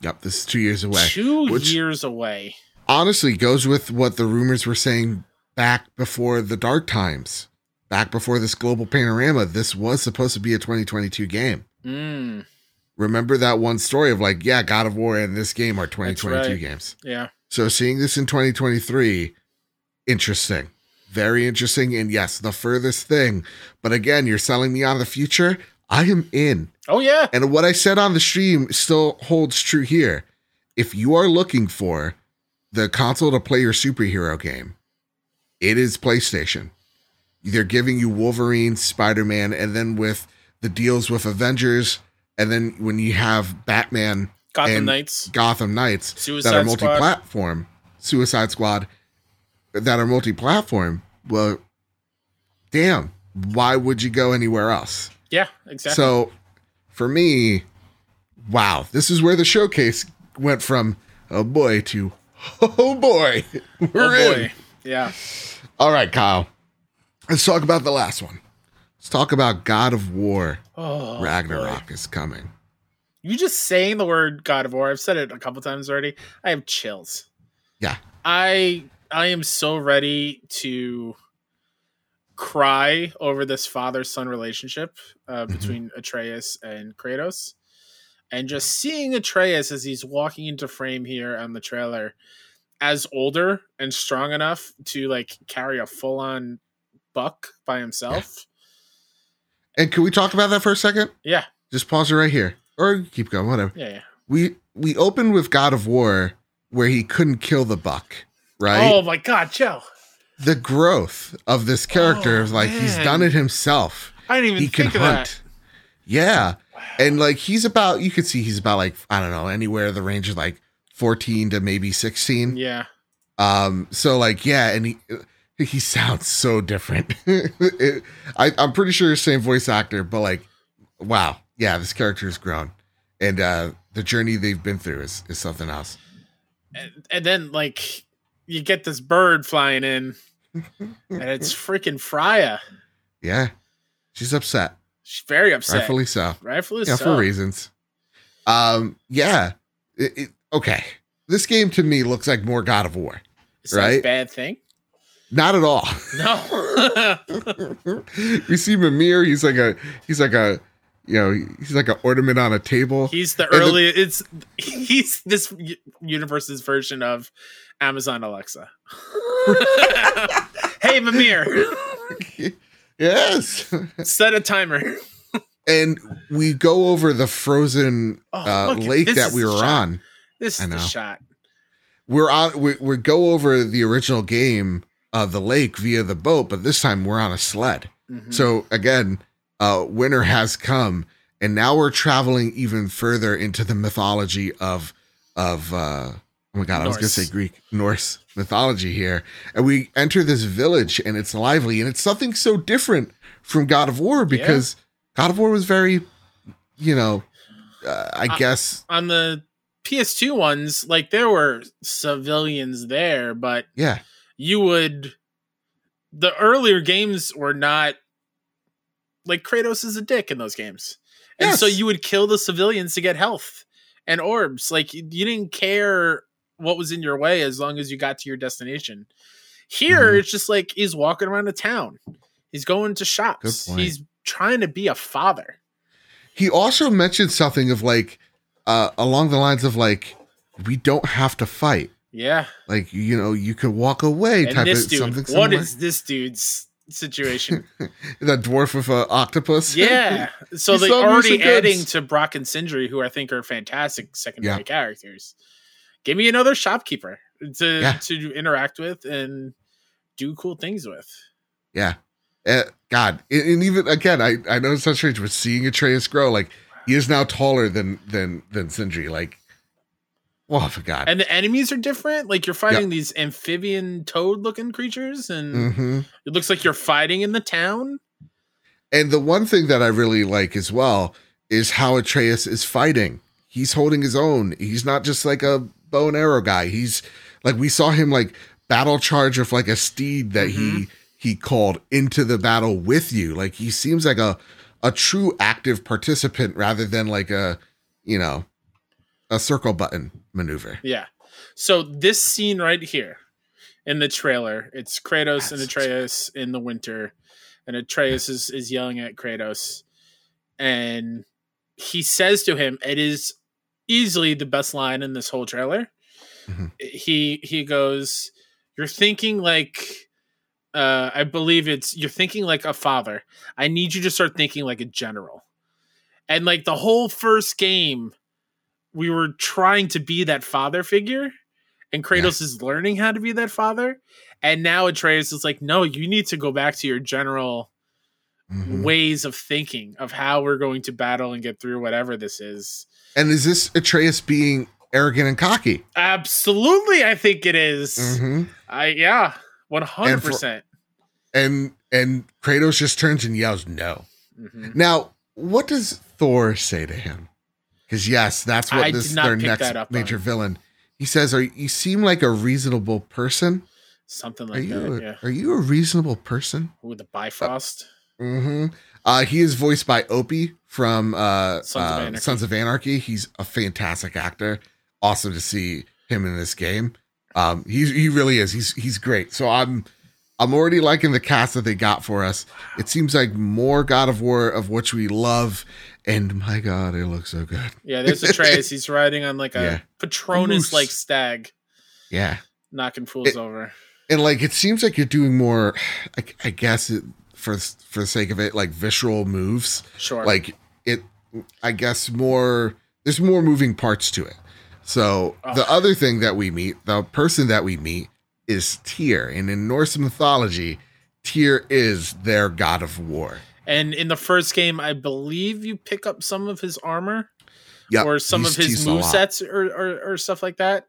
Yep, 0.00 0.22
this 0.22 0.38
is 0.40 0.46
two 0.46 0.60
years 0.60 0.82
away. 0.84 1.06
Two 1.08 1.44
Which- 1.50 1.72
years 1.72 2.02
away. 2.04 2.54
honestly 2.88 3.36
goes 3.36 3.66
with 3.68 3.90
what 3.90 4.16
the 4.16 4.24
rumors 4.24 4.66
were 4.66 4.74
saying 4.74 5.24
back 5.54 5.94
before 5.96 6.40
the 6.42 6.56
dark 6.56 6.86
times 6.86 7.48
back 7.88 8.10
before 8.10 8.38
this 8.38 8.54
global 8.54 8.86
panorama 8.86 9.44
this 9.44 9.74
was 9.76 10.00
supposed 10.02 10.32
to 10.34 10.40
be 10.40 10.54
a 10.54 10.58
2022 10.58 11.26
game 11.26 11.64
Mm, 11.84 12.46
remember 12.96 13.36
that 13.36 13.58
one 13.58 13.78
story 13.78 14.10
of 14.10 14.20
like 14.20 14.44
yeah 14.44 14.62
god 14.62 14.86
of 14.86 14.96
war 14.96 15.18
and 15.18 15.36
this 15.36 15.52
game 15.52 15.78
are 15.78 15.86
2022 15.86 16.50
right. 16.52 16.60
games 16.60 16.96
yeah. 17.04 17.28
so 17.48 17.68
seeing 17.68 17.98
this 17.98 18.16
in 18.16 18.26
2023 18.26 19.34
interesting 20.06 20.70
very 21.10 21.46
interesting 21.46 21.94
and 21.96 22.10
yes 22.10 22.38
the 22.38 22.52
furthest 22.52 23.06
thing 23.06 23.44
but 23.82 23.92
again 23.92 24.26
you're 24.26 24.38
selling 24.38 24.72
me 24.72 24.82
on 24.84 24.98
the 24.98 25.06
future 25.06 25.58
i 25.90 26.04
am 26.04 26.28
in 26.32 26.70
Oh 26.88 27.00
yeah. 27.00 27.28
and 27.32 27.52
what 27.52 27.64
I 27.64 27.72
said 27.72 27.98
on 27.98 28.14
the 28.14 28.20
stream 28.20 28.72
still 28.72 29.18
holds 29.22 29.62
true 29.62 29.82
here. 29.82 30.24
If 30.76 30.94
you 30.94 31.14
are 31.14 31.28
looking 31.28 31.68
for 31.68 32.16
the 32.72 32.88
console 32.88 33.30
to 33.30 33.38
play 33.38 33.60
your 33.60 33.72
superhero 33.72 34.40
game, 34.40 34.74
it 35.60 35.78
is 35.78 35.96
PlayStation. 35.96 36.70
They're 37.44 37.64
giving 37.64 37.98
you 37.98 38.08
Wolverine, 38.08 38.74
Spider 38.76 39.24
Man, 39.24 39.52
and 39.52 39.76
then 39.76 39.94
with 39.94 40.26
the 40.62 40.68
deals 40.68 41.10
with 41.10 41.24
Avengers, 41.26 42.00
and 42.36 42.50
then 42.50 42.74
when 42.78 42.98
you 42.98 43.12
have 43.12 43.64
Batman, 43.66 44.30
Gotham 44.52 44.84
Knights. 44.84 45.28
Gotham 45.28 45.74
Knights 45.74 46.12
that 46.42 46.54
are 46.54 46.64
multi 46.64 46.86
platform, 46.86 47.68
Suicide 47.98 48.50
Squad 48.50 48.88
that 49.72 49.98
are 50.00 50.06
multi 50.06 50.32
platform, 50.32 51.02
well, 51.28 51.58
damn, 52.70 53.12
why 53.32 53.76
would 53.76 54.02
you 54.02 54.10
go 54.10 54.32
anywhere 54.32 54.70
else? 54.70 55.10
Yeah, 55.30 55.48
exactly. 55.66 55.94
So 55.94 56.32
for 56.88 57.08
me, 57.08 57.64
wow, 58.50 58.86
this 58.92 59.10
is 59.10 59.22
where 59.22 59.36
the 59.36 59.44
showcase 59.44 60.06
went 60.38 60.62
from 60.62 60.96
oh 61.30 61.44
boy 61.44 61.80
to 61.82 62.12
oh 62.62 62.94
boy. 62.94 63.44
We're 63.80 64.16
oh 64.16 64.32
in. 64.32 64.50
Yeah. 64.84 65.12
All 65.78 65.92
right, 65.92 66.10
Kyle. 66.10 66.48
Let's 67.28 67.44
talk 67.44 67.62
about 67.62 67.84
the 67.84 67.90
last 67.92 68.22
one. 68.22 68.40
Let's 68.98 69.08
talk 69.08 69.32
about 69.32 69.64
God 69.64 69.92
of 69.92 70.14
War. 70.14 70.58
Oh, 70.76 71.22
Ragnarok 71.22 71.86
boy. 71.86 71.94
is 71.94 72.06
coming. 72.06 72.50
You 73.22 73.36
just 73.36 73.60
saying 73.60 73.98
the 73.98 74.06
word 74.06 74.44
God 74.44 74.66
of 74.66 74.72
War. 74.72 74.90
I've 74.90 75.00
said 75.00 75.16
it 75.16 75.30
a 75.30 75.38
couple 75.38 75.62
times 75.62 75.88
already. 75.90 76.16
I 76.42 76.50
have 76.50 76.66
chills. 76.66 77.28
Yeah. 77.78 77.96
I 78.24 78.84
I 79.10 79.26
am 79.26 79.42
so 79.42 79.76
ready 79.76 80.42
to 80.48 81.14
cry 82.40 83.12
over 83.20 83.44
this 83.44 83.66
father 83.66 84.02
son 84.02 84.26
relationship 84.26 84.96
uh, 85.28 85.44
Mhm. 85.44 85.48
between 85.52 85.90
Atreus 85.94 86.56
and 86.62 86.96
Kratos. 86.96 87.52
And 88.32 88.48
just 88.48 88.70
seeing 88.70 89.14
Atreus 89.14 89.70
as 89.70 89.84
he's 89.84 90.04
walking 90.06 90.46
into 90.46 90.66
frame 90.66 91.04
here 91.04 91.36
on 91.36 91.52
the 91.52 91.60
trailer 91.60 92.14
as 92.80 93.06
older 93.12 93.60
and 93.78 93.92
strong 93.92 94.32
enough 94.32 94.72
to 94.86 95.06
like 95.08 95.36
carry 95.48 95.78
a 95.80 95.86
full 95.86 96.18
on 96.18 96.60
buck 97.12 97.48
by 97.66 97.78
himself. 97.78 98.46
And 99.76 99.92
can 99.92 100.02
we 100.02 100.10
talk 100.10 100.32
about 100.32 100.48
that 100.48 100.62
for 100.62 100.72
a 100.72 100.76
second? 100.76 101.10
Yeah. 101.22 101.44
Just 101.70 101.88
pause 101.88 102.10
it 102.10 102.14
right 102.14 102.30
here. 102.30 102.56
Or 102.78 103.02
keep 103.12 103.28
going, 103.28 103.48
whatever. 103.48 103.72
Yeah. 103.76 103.88
yeah. 103.90 104.00
We 104.28 104.56
we 104.74 104.96
opened 104.96 105.34
with 105.34 105.50
God 105.50 105.74
of 105.74 105.86
War 105.86 106.32
where 106.70 106.88
he 106.88 107.02
couldn't 107.04 107.38
kill 107.38 107.66
the 107.66 107.76
buck, 107.76 108.14
right? 108.58 108.90
Oh 108.90 109.02
my 109.02 109.18
god, 109.18 109.52
Joe. 109.52 109.82
The 110.44 110.54
growth 110.54 111.36
of 111.46 111.66
this 111.66 111.86
character 111.86 112.42
Oh, 112.48 112.52
like 112.54 112.70
he's 112.70 112.96
done 112.96 113.22
it 113.22 113.32
himself. 113.32 114.12
I 114.28 114.36
didn't 114.40 114.50
even 114.52 114.62
he 114.62 114.68
can 114.68 114.86
of 114.86 114.92
hunt. 114.94 115.42
Yeah. 116.06 116.54
And 116.98 117.18
like 117.18 117.36
he's 117.36 117.64
about 117.64 118.00
you 118.00 118.10
could 118.10 118.26
see 118.26 118.42
he's 118.42 118.58
about 118.58 118.76
like 118.78 118.94
I 119.10 119.20
don't 119.20 119.30
know, 119.30 119.46
anywhere 119.48 119.92
the 119.92 120.02
range 120.02 120.28
of 120.30 120.36
like 120.36 120.60
14 120.94 121.50
to 121.50 121.60
maybe 121.60 121.92
16. 121.92 122.56
Yeah. 122.56 122.84
Um 123.38 123.86
so 123.90 124.16
like 124.18 124.44
yeah, 124.46 124.70
and 124.70 124.86
he 124.86 124.98
he 125.58 125.78
sounds 125.80 126.26
so 126.26 126.60
different. 126.60 127.14
It- 127.26 128.02
I 128.36 128.52
I'm 128.56 128.72
pretty 128.72 128.92
sure 128.92 129.10
the 129.10 129.16
same 129.16 129.40
voice 129.40 129.68
actor, 129.68 130.02
but 130.04 130.20
like 130.20 130.42
wow. 130.98 131.36
Yeah, 131.58 131.76
this 131.76 131.92
character 131.92 132.26
has 132.26 132.38
grown. 132.38 132.70
And 133.20 133.40
uh 133.40 133.72
the 133.92 134.02
journey 134.02 134.36
they've 134.36 134.62
been 134.62 134.78
through 134.78 135.00
is 135.02 135.22
is 135.28 135.38
something 135.38 135.68
else. 135.68 135.98
and, 136.74 136.90
and 137.10 137.26
then 137.26 137.52
like 137.52 138.04
you 138.46 138.62
get 138.62 138.84
this 138.84 139.00
bird 139.00 139.44
flying 139.46 139.84
in 139.84 140.14
and 140.54 140.94
it's 141.10 141.52
freaking 141.52 142.00
Freya. 142.00 142.60
Yeah. 143.22 143.48
She's 144.12 144.32
upset. 144.32 144.76
She's 145.02 145.24
very 145.26 145.52
upset. 145.52 145.80
Rightfully 145.80 146.06
so. 146.06 146.34
Rightfully 146.42 146.84
yeah, 146.86 146.96
so. 146.96 147.04
for 147.04 147.16
reasons. 147.16 147.70
Um, 148.46 148.96
yeah. 149.08 149.52
It, 149.96 150.12
it, 150.16 150.28
okay. 150.52 150.84
This 151.28 151.46
game 151.46 151.70
to 151.70 151.82
me 151.82 152.02
looks 152.02 152.26
like 152.26 152.44
more 152.44 152.62
God 152.62 152.86
of 152.86 152.96
War. 152.96 153.22
Is 153.64 153.72
that 153.72 153.80
a 153.80 153.82
right? 153.82 154.02
bad 154.02 154.30
thing? 154.30 154.56
Not 155.30 155.54
at 155.54 155.62
all. 155.62 155.86
No. 156.16 157.18
we 158.48 158.56
see 158.56 158.76
Mimir. 158.76 159.24
He's 159.24 159.44
like 159.44 159.56
a. 159.56 159.76
He's 160.06 160.20
like 160.20 160.32
a. 160.32 160.60
You 161.06 161.14
know, 161.14 161.46
he's 161.58 161.74
like 161.74 161.88
an 161.88 161.96
ornament 162.02 162.38
on 162.38 162.52
a 162.52 162.58
table. 162.58 163.08
he's 163.08 163.34
the 163.34 163.48
the- 163.50 163.56
early 163.56 163.88
it's 163.88 164.22
he's 164.58 165.22
this 165.24 165.52
universe's 166.00 166.60
version 166.62 167.02
of 167.02 167.32
Amazon 167.80 168.22
Alexa. 168.22 168.68
hey 170.82 171.00
Mimir, 171.00 171.66
yes. 172.98 173.72
set 174.02 174.34
a 174.34 174.40
timer. 174.40 174.82
and 175.66 175.98
we 176.30 176.52
go 176.52 176.88
over 176.88 177.12
the 177.12 177.26
frozen 177.26 178.20
Oh, 178.32 178.38
uh, 178.70 178.74
look, 178.74 178.86
lake 178.86 179.14
that 179.14 179.32
we 179.32 179.44
were 179.44 179.52
shot. 179.52 179.64
on. 179.64 180.00
This 180.38 180.60
is 180.60 180.68
the 180.68 180.78
shot. 180.78 181.20
We're 182.08 182.30
on. 182.30 182.58
We, 182.58 182.74
we 182.80 182.96
go 182.96 183.30
over 183.32 183.62
the 183.62 183.82
original 183.84 184.22
game, 184.22 184.82
uh, 185.12 185.26
the 185.26 185.40
lake 185.40 185.76
via 185.78 186.02
the 186.02 186.14
boat, 186.14 186.48
but 186.48 186.62
this 186.64 186.80
time 186.80 187.04
we're 187.04 187.20
on 187.20 187.30
a 187.32 187.38
sled. 187.38 187.88
Mhm. 188.10 188.32
So 188.34 188.66
again, 188.70 189.18
uh, 189.60 189.84
winter 189.88 190.22
has 190.24 190.56
come, 190.56 191.06
and 191.40 191.54
now 191.54 191.76
we're 191.76 191.90
traveling 191.90 192.52
even 192.54 192.88
further 192.88 193.36
into 193.36 193.62
the 193.64 193.74
mythology 193.74 194.52
of 194.54 194.92
of 195.36 195.72
uh, 195.72 196.12
oh 196.14 196.58
my 196.58 196.64
god, 196.64 196.82
I 196.82 196.88
was 196.88 196.96
gonna 196.96 197.08
say 197.08 197.26
Greek 197.30 197.52
Norse 197.70 198.18
mythology 198.36 198.92
here, 198.92 199.24
and 199.54 199.64
we 199.64 199.90
enter 199.96 200.22
this 200.22 200.42
village, 200.42 201.00
and 201.04 201.16
it's 201.16 201.34
lively, 201.34 201.80
and 201.80 201.88
it's 201.88 202.00
something 202.00 202.34
so 202.34 202.56
different 202.56 203.12
from 203.42 203.66
God 203.66 203.88
of 203.88 203.98
War 203.98 204.24
because 204.24 204.76
God 205.16 205.30
of 205.30 205.38
War 205.38 205.50
was 205.50 205.64
very, 205.64 206.02
you 206.76 206.94
know, 206.94 207.22
uh, 207.86 208.10
I 208.12 208.36
guess 208.38 208.84
on 208.88 209.08
the 209.08 209.42
PS2 209.84 210.36
ones, 210.36 210.86
like 210.86 211.10
there 211.10 211.28
were 211.28 211.62
civilians 211.82 212.86
there, 212.86 213.34
but 213.34 213.66
yeah, 213.74 214.00
you 214.36 214.60
would 214.60 215.14
the 216.12 216.36
earlier 216.36 216.80
games 216.80 217.34
were 217.34 217.54
not 217.54 217.94
like 219.26 219.42
Kratos 219.42 219.84
is 219.84 219.96
a 219.96 220.02
dick 220.02 220.30
in 220.30 220.38
those 220.38 220.54
games. 220.54 220.98
And 221.38 221.58
so 221.58 221.64
you 221.64 221.86
would 221.86 222.02
kill 222.02 222.26
the 222.26 222.36
civilians 222.36 222.94
to 222.94 223.00
get 223.00 223.16
health 223.16 223.64
and 224.06 224.20
orbs. 224.20 224.70
Like 224.70 224.92
you 224.92 225.02
didn't 225.02 225.52
care 225.52 226.24
what 226.60 226.76
was 226.78 226.92
in 226.92 227.02
your 227.02 227.18
way 227.18 227.42
as 227.42 227.58
long 227.60 227.78
as 227.78 227.90
you 227.90 227.96
got 227.96 228.18
to 228.18 228.28
your 228.28 228.36
destination. 228.36 229.06
Here 229.68 230.12
Mhm. 230.14 230.18
it's 230.20 230.30
just 230.30 230.48
like 230.48 230.72
he's 230.74 230.94
walking 230.96 231.28
around 231.28 231.44
the 231.46 231.52
town. 231.52 231.98
He's 232.52 232.64
going 232.64 232.94
to 232.96 233.04
shops. 233.04 233.66
He's 233.74 234.02
trying 234.24 234.60
to 234.60 234.68
be 234.68 234.86
a 234.88 234.94
father. 234.94 235.56
he 236.34 236.48
also 236.48 236.88
mentioned 236.90 237.30
something 237.32 237.70
of 237.70 237.82
like 237.82 238.18
uh, 238.66 238.90
along 238.98 239.30
the 239.30 239.36
lines 239.36 239.64
of 239.64 239.74
like, 239.76 240.16
we 240.66 240.76
don't 240.76 241.04
have 241.06 241.36
to 241.38 241.46
fight. 241.46 241.90
Yeah. 242.12 242.46
Like 242.68 242.92
you 242.92 243.16
know, 243.16 243.32
you 243.32 243.54
could 243.54 243.70
walk 243.70 244.02
away. 244.02 244.44
And 244.44 244.54
type 244.54 244.64
this 244.66 244.84
of 244.84 244.90
dude, 244.90 244.98
something. 245.00 245.22
what 245.36 245.50
similar. 245.50 245.54
is 245.62 245.76
this 245.78 246.02
dude's 246.02 246.66
situation? 246.88 247.64
that 248.20 248.42
dwarf 248.42 248.74
with 248.74 248.88
an 248.88 249.06
octopus? 249.10 249.76
yeah. 249.76 250.28
So 250.56 250.76
they're 250.78 250.90
already 250.92 251.38
goods. 251.38 251.46
adding 251.48 251.84
to 251.86 252.00
Brok 252.02 252.34
and 252.34 252.46
Sindri, 252.46 252.88
who 252.88 253.00
I 253.02 253.08
think 253.08 253.32
are 253.32 253.42
fantastic 253.44 254.16
secondary 254.16 254.56
Yeah. 254.58 254.62
characters. 254.64 255.34
Give 256.04 256.16
me 256.16 256.28
another 256.28 256.54
shopkeeper 256.54 257.18
to 257.56 257.80
Yeah. 257.80 257.98
to 258.02 258.32
interact 258.34 258.78
with 258.78 259.04
and 259.04 259.54
do 260.16 260.34
cool 260.34 260.56
things 260.56 260.86
with. 260.86 261.08
Yeah. 261.74 261.94
Uh, 262.46 262.62
God, 262.90 263.22
and, 263.30 263.62
even 263.62 263.86
again, 263.86 264.22
I 264.22 264.36
I 264.48 264.58
know 264.58 264.72
it's 264.72 264.86
not 264.86 264.96
strange, 264.96 265.20
but 265.20 265.30
seeing 265.30 265.66
Atreus 265.66 266.06
grow, 266.08 266.30
like 266.30 266.48
he 266.86 266.94
is 266.94 267.08
now 267.08 267.24
taller 267.24 267.68
than 267.68 267.98
than 268.06 268.42
than 268.50 268.70
Sindri. 268.70 269.08
Like, 269.08 269.38
oh 270.48 270.68
for 270.68 270.80
God. 270.80 271.08
And 271.08 271.20
the 271.20 271.30
enemies 271.30 271.70
are 271.70 271.76
different. 271.76 272.28
Like 272.30 272.46
you're 272.46 272.54
fighting 272.54 272.88
these 272.88 273.12
amphibian 273.14 274.04
toad 274.04 274.40
looking 274.40 274.72
creatures, 274.72 275.28
and 275.28 275.74
hmm 275.74 276.00
it 276.26 276.32
looks 276.32 276.48
like 276.48 276.64
you're 276.64 276.72
fighting 276.72 277.20
in 277.20 277.32
the 277.32 277.40
town. 277.40 277.98
And 278.90 279.10
the 279.10 279.20
one 279.20 279.44
thing 279.46 279.68
that 279.68 279.82
I 279.82 279.86
really 279.88 280.24
like 280.24 280.56
as 280.56 280.72
well 280.72 281.14
is 281.50 281.72
how 281.72 281.96
Atreus 281.96 282.46
is 282.46 282.64
fighting. 282.64 283.20
He's 283.48 283.74
holding 283.74 284.00
his 284.02 284.16
own. 284.16 284.54
He's 284.58 284.84
not 284.84 285.04
just 285.04 285.24
like 285.24 285.42
a 285.42 285.68
bow 285.90 286.08
and 286.08 286.16
arrow 286.16 286.40
guy. 286.40 286.68
He's 286.68 287.02
like 287.44 287.56
we 287.56 287.68
saw 287.68 287.90
him 287.90 288.10
like 288.10 288.34
battle 288.68 288.98
charge 288.98 289.38
with 289.38 289.52
like 289.52 289.68
a 289.68 289.76
steed 289.76 290.32
that 290.32 290.48
he 290.48 290.70
mm-hmm. 290.70 290.82
he 291.16 291.36
called 291.36 291.80
into 291.90 292.24
the 292.24 292.38
battle 292.38 292.76
with 292.76 293.12
you. 293.12 293.34
Like 293.34 293.54
he 293.54 293.70
seems 293.70 294.06
like 294.06 294.18
a 294.18 294.38
a 294.82 294.90
true 294.90 295.36
active 295.38 295.84
participant 295.84 296.56
rather 296.56 296.86
than 296.86 297.06
like 297.06 297.30
a 297.30 297.58
you 298.04 298.18
know 298.18 298.44
a 299.30 299.38
circle 299.38 299.72
button 299.72 300.10
maneuver. 300.32 300.78
Yeah. 300.82 301.06
So 301.54 301.82
this 301.82 302.22
scene 302.22 302.60
right 302.60 302.82
here 302.82 303.18
in 303.86 303.98
the 303.98 304.08
trailer, 304.08 304.70
it's 304.72 304.98
Kratos 304.98 305.52
and 305.52 305.60
That's- 305.60 305.64
Atreus 305.64 306.30
in 306.34 306.52
the 306.52 306.60
winter, 306.60 307.12
and 307.66 307.76
Atreus 307.76 308.28
is, 308.28 308.50
is 308.50 308.70
yelling 308.70 308.98
at 308.98 309.16
Kratos, 309.16 309.82
and 310.58 311.24
he 311.76 312.02
says 312.02 312.42
to 312.44 312.56
him, 312.56 312.78
"It 312.84 312.98
is 312.98 313.34
easily 313.90 314.34
the 314.34 314.46
best 314.46 314.72
line 314.74 315.02
in 315.02 315.12
this 315.12 315.28
whole 315.28 315.46
trailer." 315.46 315.90
Mhm. 316.46 316.72
He 316.78 317.40
he 317.42 317.64
goes, 317.64 318.30
"You're 318.76 318.86
thinking 318.86 319.38
like." 319.38 320.08
Uh, 320.72 321.10
I 321.12 321.24
believe 321.24 321.66
it's 321.66 321.96
you're 321.96 322.08
thinking 322.08 322.44
like 322.44 322.64
a 322.64 322.72
father. 322.72 323.24
I 323.58 323.66
need 323.66 323.92
you 323.92 324.02
to 324.02 324.10
start 324.10 324.36
thinking 324.36 324.64
like 324.64 324.80
a 324.80 324.84
general. 324.84 325.42
And 326.28 326.44
like 326.44 326.62
the 326.64 326.76
whole 326.76 327.08
first 327.08 327.58
game, 327.58 328.12
we 328.92 329.10
were 329.10 329.30
trying 329.36 329.88
to 329.88 329.98
be 329.98 330.22
that 330.22 330.44
father 330.44 330.84
figure, 330.84 331.32
and 331.92 332.04
Kratos 332.04 332.40
is 332.40 332.62
learning 332.62 332.98
how 332.98 333.10
to 333.10 333.18
be 333.18 333.32
that 333.32 333.50
father. 333.50 334.00
And 334.44 334.62
now 334.62 334.86
Atreus 334.86 335.32
is 335.32 335.42
like, 335.42 335.60
no, 335.60 335.82
you 335.82 336.06
need 336.06 336.28
to 336.28 336.36
go 336.36 336.52
back 336.52 336.76
to 336.76 336.86
your 336.86 337.00
general 337.00 337.72
Mhm. 338.52 338.84
ways 338.84 339.24
of 339.24 339.34
thinking 339.34 339.96
of 339.98 340.12
how 340.12 340.40
we're 340.42 340.56
going 340.56 340.82
to 340.82 340.92
battle 340.92 341.32
and 341.32 341.42
get 341.42 341.60
through 341.60 341.80
whatever 341.80 342.16
this 342.16 342.40
is. 342.40 342.86
And 343.16 343.30
is 343.30 343.44
this 343.44 343.70
Atreus 343.74 344.20
being 344.20 344.68
arrogant 344.92 345.28
and 345.28 345.38
cocky? 345.38 345.84
Absolutely, 345.96 347.04
I 347.04 347.14
think 347.14 347.44
it 347.46 347.54
is. 347.54 347.96
Mhm. 347.98 348.48
I 348.68 348.86
yeah, 348.86 349.34
one 349.68 349.82
hundred 349.82 350.22
percent. 350.22 350.64
And 351.34 351.72
and 351.92 352.24
Kratos 352.42 352.76
just 352.76 352.98
turns 352.98 353.24
and 353.24 353.36
yells 353.36 353.66
no. 353.66 354.04
Mm-hmm. 354.40 354.70
Now, 354.74 355.10
what 355.34 355.66
does 355.66 355.94
Thor 356.18 356.54
say 356.56 356.86
to 356.86 356.94
him? 356.94 357.28
Because 357.84 358.08
yes, 358.08 358.44
that's 358.44 358.70
what 358.72 358.84
I 358.84 358.90
this 358.92 359.12
their 359.12 359.36
next 359.36 359.72
major 359.90 360.16
on. 360.16 360.22
villain. 360.22 360.58
He 360.98 361.04
says, 361.04 361.34
"Are 361.34 361.42
you 361.42 361.68
seem 361.68 362.02
like 362.02 362.22
a 362.22 362.30
reasonable 362.30 363.00
person? 363.00 363.62
Something 364.06 364.48
Are 364.50 364.54
like 364.54 364.64
you 364.64 364.80
that. 364.80 364.92
a, 364.92 365.02
Yeah, 365.02 365.14
are 365.22 365.30
you 365.30 365.52
a 365.54 365.60
reasonable 365.60 366.16
person?" 366.16 366.72
with 366.82 366.98
the 366.98 367.04
Bifrost. 367.04 367.86
hmm 368.18 368.66
Uh, 369.04 369.24
he 369.24 369.40
is 369.40 369.54
voiced 369.54 369.86
by 369.86 370.04
Opie 370.04 370.52
from 370.66 371.14
uh, 371.14 371.62
Sons 371.62 371.74
of 371.74 371.98
uh, 371.98 372.00
Anarchy. 372.02 372.16
Sons 372.20 372.42
of 372.42 372.52
Anarchy. 372.52 372.98
He's 372.98 373.28
a 373.38 373.44
fantastic 373.44 374.16
actor. 374.16 374.60
Awesome 375.02 375.32
to 375.32 375.40
see 375.40 375.84
him 376.08 376.26
in 376.26 376.36
this 376.36 376.54
game. 376.54 376.94
Um, 377.34 377.64
he's 377.68 377.90
he 377.90 378.08
really 378.08 378.38
is. 378.38 378.52
He's 378.52 378.74
he's 378.74 378.98
great. 378.98 379.32
So 379.32 379.48
I'm 379.48 379.84
I'm 380.38 380.52
already 380.52 380.80
liking 380.80 381.12
the 381.12 381.20
cast 381.20 381.54
that 381.54 381.62
they 381.62 381.74
got 381.74 382.04
for 382.04 382.24
us. 382.24 382.44
It 382.78 382.88
seems 382.88 383.14
like 383.14 383.32
more 383.34 383.84
God 383.84 384.08
of 384.08 384.20
War 384.20 384.48
of 384.48 384.68
which 384.68 384.92
we 384.92 385.06
love, 385.08 385.64
and 386.06 386.34
my 386.34 386.60
God, 386.60 386.94
it 386.94 387.06
looks 387.06 387.30
so 387.30 387.44
good. 387.44 387.70
Yeah, 387.84 388.02
there's 388.02 388.22
Atreus. 388.24 388.68
He's 388.70 388.88
riding 388.88 389.24
on 389.24 389.36
like 389.38 389.54
a 389.54 389.62
Yeah. 389.62 389.78
Patronus 389.98 390.72
like 390.72 390.90
stag, 390.90 391.50
Yeah. 392.10 392.38
knocking 392.72 393.06
fools 393.06 393.28
It- 393.28 393.36
over. 393.36 393.72
and 394.10 394.20
like 394.22 394.42
it 394.42 394.52
seems 394.52 394.82
like 394.82 394.96
you're 394.98 395.06
doing 395.06 395.36
more 395.38 395.74
I, 396.18 396.24
I 396.44 396.50
guess 396.50 396.90
it, 396.90 397.04
for 397.40 397.56
for 397.58 398.00
the 398.00 398.06
sake 398.06 398.30
of 398.30 398.38
it 398.38 398.54
like 398.54 398.70
visceral 398.70 399.24
moves 399.24 399.82
Sure. 399.98 400.24
like 400.24 400.56
it 400.84 401.00
i 401.62 401.72
guess 401.72 402.10
more 402.10 402.74
there's 403.04 403.20
more 403.20 403.42
moving 403.42 403.74
parts 403.74 404.10
to 404.12 404.24
it 404.24 404.36
so 404.82 405.36
the 405.54 405.64
Oh. 405.68 405.76
other 405.76 405.94
thing 405.94 406.20
that 406.20 406.36
we 406.36 406.50
meet 406.50 406.76
the 406.86 407.02
person 407.02 407.48
that 407.48 407.64
we 407.64 407.76
meet 407.76 408.08
is 408.46 408.78
tyr 408.84 409.28
and 409.28 409.48
in 409.50 409.66
norse 409.68 409.96
mythology 409.98 410.78
tyr 411.24 411.64
is 411.70 412.12
their 412.24 412.48
god 412.48 412.82
of 412.82 412.98
war 412.98 413.38
and 413.66 413.94
in 413.94 414.08
the 414.08 414.16
first 414.16 414.52
game, 414.54 414.80
I 414.80 414.94
believe 414.94 415.64
you 415.64 415.76
pick 415.76 416.04
up 416.04 416.24
some 416.24 416.48
of 416.48 416.60
his 416.60 416.76
armor 416.78 417.30
yeah 417.88 418.02
or 418.02 418.18
some 418.18 418.44
of 418.44 418.56
his 418.56 418.84
move 418.84 419.04
sets 419.04 419.40
or, 419.42 419.66
or, 419.66 420.12
or 420.12 420.16
stuff 420.16 420.42
like 420.42 420.56
that. 420.56 420.86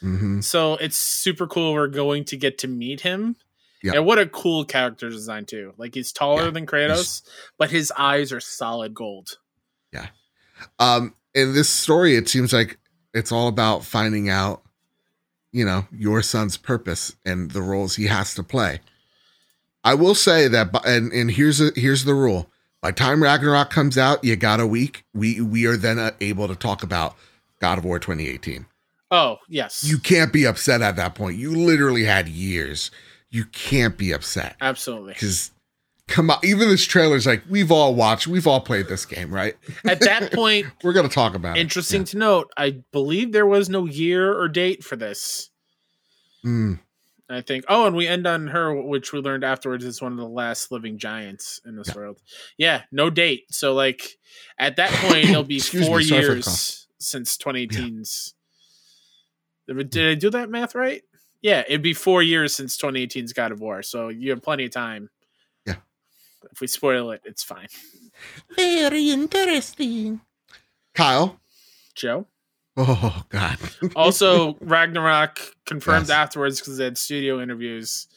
hmm 0.00 0.40
So 0.40 0.74
it's 0.76 0.96
super 0.96 1.46
cool. 1.46 1.74
We're 1.74 1.86
going 1.86 2.24
to 2.24 2.36
get 2.36 2.58
to 2.58 2.66
meet 2.68 3.02
him. 3.02 3.36
Yeah. 3.84 3.92
And 3.96 4.06
what 4.06 4.18
a 4.18 4.26
cool 4.26 4.64
character 4.64 5.08
design 5.10 5.44
too. 5.44 5.74
Like 5.76 5.94
he's 5.94 6.10
taller 6.10 6.44
Yeah, 6.46 6.50
than 6.50 6.66
Kratos, 6.66 7.22
but 7.58 7.70
his 7.70 7.92
eyes 7.96 8.32
are 8.32 8.40
solid 8.40 8.94
gold. 8.94 9.38
Yeah. 9.92 10.06
Um 10.78 11.14
in 11.34 11.52
this 11.52 11.68
story 11.68 12.16
it 12.16 12.28
seems 12.28 12.52
like 12.52 12.78
it's 13.12 13.30
all 13.32 13.48
about 13.48 13.84
finding 13.84 14.28
out 14.28 14.62
you 15.52 15.64
know 15.64 15.86
your 15.92 16.22
son's 16.22 16.56
purpose 16.56 17.14
and 17.24 17.50
the 17.50 17.62
roles 17.62 17.96
he 17.96 18.06
has 18.06 18.34
to 18.34 18.42
play 18.42 18.80
i 19.82 19.94
will 19.94 20.14
say 20.14 20.46
that 20.48 20.68
and 20.86 21.12
and 21.12 21.32
here's 21.32 21.60
a 21.60 21.70
here's 21.76 22.04
the 22.04 22.14
rule 22.14 22.50
by 22.80 22.90
time 22.92 23.20
ragnarok 23.22 23.70
comes 23.70 23.98
out 23.98 24.22
you 24.24 24.36
got 24.36 24.60
a 24.60 24.66
week 24.66 25.04
we 25.12 25.40
we 25.40 25.66
are 25.66 25.76
then 25.76 25.98
uh, 25.98 26.12
able 26.20 26.46
to 26.48 26.54
talk 26.56 26.82
about 26.84 27.16
god 27.60 27.78
of 27.78 27.84
war 27.84 27.98
2018 27.98 28.66
Oh, 29.10 29.36
yes. 29.48 29.84
you 29.84 29.98
can't 29.98 30.32
be 30.32 30.44
upset 30.44 30.82
at 30.82 30.96
that 30.96 31.14
point 31.16 31.36
you 31.36 31.50
literally 31.50 32.04
had 32.04 32.28
years 32.28 32.90
you 33.34 33.44
can't 33.46 33.98
be 33.98 34.12
upset 34.12 34.56
Absolutely. 34.60 35.12
because 35.14 35.50
come 36.06 36.30
on 36.30 36.38
even 36.44 36.68
this 36.68 36.84
trailer's 36.84 37.26
like 37.26 37.42
we've 37.48 37.72
all 37.72 37.94
watched 37.94 38.26
we've 38.26 38.46
all 38.46 38.60
played 38.60 38.86
this 38.88 39.04
game 39.06 39.32
right 39.32 39.56
At 39.86 40.00
that 40.00 40.32
point, 40.34 40.66
we're 40.82 40.92
gonna 40.92 41.08
talk 41.08 41.34
about 41.34 41.56
interesting 41.58 42.02
it 42.02 42.08
to 42.08 42.18
note, 42.18 42.50
I 42.56 42.82
believe 42.92 43.32
there 43.32 43.46
was 43.46 43.68
no 43.68 43.86
year 43.86 44.32
or 44.38 44.48
date 44.48 44.84
for 44.84 44.96
this. 44.96 45.50
Yeah. 46.42 46.50
Mm. 46.50 46.80
I 47.30 47.40
think. 47.40 47.64
Oh, 47.68 47.86
and 47.86 47.96
we 47.96 48.06
end 48.06 48.26
on 48.26 48.48
her, 48.48 48.74
which 48.82 49.14
we 49.14 49.18
learned 49.20 49.44
afterwards 49.44 49.82
is 49.82 50.02
one 50.02 50.12
of 50.12 50.18
the 50.18 50.28
last 50.28 50.70
living 50.70 50.98
giants 50.98 51.58
in 51.64 51.74
this 51.74 51.88
Yeah. 51.88 51.94
world. 51.94 52.20
Yeah, 52.58 52.82
no 52.92 53.08
date. 53.08 53.46
So, 53.48 53.72
like, 53.72 54.18
at 54.58 54.76
that 54.76 54.90
point, 55.08 55.30
it'll 55.30 55.42
be 55.42 55.58
four 55.58 56.00
me, 56.00 56.04
sorry 56.04 56.04
for 56.04 56.10
the 56.10 56.20
years 56.34 56.86
since 57.00 57.38
2018's. 57.38 58.34
Did 59.66 59.96
I 60.06 60.14
do 60.16 60.28
that 60.30 60.50
math 60.50 60.74
right? 60.74 61.00
Yeah, 61.44 61.62
it'd 61.68 61.82
be 61.82 61.92
four 61.92 62.22
years 62.22 62.54
since 62.54 62.74
2018's 62.78 63.34
God 63.34 63.52
of 63.52 63.60
War. 63.60 63.82
So 63.82 64.08
you 64.08 64.30
have 64.30 64.40
plenty 64.42 64.64
of 64.64 64.70
time. 64.70 65.10
Yeah. 65.66 65.74
If 66.50 66.62
we 66.62 66.66
spoil 66.66 67.10
it, 67.10 67.20
it's 67.26 67.42
fine. 67.42 67.66
Very 68.56 69.10
interesting. 69.10 70.22
Kyle. 70.94 71.38
Joe. 71.94 72.26
Oh 72.78 73.24
God. 73.28 73.58
Also, 73.94 74.56
Ragnarok 74.62 75.38
confirmed 75.66 76.08
Yes. 76.08 76.16
afterwards 76.16 76.60
because 76.60 76.78
they 76.78 76.84
had 76.84 76.96
studio 76.96 77.42
interviews. 77.42 78.08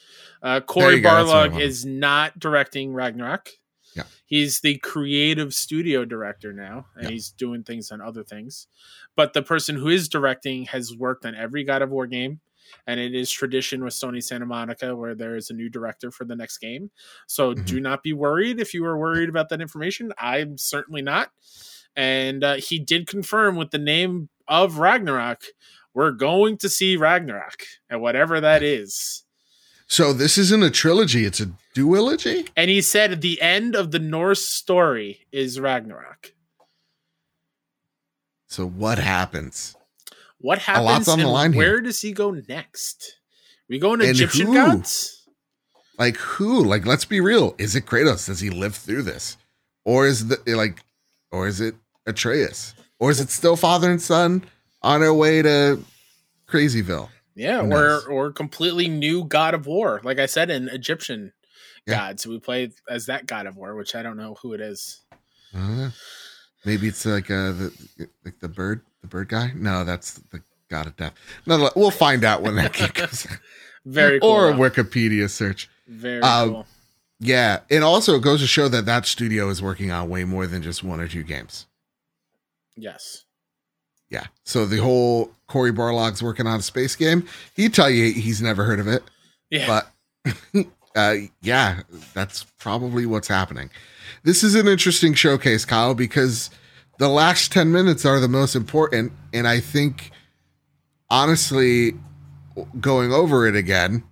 Uh, 0.42 0.62
Cory 0.62 0.96
you 0.96 1.02
go, 1.02 1.10
that's 1.14 1.28
what 1.28 1.36
I 1.38 1.50
Barlog 1.50 1.62
is 1.62 1.86
not 1.86 2.40
directing 2.40 2.94
Ragnarok. 2.94 3.50
Yeah. 3.94 4.04
He's 4.26 4.62
the 4.62 4.78
creative 4.78 5.54
studio 5.54 6.06
director 6.06 6.54
now, 6.54 6.86
and 6.96 7.04
Yeah. 7.06 7.10
he's 7.10 7.32
doing 7.32 7.64
things 7.64 7.92
on 7.92 8.00
other 8.00 8.24
things. 8.24 8.68
But 9.18 9.34
the 9.34 9.42
person 9.42 9.76
who 9.76 9.90
is 9.90 10.08
directing 10.08 10.64
has 10.68 10.96
worked 10.96 11.26
on 11.26 11.36
every 11.36 11.66
God 11.66 11.82
of 11.82 11.90
War 11.90 12.08
game, 12.08 12.40
and 12.86 13.00
it 13.00 13.14
is 13.16 13.32
tradition 13.32 13.84
with 13.84 13.94
Sony 13.94 14.24
Santa 14.24 14.46
Monica 14.46 14.96
where 14.96 15.16
there 15.16 15.36
is 15.36 15.50
a 15.50 15.54
new 15.54 15.70
director 15.70 16.12
for 16.12 16.26
the 16.26 16.36
next 16.36 16.58
game. 16.58 16.92
So 17.28 17.54
Mhm. 17.54 17.66
do 17.66 17.80
not 17.80 18.04
be 18.04 18.14
worried 18.14 18.60
if 18.60 18.74
you 18.74 18.86
are 18.86 18.98
worried 18.98 19.30
about 19.30 19.50
that 19.50 19.62
information. 19.62 20.12
I'm 20.18 20.58
certainly 20.58 21.02
not. 21.02 21.32
And 21.96 22.44
uh, 22.44 22.56
he 22.56 22.80
did 22.80 23.08
confirm 23.08 23.56
with 23.56 23.72
the 23.72 23.78
name 23.80 24.30
of 24.48 24.78
Ragnarok, 24.78 25.44
we're 25.94 26.12
going 26.12 26.58
to 26.60 26.70
see 26.70 26.96
Ragnarok, 26.96 27.64
and 27.90 28.02
whatever 28.02 28.40
that 28.40 28.62
is. 28.62 29.24
So 29.88 30.12
this 30.12 30.38
isn't 30.38 30.62
a 30.64 30.70
trilogy; 30.70 31.24
it's 31.24 31.40
a 31.40 31.48
duology. 31.74 32.50
And 32.58 32.70
he 32.70 32.82
said 32.82 33.22
the 33.22 33.42
end 33.42 33.74
of 33.74 33.92
the 33.92 34.00
Norse 34.00 34.46
story 34.46 35.26
is 35.32 35.62
Ragnarok. 35.62 36.34
So 38.48 38.68
what 38.68 38.98
happens? 39.00 39.77
What 40.40 40.60
happens 40.60 41.08
on 41.08 41.20
the 41.20 41.28
line 41.28 41.54
here. 41.54 41.62
where 41.64 41.82
does 41.82 42.02
he 42.02 42.12
go 42.12 42.32
next? 42.32 43.18
We 43.70 43.80
go 43.80 43.94
And 43.94 44.04
Egyptian 44.04 44.48
who? 44.48 44.54
gods? 44.54 45.28
Like 45.98 46.18
who? 46.18 46.64
Like 46.64 46.86
let's 46.86 47.06
be 47.06 47.20
real. 47.22 47.56
Is 47.58 47.76
it 47.76 47.86
Kratos? 47.86 48.28
Does 48.28 48.40
he 48.40 48.50
live 48.50 48.76
through 48.76 49.04
this? 49.04 49.38
Or 49.84 50.06
is 50.08 50.28
the 50.28 50.38
like 50.56 50.84
or 51.32 51.48
is 51.48 51.60
it 51.60 51.76
Atreus? 52.06 52.76
Or 53.00 53.10
is 53.12 53.20
it 53.20 53.30
still 53.30 53.56
father 53.56 53.90
and 53.92 54.02
son 54.02 54.44
on 54.84 55.02
their 55.02 55.14
way 55.14 55.42
to 55.42 55.84
Crazyville? 56.48 57.10
Yeah, 57.36 57.62
Who 57.62 57.66
or 57.68 57.70
knows? 57.70 58.06
or 58.06 58.32
completely 58.32 58.88
new 58.88 59.24
god 59.24 59.54
of 59.54 59.66
war. 59.68 60.02
Like 60.04 60.20
I 60.20 60.26
said 60.28 60.50
in 60.50 60.70
Egyptian 60.70 61.34
Yeah. 61.86 61.96
gods, 62.10 62.26
we 62.28 62.40
play 62.40 62.72
as 62.90 63.06
that 63.08 63.26
god 63.28 63.46
of 63.48 63.56
war, 63.56 63.76
which 63.76 63.96
I 63.96 64.02
don't 64.04 64.18
know 64.18 64.36
who 64.42 64.54
it 64.54 64.62
is. 64.62 65.02
Uh, 65.56 65.90
maybe 66.66 66.88
it's 66.88 67.06
like 67.06 67.30
uh 67.32 67.52
the 67.52 68.08
like 68.26 68.40
the 68.40 68.48
bird 68.50 68.82
the 69.10 69.16
bird 69.16 69.30
guy? 69.30 69.52
No, 69.56 69.84
that's 69.84 70.14
the 70.32 70.42
god 70.70 70.88
of 70.88 70.96
death. 70.98 71.14
No, 71.46 71.70
we'll 71.76 71.92
find 71.92 72.24
out 72.24 72.42
when 72.42 72.56
that 72.56 72.74
game 72.74 72.90
comes. 72.90 73.28
Very 73.86 74.20
cool. 74.20 74.30
or 74.32 74.50
a. 74.50 74.54
Wikipedia 74.54 75.30
search. 75.30 75.70
Very 75.88 76.22
um, 76.22 76.50
cool. 76.50 76.68
Yeah, 77.20 77.62
and 77.72 77.84
also 77.84 78.16
it 78.16 78.22
goes 78.22 78.42
to 78.42 78.48
show 78.48 78.68
that 78.68 78.86
that 78.86 79.06
studio 79.06 79.50
is 79.50 79.62
working 79.62 79.92
on 79.92 80.10
way 80.10 80.24
more 80.24 80.46
than 80.46 80.62
just 80.62 80.84
one 80.84 81.00
or 81.00 81.08
two 81.08 81.24
games. 81.24 81.66
Yes. 82.76 83.26
Yeah. 84.10 84.26
So 84.44 84.66
the 84.66 84.78
whole 84.78 85.32
Cory 85.48 85.72
Barlog's 85.72 86.22
working 86.22 86.48
on 86.48 86.60
a 86.60 86.62
space 86.62 86.96
game. 86.96 87.26
He'd 87.56 87.74
tell 87.74 87.90
you 87.90 88.12
he's 88.14 88.42
never 88.42 88.64
heard 88.64 88.80
of 88.80 88.88
it, 88.88 89.04
Yeah. 89.50 89.82
but 90.26 90.68
uh, 90.96 91.16
yeah, 91.42 91.82
that's 92.14 92.46
probably 92.60 93.06
what's 93.06 93.28
happening. 93.28 93.70
This 94.24 94.44
is 94.44 94.56
an 94.56 94.68
interesting 94.68 95.14
showcase, 95.14 95.66
Kyle, 95.66 95.96
because 95.96 96.50
the 97.00 97.10
last 97.10 97.52
10 97.52 97.72
minutes 97.72 98.06
are 98.06 98.20
the 98.20 98.28
most 98.28 98.56
important. 98.56 99.12
And 99.34 99.48
I 99.48 99.60
think, 99.60 100.12
honestly, 101.10 101.94
going 102.80 103.12
over 103.12 103.48
it 103.48 103.56
again, 103.56 104.04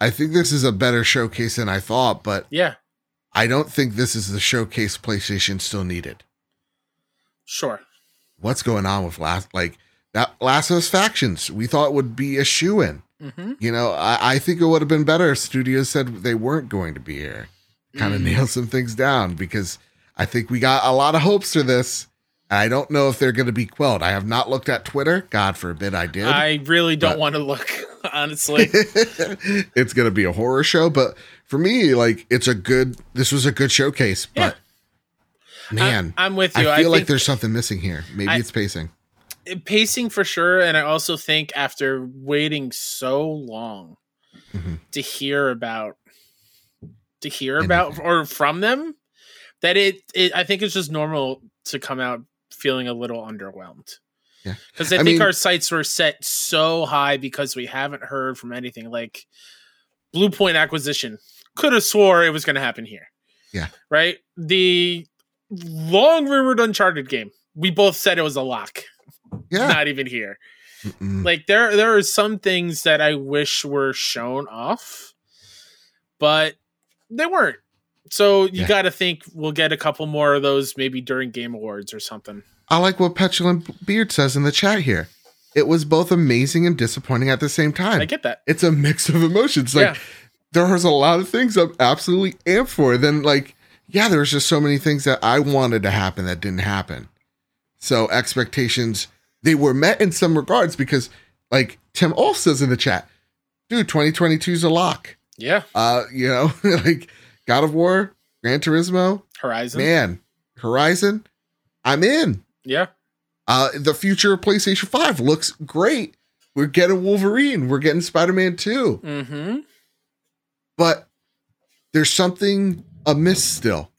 I 0.00 0.10
think 0.10 0.32
this 0.32 0.52
is 0.52 0.64
a 0.64 0.72
better 0.72 1.04
showcase 1.04 1.56
than 1.56 1.68
I 1.68 1.80
thought, 1.80 2.22
but 2.22 2.46
yeah. 2.50 2.74
I 3.32 3.46
don't 3.46 3.70
think 3.70 3.94
this 3.94 4.14
is 4.16 4.30
the 4.32 4.40
showcase 4.40 4.96
PlayStation 4.98 5.60
still 5.60 5.84
needed. 5.84 6.24
Sure. 7.44 7.80
What's 8.40 8.62
going 8.62 8.86
on 8.86 9.04
with 9.04 9.18
last 9.18 9.52
like 9.54 9.78
that 10.12 10.34
Last 10.40 10.70
of 10.70 10.78
Us 10.78 10.88
factions? 10.88 11.50
We 11.50 11.66
thought 11.66 11.94
would 11.94 12.16
be 12.16 12.36
a 12.38 12.44
shoe 12.44 12.80
in. 12.80 13.02
Mm-hmm. 13.22 13.52
You 13.60 13.72
know, 13.72 13.92
I, 13.92 14.18
I 14.20 14.38
think 14.38 14.60
it 14.60 14.66
would 14.66 14.82
have 14.82 14.88
been 14.88 15.04
better 15.04 15.30
if 15.30 15.38
studios 15.38 15.88
said 15.88 16.08
they 16.22 16.34
weren't 16.34 16.68
going 16.68 16.92
to 16.94 17.00
be 17.00 17.16
here. 17.18 17.48
Kind 17.96 18.14
of 18.14 18.20
Mm. 18.20 18.24
nail 18.24 18.46
some 18.46 18.66
things 18.66 18.94
down 18.94 19.34
because 19.36 19.78
I 20.18 20.26
think 20.26 20.50
we 20.50 20.58
got 20.58 20.84
a 20.84 20.92
lot 20.92 21.14
of 21.14 21.22
hopes 21.22 21.54
for 21.54 21.62
this. 21.62 22.08
I 22.50 22.68
don't 22.68 22.90
know 22.90 23.08
if 23.08 23.18
they're 23.18 23.32
going 23.32 23.46
to 23.46 23.52
be 23.52 23.66
quelled. 23.66 24.02
I 24.02 24.10
have 24.10 24.26
not 24.26 24.48
looked 24.48 24.68
at 24.68 24.84
Twitter. 24.84 25.26
God 25.30 25.56
forbid 25.56 25.94
I 25.94 26.06
did. 26.06 26.26
I 26.26 26.60
really 26.64 26.94
don't 26.96 27.12
But- 27.12 27.18
want 27.18 27.34
to 27.34 27.40
look, 27.42 27.68
honestly. 28.12 28.68
it's 28.72 29.92
going 29.92 30.06
to 30.06 30.12
be 30.12 30.24
a 30.24 30.32
horror 30.32 30.62
show, 30.62 30.88
but 30.88 31.16
for 31.44 31.58
me, 31.58 31.94
like 31.94 32.24
it's 32.30 32.46
a 32.48 32.54
good. 32.54 32.96
This 33.14 33.32
was 33.32 33.46
a 33.46 33.52
good 33.52 33.72
showcase, 33.72 34.28
Yeah. 34.36 34.52
but 35.70 35.74
man, 35.74 36.14
I, 36.16 36.26
am 36.26 36.36
with 36.36 36.56
you. 36.56 36.70
I 36.70 36.78
feel 36.78 36.94
I, 36.94 36.98
like 36.98 37.06
there's 37.06 37.24
something 37.24 37.52
missing 37.52 37.80
here. 37.80 38.04
Maybe 38.14 38.28
I- 38.30 38.36
it's 38.38 38.52
pacing. 38.52 38.90
pacing 39.64 40.10
for 40.10 40.22
sure, 40.24 40.60
and 40.60 40.76
I 40.76 40.82
also 40.82 41.16
think 41.16 41.52
after 41.56 42.06
waiting 42.14 42.70
so 42.72 43.28
long 43.28 43.96
Mhm. 44.54 44.78
to 44.92 45.00
hear 45.00 45.50
about 45.50 45.96
to 47.22 47.28
hear 47.28 47.58
about 47.58 47.98
or 47.98 48.24
from 48.24 48.60
them, 48.60 48.94
that 49.62 49.76
it, 49.76 50.02
it 50.14 50.32
I 50.34 50.44
think 50.44 50.62
it's 50.62 50.74
just 50.74 50.92
normal 50.92 51.42
to 51.64 51.78
come 51.80 51.98
out 51.98 52.22
feeling 52.56 52.88
a 52.88 52.94
little 52.94 53.22
underwhelmed. 53.22 53.92
Yeah. 54.44 54.54
Because 54.72 54.92
I, 54.92 54.96
I 54.96 54.98
think 54.98 55.06
mean- 55.18 55.22
our 55.22 55.32
sights 55.32 55.70
were 55.70 55.84
set 55.84 56.24
so 56.24 56.86
high 56.86 57.16
because 57.16 57.56
we 57.56 57.66
haven't 57.66 58.04
heard 58.04 58.38
from 58.38 58.52
anything 58.52 58.90
like 58.90 59.26
Bluepoint 60.14 60.56
acquisition. 60.56 61.18
Could 61.56 61.72
have 61.72 61.82
swore 61.82 62.24
it 62.24 62.30
was 62.30 62.44
going 62.44 62.54
to 62.54 62.60
happen 62.60 62.84
here. 62.84 63.08
Yeah. 63.52 63.68
Right. 63.90 64.18
The 64.36 65.06
long 65.50 66.28
rumored 66.28 66.60
Uncharted 66.60 67.08
game. 67.08 67.30
We 67.54 67.70
both 67.70 67.96
said 67.96 68.18
it 68.18 68.22
was 68.22 68.36
a 68.36 68.42
lock. 68.42 68.84
Yeah. 69.50 69.68
Not 69.68 69.88
even 69.88 70.06
here. 70.06 70.38
Mm-mm. 70.82 71.24
Like 71.24 71.46
there, 71.46 71.74
there 71.74 71.96
are 71.96 72.02
some 72.02 72.38
things 72.38 72.82
that 72.82 73.00
I 73.00 73.14
wish 73.14 73.64
were 73.64 73.92
shown 73.92 74.46
off, 74.48 75.14
but 76.20 76.54
they 77.10 77.26
weren't. 77.26 77.56
So 78.10 78.44
you 78.44 78.62
Yeah. 78.62 78.68
got 78.68 78.82
to 78.82 78.90
think 78.90 79.22
we'll 79.34 79.52
get 79.52 79.72
a 79.72 79.76
couple 79.76 80.06
more 80.06 80.34
of 80.34 80.42
those 80.42 80.76
maybe 80.76 81.00
during 81.00 81.30
Game 81.30 81.54
Awards 81.54 81.92
or 81.94 82.00
something. 82.00 82.42
I 82.68 82.78
like 82.78 82.98
what 82.98 83.14
Petulant 83.14 83.84
Beard 83.86 84.10
says 84.12 84.36
in 84.36 84.42
the 84.42 84.52
chat 84.52 84.80
here. 84.80 85.08
It 85.54 85.66
was 85.66 85.84
both 85.84 86.12
amazing 86.12 86.66
and 86.66 86.76
disappointing 86.76 87.30
at 87.30 87.40
the 87.40 87.48
same 87.48 87.72
time. 87.72 88.00
I 88.00 88.04
get 88.04 88.22
that. 88.24 88.42
it's 88.46 88.62
a 88.62 88.70
mix 88.72 89.08
of 89.08 89.16
emotions. 89.22 89.74
Like 89.74 89.94
yeah. 89.94 90.00
there 90.52 90.66
was 90.70 90.84
a 90.84 90.90
lot 90.90 91.18
of 91.20 91.28
things 91.28 91.56
I'm 91.56 91.74
absolutely 91.80 92.32
amped 92.44 92.68
for. 92.68 92.96
Then 92.98 93.22
like, 93.22 93.54
yeah, 93.88 94.08
there 94.08 94.18
was 94.20 94.30
just 94.30 94.48
so 94.48 94.60
many 94.60 94.78
things 94.78 95.04
that 95.04 95.18
I 95.22 95.38
wanted 95.38 95.82
to 95.84 95.90
happen 95.90 96.26
that 96.26 96.40
didn't 96.40 96.58
happen. 96.60 97.08
So 97.78 98.08
expectations 98.10 99.08
they 99.42 99.54
were 99.54 99.74
met 99.74 100.00
in 100.00 100.10
some 100.12 100.36
regards 100.36 100.74
because 100.76 101.08
like 101.50 101.78
Tim 101.94 102.12
Olf 102.14 102.36
says 102.36 102.60
in 102.60 102.68
the 102.70 102.76
chat, 102.76 103.08
dude, 103.68 103.88
2022 103.88 104.50
is 104.52 104.64
a 104.64 104.68
lock. 104.68 105.16
Yeah. 105.38 105.62
Uh, 105.74 106.02
you 106.12 106.28
know, 106.28 106.52
like 106.84 107.08
God 107.46 107.64
of 107.64 107.74
War, 107.74 108.12
Gran 108.42 108.60
Turismo, 108.60 109.22
Horizon. 109.40 109.78
man, 109.80 110.20
Horizon, 110.58 111.26
I'm 111.84 112.02
in. 112.02 112.44
Yeah. 112.64 112.86
Uh, 113.48 113.68
the 113.78 113.94
future 113.94 114.32
of 114.32 114.40
PlayStation 114.40 114.88
5 114.88 115.20
looks 115.20 115.52
great. 115.52 116.16
We're 116.54 116.66
getting 116.66 117.04
Wolverine, 117.04 117.68
we're 117.68 117.78
getting 117.78 118.00
Spider-Man 118.00 118.56
2. 118.56 119.00
Mm-hmm. 119.04 119.58
but 120.76 121.08
there's 121.92 122.12
something 122.12 122.84
amiss 123.06 123.42
still. 123.44 123.90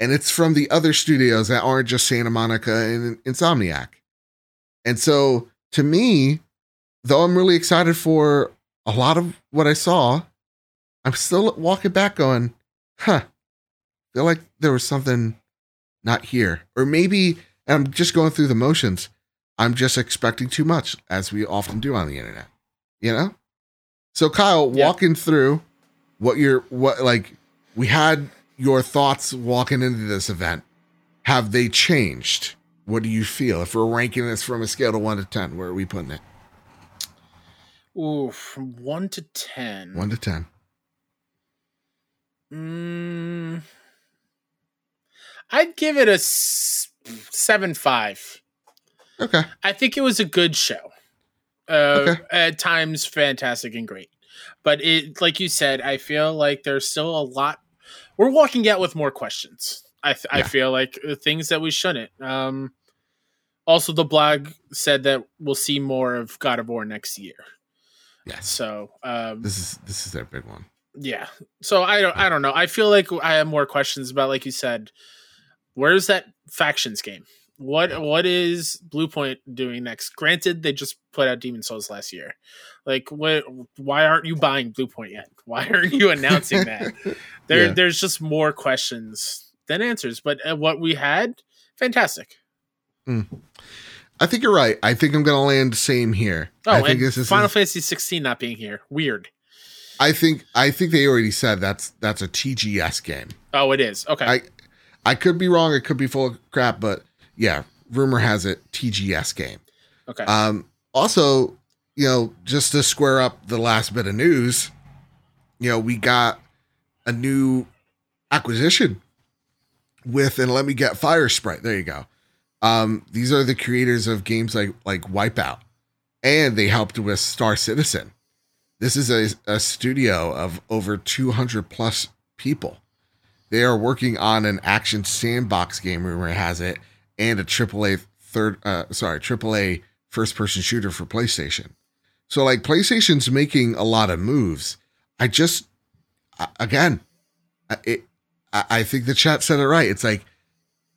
And 0.00 0.10
it's 0.10 0.30
from 0.30 0.54
the 0.54 0.68
other 0.70 0.92
studios 0.92 1.48
that 1.48 1.62
aren't 1.62 1.88
just 1.88 2.06
Santa 2.08 2.28
Monica 2.28 2.74
and 2.74 3.22
Insomniac. 3.24 3.88
And 4.84 4.98
so 4.98 5.48
to 5.72 5.82
me, 5.82 6.40
though 7.04 7.22
I'm 7.22 7.38
really 7.38 7.54
excited 7.54 7.96
for 7.96 8.50
a 8.84 8.90
lot 8.92 9.16
of 9.16 9.40
what 9.50 9.66
I 9.68 9.74
saw, 9.74 10.22
I'm 11.04 11.12
still 11.12 11.54
walking 11.56 11.92
back 11.92 12.16
going, 12.16 12.52
huh, 13.00 13.22
feel 14.14 14.24
like 14.24 14.40
there 14.60 14.72
was 14.72 14.86
something 14.86 15.36
not 16.04 16.26
here. 16.26 16.62
Or 16.76 16.84
maybe 16.86 17.38
I'm 17.68 17.90
just 17.90 18.14
going 18.14 18.30
through 18.30 18.48
the 18.48 18.54
motions. 18.54 19.08
I'm 19.58 19.74
just 19.74 19.96
expecting 19.98 20.48
too 20.48 20.64
much, 20.64 20.96
as 21.10 21.32
we 21.32 21.44
often 21.46 21.78
do 21.80 21.94
on 21.94 22.08
the 22.08 22.18
internet. 22.18 22.46
You 23.00 23.12
know? 23.12 23.34
So 24.14 24.28
Kyle, 24.30 24.70
Yeah. 24.74 24.86
walking 24.86 25.14
through 25.14 25.62
what 26.18 26.36
your 26.36 26.60
what 26.70 27.02
like 27.02 27.34
we 27.74 27.86
had 27.88 28.28
your 28.56 28.82
thoughts 28.82 29.32
walking 29.32 29.82
into 29.82 30.06
this 30.06 30.28
event. 30.30 30.62
Have 31.24 31.52
they 31.52 31.68
changed? 31.68 32.54
What 32.84 33.02
do 33.02 33.08
you 33.08 33.24
feel? 33.24 33.62
If 33.62 33.74
we're 33.74 33.86
ranking 33.86 34.26
this 34.26 34.42
from 34.42 34.60
a 34.62 34.66
scale 34.66 34.94
of 34.94 35.00
one 35.02 35.16
to 35.18 35.24
ten, 35.24 35.56
where 35.56 35.68
are 35.68 35.74
we 35.74 35.84
putting 35.84 36.10
it? 36.10 36.20
Ooh, 37.96 38.30
from 38.30 38.74
one 38.76 39.08
to 39.10 39.22
ten. 39.22 39.94
One 39.94 40.10
to 40.10 40.16
ten. 40.16 40.46
Mm, 42.52 43.62
I'd 45.50 45.76
give 45.76 45.96
it 45.96 46.08
a 46.08 46.12
s- 46.14 46.88
seven 47.30 47.74
five. 47.74 48.40
Okay. 49.20 49.42
I 49.62 49.72
think 49.72 49.96
it 49.96 50.00
was 50.02 50.20
a 50.20 50.24
good 50.24 50.56
show. 50.56 50.90
Uh, 51.68 52.04
Okay. 52.08 52.22
At 52.30 52.58
times, 52.58 53.04
fantastic 53.06 53.74
and 53.74 53.86
great, 53.86 54.10
but 54.62 54.82
it, 54.82 55.20
like 55.20 55.38
you 55.40 55.48
said, 55.48 55.80
I 55.80 55.96
feel 55.96 56.34
like 56.34 56.62
there's 56.64 56.86
still 56.88 57.16
a 57.18 57.22
lot. 57.22 57.60
We're 58.18 58.30
walking 58.30 58.68
out 58.68 58.80
with 58.80 58.94
more 58.94 59.10
questions. 59.10 59.82
I 60.02 60.14
th- 60.14 60.26
I 60.30 60.42
feel 60.42 60.72
like 60.72 60.98
uh, 61.08 61.14
things 61.14 61.48
that 61.48 61.60
we 61.60 61.70
shouldn't. 61.70 62.10
Um, 62.20 62.72
also, 63.66 63.92
the 63.92 64.04
blog 64.04 64.48
said 64.72 65.04
that 65.04 65.24
we'll 65.38 65.54
see 65.54 65.78
more 65.78 66.16
of 66.16 66.36
God 66.40 66.58
of 66.58 66.68
War 66.68 66.84
next 66.84 67.16
year. 67.18 67.36
Yes. 68.26 68.48
So, 68.48 68.90
um, 69.04 69.42
This 69.42 69.58
is 69.58 69.78
this 69.86 70.06
is 70.06 70.12
their 70.12 70.24
big 70.24 70.44
one. 70.44 70.64
Yeah. 70.94 71.26
So 71.62 71.82
I 71.82 72.00
don't 72.00 72.16
I 72.16 72.28
don't 72.28 72.42
know. 72.42 72.52
I 72.54 72.66
feel 72.66 72.90
like 72.90 73.08
I 73.22 73.34
have 73.34 73.46
more 73.46 73.66
questions 73.66 74.10
about 74.10 74.28
like 74.28 74.44
you 74.44 74.52
said, 74.52 74.90
where's 75.74 76.06
that 76.08 76.26
factions 76.50 77.00
game? 77.02 77.24
What 77.58 78.00
what 78.00 78.26
is 78.26 78.80
Bluepoint 78.88 79.36
doing 79.52 79.84
next? 79.84 80.10
Granted, 80.16 80.62
they 80.62 80.72
just 80.72 80.96
put 81.12 81.28
out 81.28 81.38
Demon's 81.40 81.68
Souls 81.68 81.90
last 81.90 82.12
year. 82.12 82.34
Like 82.84 83.10
what 83.10 83.44
why 83.76 84.04
aren't 84.04 84.26
you 84.26 84.36
buying 84.36 84.72
Bluepoint 84.72 85.12
yet? 85.12 85.28
Why 85.44 85.66
aren't 85.68 85.92
you 85.92 86.10
announcing 86.10 86.64
that? 86.64 86.92
There 87.48 87.66
Yeah. 87.66 87.72
there's 87.72 87.98
just 88.00 88.20
more 88.20 88.52
questions 88.52 89.52
than 89.66 89.82
answers. 89.82 90.20
But 90.20 90.38
uh, 90.48 90.56
what 90.56 90.78
we 90.80 90.94
had, 90.94 91.42
fantastic. 91.76 92.36
I 93.08 94.26
think 94.26 94.42
you're 94.44 94.54
right. 94.54 94.78
I 94.82 94.94
think 94.94 95.14
I'm 95.14 95.22
gonna 95.24 95.44
land 95.44 95.76
same 95.76 96.12
here. 96.12 96.50
Oh, 96.66 96.72
I 96.72 96.76
think 96.80 96.90
and 96.90 97.00
this 97.00 97.16
is 97.16 97.28
Final 97.28 97.48
Fantasy 97.48 97.80
16 97.80 98.22
not 98.22 98.38
being 98.38 98.56
here. 98.56 98.82
Weird. 98.90 99.28
I 100.00 100.12
think 100.12 100.44
I 100.54 100.70
think 100.70 100.92
they 100.92 101.06
already 101.06 101.30
said 101.30 101.60
that's 101.60 101.90
that's 102.00 102.22
a 102.22 102.28
TGS 102.28 103.02
game. 103.04 103.28
Oh, 103.54 103.72
it 103.72 103.80
is. 103.80 104.06
Okay. 104.08 104.24
I 104.24 104.40
I 105.04 105.14
could 105.14 105.38
be 105.38 105.48
wrong. 105.48 105.72
It 105.74 105.82
could 105.82 105.96
be 105.96 106.06
full 106.06 106.26
of 106.26 106.50
crap, 106.50 106.80
but 106.80 107.02
yeah, 107.36 107.64
rumor 107.90 108.18
has 108.18 108.46
it 108.46 108.70
TGS 108.72 109.34
game. 109.34 109.58
Okay. 110.08 110.24
Um, 110.24 110.66
also, 110.94 111.56
you 111.96 112.06
know, 112.06 112.34
just 112.44 112.72
to 112.72 112.82
square 112.82 113.20
up 113.20 113.46
the 113.48 113.58
last 113.58 113.94
bit 113.94 114.06
of 114.06 114.14
news, 114.14 114.70
you 115.58 115.70
know, 115.70 115.78
we 115.78 115.96
got 115.96 116.40
a 117.06 117.12
new 117.12 117.66
acquisition 118.30 119.00
with, 120.04 120.38
and 120.38 120.52
let 120.52 120.64
me 120.64 120.74
get 120.74 120.94
Firesprite. 120.94 121.62
There 121.62 121.76
you 121.76 121.84
go. 121.84 122.06
Um, 122.62 123.04
these 123.10 123.32
are 123.32 123.44
the 123.44 123.54
creators 123.54 124.06
of 124.06 124.24
games 124.24 124.54
like 124.54 124.70
like 124.84 125.02
Wipeout, 125.02 125.58
and 126.22 126.56
they 126.56 126.68
helped 126.68 126.98
with 126.98 127.18
Star 127.18 127.56
Citizen. 127.56 128.12
This 128.82 128.96
is 128.96 129.12
a, 129.12 129.28
a 129.46 129.60
studio 129.60 130.34
of 130.34 130.60
over 130.68 130.96
200 130.96 131.68
plus 131.68 132.08
people. 132.36 132.78
They 133.48 133.62
are 133.62 133.78
working 133.78 134.18
on 134.18 134.44
an 134.44 134.58
action 134.64 135.04
sandbox 135.04 135.78
game, 135.78 136.04
rumor 136.04 136.30
has 136.30 136.60
it, 136.60 136.80
and 137.16 137.38
a 137.38 137.44
AAA 137.44 138.04
third, 138.20 138.58
uh, 138.64 138.86
sorry, 138.90 139.20
AAA 139.20 139.82
first 140.08 140.34
person 140.34 140.62
shooter 140.62 140.90
for 140.90 141.06
PlayStation. 141.06 141.68
So 142.26 142.42
like 142.42 142.64
PlayStation's 142.64 143.30
making 143.30 143.76
a 143.76 143.84
lot 143.84 144.10
of 144.10 144.18
moves. 144.18 144.78
I 145.20 145.28
just, 145.28 145.68
again, 146.58 147.02
it, 147.84 148.02
I 148.52 148.82
think 148.82 149.04
the 149.04 149.14
chat 149.14 149.44
said 149.44 149.60
it 149.60 149.68
right. 149.68 149.88
It's 149.88 150.02
like, 150.02 150.24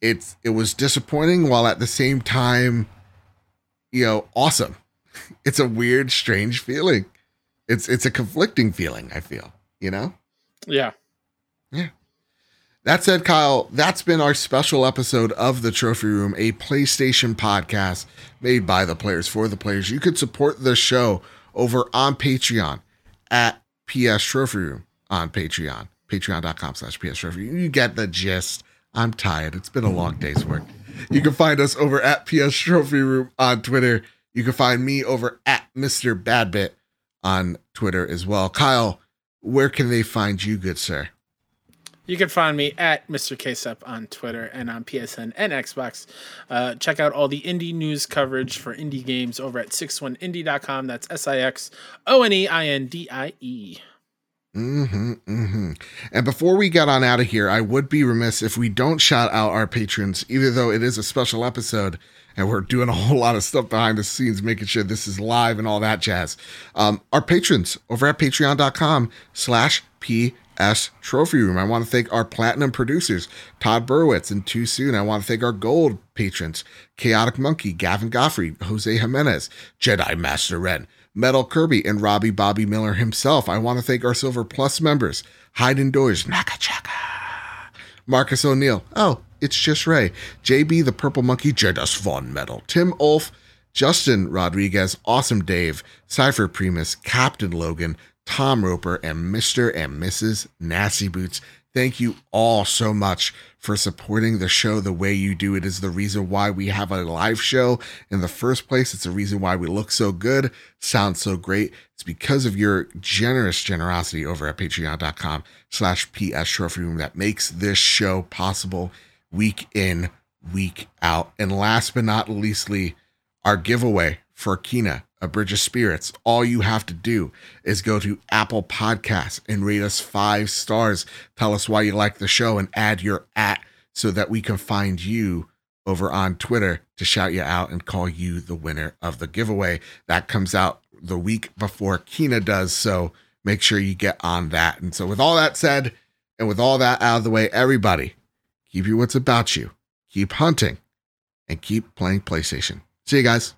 it's 0.02 0.38
it 0.42 0.50
was 0.50 0.74
disappointing 0.74 1.50
while 1.50 1.68
at 1.68 1.78
the 1.78 1.86
same 1.86 2.22
time, 2.22 2.90
you 3.92 4.06
know, 4.06 4.28
awesome. 4.34 4.76
It's 5.46 5.60
a 5.60 5.68
weird, 5.68 6.12
strange 6.12 6.60
feeling. 6.62 7.06
It's 7.68 7.90
it's 7.90 8.06
a 8.06 8.12
conflicting 8.12 8.72
feeling. 8.72 9.12
I 9.14 9.20
feel, 9.20 9.54
you 9.80 9.92
know. 9.92 10.14
Yeah. 10.68 10.92
Yeah. 11.72 11.90
That 12.84 13.04
said, 13.04 13.26
Kyle, 13.26 13.68
that's 13.72 14.04
been 14.04 14.22
our 14.22 14.36
special 14.36 14.86
episode 14.86 15.32
of 15.32 15.64
The 15.64 15.72
Trophy 15.72 16.06
Room, 16.06 16.36
a 16.38 16.52
PlayStation 16.52 17.34
podcast 17.34 18.06
made 18.40 18.68
by 18.68 18.86
the 18.86 18.96
players 18.96 19.28
for 19.28 19.48
the 19.48 19.58
players. 19.58 19.90
You 19.90 20.00
could 20.00 20.20
support 20.20 20.64
the 20.64 20.76
show 20.76 21.24
over 21.56 21.86
on 21.94 22.16
Patreon 22.16 22.82
at 23.32 23.60
PS 23.88 24.24
Trophy 24.24 24.60
Room 24.60 24.86
on 25.10 25.32
Patreon, 25.32 25.88
patreon.com 26.10 26.76
slash 26.76 27.00
PS 27.00 27.18
Trophy. 27.18 27.48
Room. 27.48 27.58
You 27.58 27.70
get 27.70 27.96
the 27.96 28.06
gist. 28.06 28.64
I'm 28.94 29.14
tired. 29.14 29.56
It's 29.56 29.70
been 29.70 29.84
a 29.84 29.92
long 29.92 30.18
day's 30.18 30.46
work. 30.46 30.64
You 31.10 31.22
can 31.22 31.34
find 31.34 31.60
us 31.60 31.76
over 31.76 32.00
at 32.02 32.28
PS 32.28 32.56
Trophy 32.56 33.00
Room 33.00 33.32
on 33.40 33.64
Twitter. 33.64 34.04
You 34.36 34.44
can 34.44 34.54
find 34.54 34.86
me 34.86 35.04
over 35.04 35.40
at 35.48 35.64
Mr. 35.76 36.22
Badbit 36.22 36.70
on 37.26 37.58
Twitter 37.74 38.08
as 38.08 38.26
well. 38.26 38.50
Kyle, 38.50 39.02
where 39.42 39.68
can 39.68 39.90
they 39.90 40.04
find 40.04 40.42
you, 40.42 40.58
good 40.58 40.78
sir? 40.78 41.10
You 42.06 42.18
can 42.18 42.30
find 42.30 42.56
me 42.56 42.72
at 42.78 43.08
Mr. 43.08 43.36
KSEP 43.36 43.78
on 43.84 44.06
Twitter 44.08 44.46
and 44.54 44.70
on 44.70 44.84
PSN 44.84 45.34
and 45.36 45.52
Xbox. 45.52 46.06
Uh, 46.52 46.76
check 46.76 47.00
out 47.00 47.14
all 47.14 47.28
the 47.28 47.42
indie 47.42 47.74
news 47.74 48.06
coverage 48.06 48.60
for 48.60 48.76
indie 48.76 49.04
games 49.04 49.40
over 49.40 49.58
at 49.58 49.70
61indie.com. 49.70 50.86
That's 50.86 51.08
S 51.10 51.28
I 51.28 51.40
X 51.40 51.72
O 52.06 52.22
N 52.22 52.32
E 52.32 52.48
I 52.48 52.68
N 52.68 52.86
D 52.86 53.08
I 53.12 53.34
E. 53.42 53.80
Mm-hmm, 54.56 55.14
mm-hmm. 55.14 55.72
And 56.14 56.26
before 56.26 56.56
we 56.56 56.70
get 56.70 56.88
on 56.88 57.04
out 57.04 57.20
of 57.20 57.28
here, 57.28 57.50
I 57.50 57.60
would 57.60 57.90
be 57.90 58.04
remiss 58.04 58.42
if 58.42 58.58
we 58.58 58.70
don't 58.70 59.00
shout 59.00 59.32
out 59.32 59.52
our 59.52 59.68
patrons, 59.68 60.26
either 60.30 60.50
though 60.50 60.72
it 60.72 60.82
is 60.82 60.98
a 60.98 61.04
special 61.04 61.44
episode 61.44 62.00
and 62.38 62.50
we're 62.50 62.62
doing 62.62 62.90
a 62.90 62.94
whole 62.94 63.20
lot 63.20 63.36
of 63.36 63.44
stuff 63.44 63.70
behind 63.70 63.98
the 63.98 64.04
scenes, 64.04 64.42
making 64.42 64.68
sure 64.68 64.84
this 64.84 65.08
is 65.08 65.20
live 65.20 65.60
and 65.60 65.68
all 65.68 65.80
that 65.80 66.02
jazz. 66.02 66.38
Um, 66.74 67.02
our 67.12 67.22
patrons 67.22 67.78
over 67.90 68.08
at 68.08 68.20
patreon.com 68.20 69.10
slash 69.34 69.84
PS 70.00 70.92
Trophy 71.02 71.40
Room. 71.40 71.58
I 71.58 71.64
want 71.64 71.86
to 71.86 71.92
thank 71.92 72.12
our 72.14 72.26
platinum 72.26 72.72
producers, 72.72 73.28
Todd 73.60 73.88
Burwitz 73.88 74.32
and 74.32 74.46
Too 74.46 74.66
Soon. 74.66 74.96
I 74.96 75.02
want 75.02 75.24
to 75.24 75.28
thank 75.28 75.44
our 75.44 75.52
gold 75.52 75.98
patrons, 76.14 76.64
Chaotic 76.98 77.38
Monkey, 77.38 77.74
Gavin 77.74 78.10
Goffrey, 78.10 78.62
Jose 78.64 78.98
Jimenez, 78.98 79.50
Jedi 79.80 80.18
Master 80.18 80.60
Ren, 80.60 80.88
Metal 81.16 81.46
Kirby, 81.46 81.86
and 81.86 82.02
Robbie 82.02 82.30
Bobby 82.30 82.66
Miller 82.66 82.94
himself. 82.94 83.48
I 83.48 83.58
want 83.58 83.80
to 83.80 83.86
thank 83.86 84.04
our 84.04 84.14
Silver 84.14 84.44
Plus 84.44 84.82
members, 84.82 85.24
Hide 85.54 85.80
Indoors, 85.80 86.26
Nakachaka, 86.26 86.92
Marcus 88.06 88.44
O'Neill. 88.44 88.84
Oh, 88.96 89.22
it's 89.40 89.58
just 89.58 89.88
Ray. 89.88 90.12
JB 90.44 90.84
the 90.84 90.92
Purple 90.92 91.24
Monkey, 91.24 91.54
Jedus 91.54 91.98
Von 91.98 92.34
Metal, 92.34 92.62
Tim 92.68 92.94
Ulf, 93.00 93.32
Justin 93.74 94.30
Rodriguez, 94.30 94.98
Awesome 95.06 95.44
Dave, 95.44 95.84
Cypher 96.08 96.48
Primus, 96.48 96.96
Captain 96.96 97.52
Logan, 97.52 97.98
Tom 98.26 98.66
Roper, 98.66 99.00
and 99.04 99.34
Mr. 99.34 99.72
and 99.76 100.02
Mrs. 100.02 100.48
Nasty 100.60 101.08
Boots. 101.08 101.42
Thank 101.76 102.00
you 102.00 102.16
all 102.32 102.64
so 102.64 102.94
much 102.94 103.34
for 103.58 103.76
supporting 103.76 104.40
the 104.40 104.48
show 104.48 104.80
the 104.80 104.94
way 104.94 105.12
you 105.12 105.36
do. 105.36 105.56
It 105.56 105.66
is 105.66 105.82
the 105.82 105.90
reason 105.90 106.30
why 106.30 106.50
we 106.50 106.68
have 106.68 106.90
a 106.90 107.04
live 107.04 107.42
show 107.42 107.82
in 108.10 108.22
the 108.22 108.30
first 108.30 108.70
place. 108.70 108.94
It's 108.94 109.04
the 109.04 109.12
reason 109.12 109.42
why 109.42 109.58
we 109.58 109.68
look 109.68 109.92
so 109.92 110.14
good, 110.14 110.52
sound 110.80 111.18
so 111.18 111.36
great. 111.36 111.74
It's 111.94 112.02
because 112.04 112.46
of 112.46 112.56
your 112.56 112.86
generous 113.02 113.62
generosity 113.62 114.26
over 114.26 114.48
at 114.48 114.58
patreon.com 114.58 115.44
slash 115.70 116.10
PS 116.14 116.48
Trophy 116.48 116.80
Room 116.80 116.96
that 116.96 117.18
makes 117.18 117.50
this 117.50 117.78
show 117.78 118.22
possible 118.22 118.94
week 119.30 119.68
in, 119.76 120.12
week 120.54 120.88
out. 121.02 121.34
And 121.38 121.52
last 121.52 121.94
but 121.94 122.06
not 122.06 122.30
leastly, 122.30 122.96
our 123.44 123.58
giveaway 123.58 124.20
for 124.36 124.58
Kena, 124.58 125.04
A 125.22 125.28
Bridge 125.28 125.54
of 125.54 125.60
Spirits. 125.60 126.14
All 126.24 126.46
you 126.46 126.62
have 126.62 126.86
to 126.88 126.94
do 126.94 127.32
is 127.64 127.82
go 127.82 128.00
to 128.00 128.20
Apple 128.30 128.62
Podcasts 128.62 129.40
and 129.48 129.66
rate 129.66 129.82
us 129.82 130.00
five 130.00 130.52
stars. 130.52 131.06
Tell 131.36 131.54
us 131.54 131.68
why 131.68 131.82
you 131.82 131.94
like 131.94 132.20
the 132.20 132.28
show 132.28 132.60
and 132.60 132.68
add 132.76 133.02
your 133.02 133.26
at 133.36 133.64
so 133.94 134.12
that 134.12 134.30
we 134.30 134.42
can 134.42 134.58
find 134.58 135.04
you 135.04 135.48
over 135.88 136.12
on 136.12 136.36
Twitter 136.36 136.82
to 136.98 137.06
shout 137.06 137.34
you 137.34 137.42
out 137.42 137.72
and 137.72 137.86
call 137.86 138.10
you 138.10 138.40
the 138.40 138.56
winner 138.56 138.96
of 139.02 139.20
the 139.20 139.28
giveaway. 139.28 139.80
That 140.08 140.28
comes 140.28 140.54
out 140.54 140.82
the 141.02 141.18
week 141.18 141.56
before 141.58 141.98
Kena 141.98 142.44
does. 142.44 142.74
So 142.74 143.14
make 143.44 143.62
sure 143.62 143.80
you 143.80 143.96
get 143.96 144.18
on 144.22 144.50
that. 144.50 144.82
And 144.82 144.94
so, 144.94 145.06
with 145.06 145.20
all 145.20 145.36
that 145.36 145.56
said, 145.56 145.94
and 146.38 146.48
with 146.48 146.60
all 146.60 146.78
that 146.80 147.02
out 147.02 147.18
of 147.18 147.24
the 147.24 147.30
way, 147.30 147.50
everybody, 147.52 148.16
keep 148.70 148.86
your 148.86 148.98
wits 148.98 149.16
about 149.16 149.56
you, 149.56 149.72
keep 150.10 150.34
hunting, 150.34 150.80
and 151.48 151.62
keep 151.62 151.96
playing 151.96 152.22
PlayStation. 152.22 152.82
See 153.06 153.18
you 153.18 153.24
guys. 153.24 153.54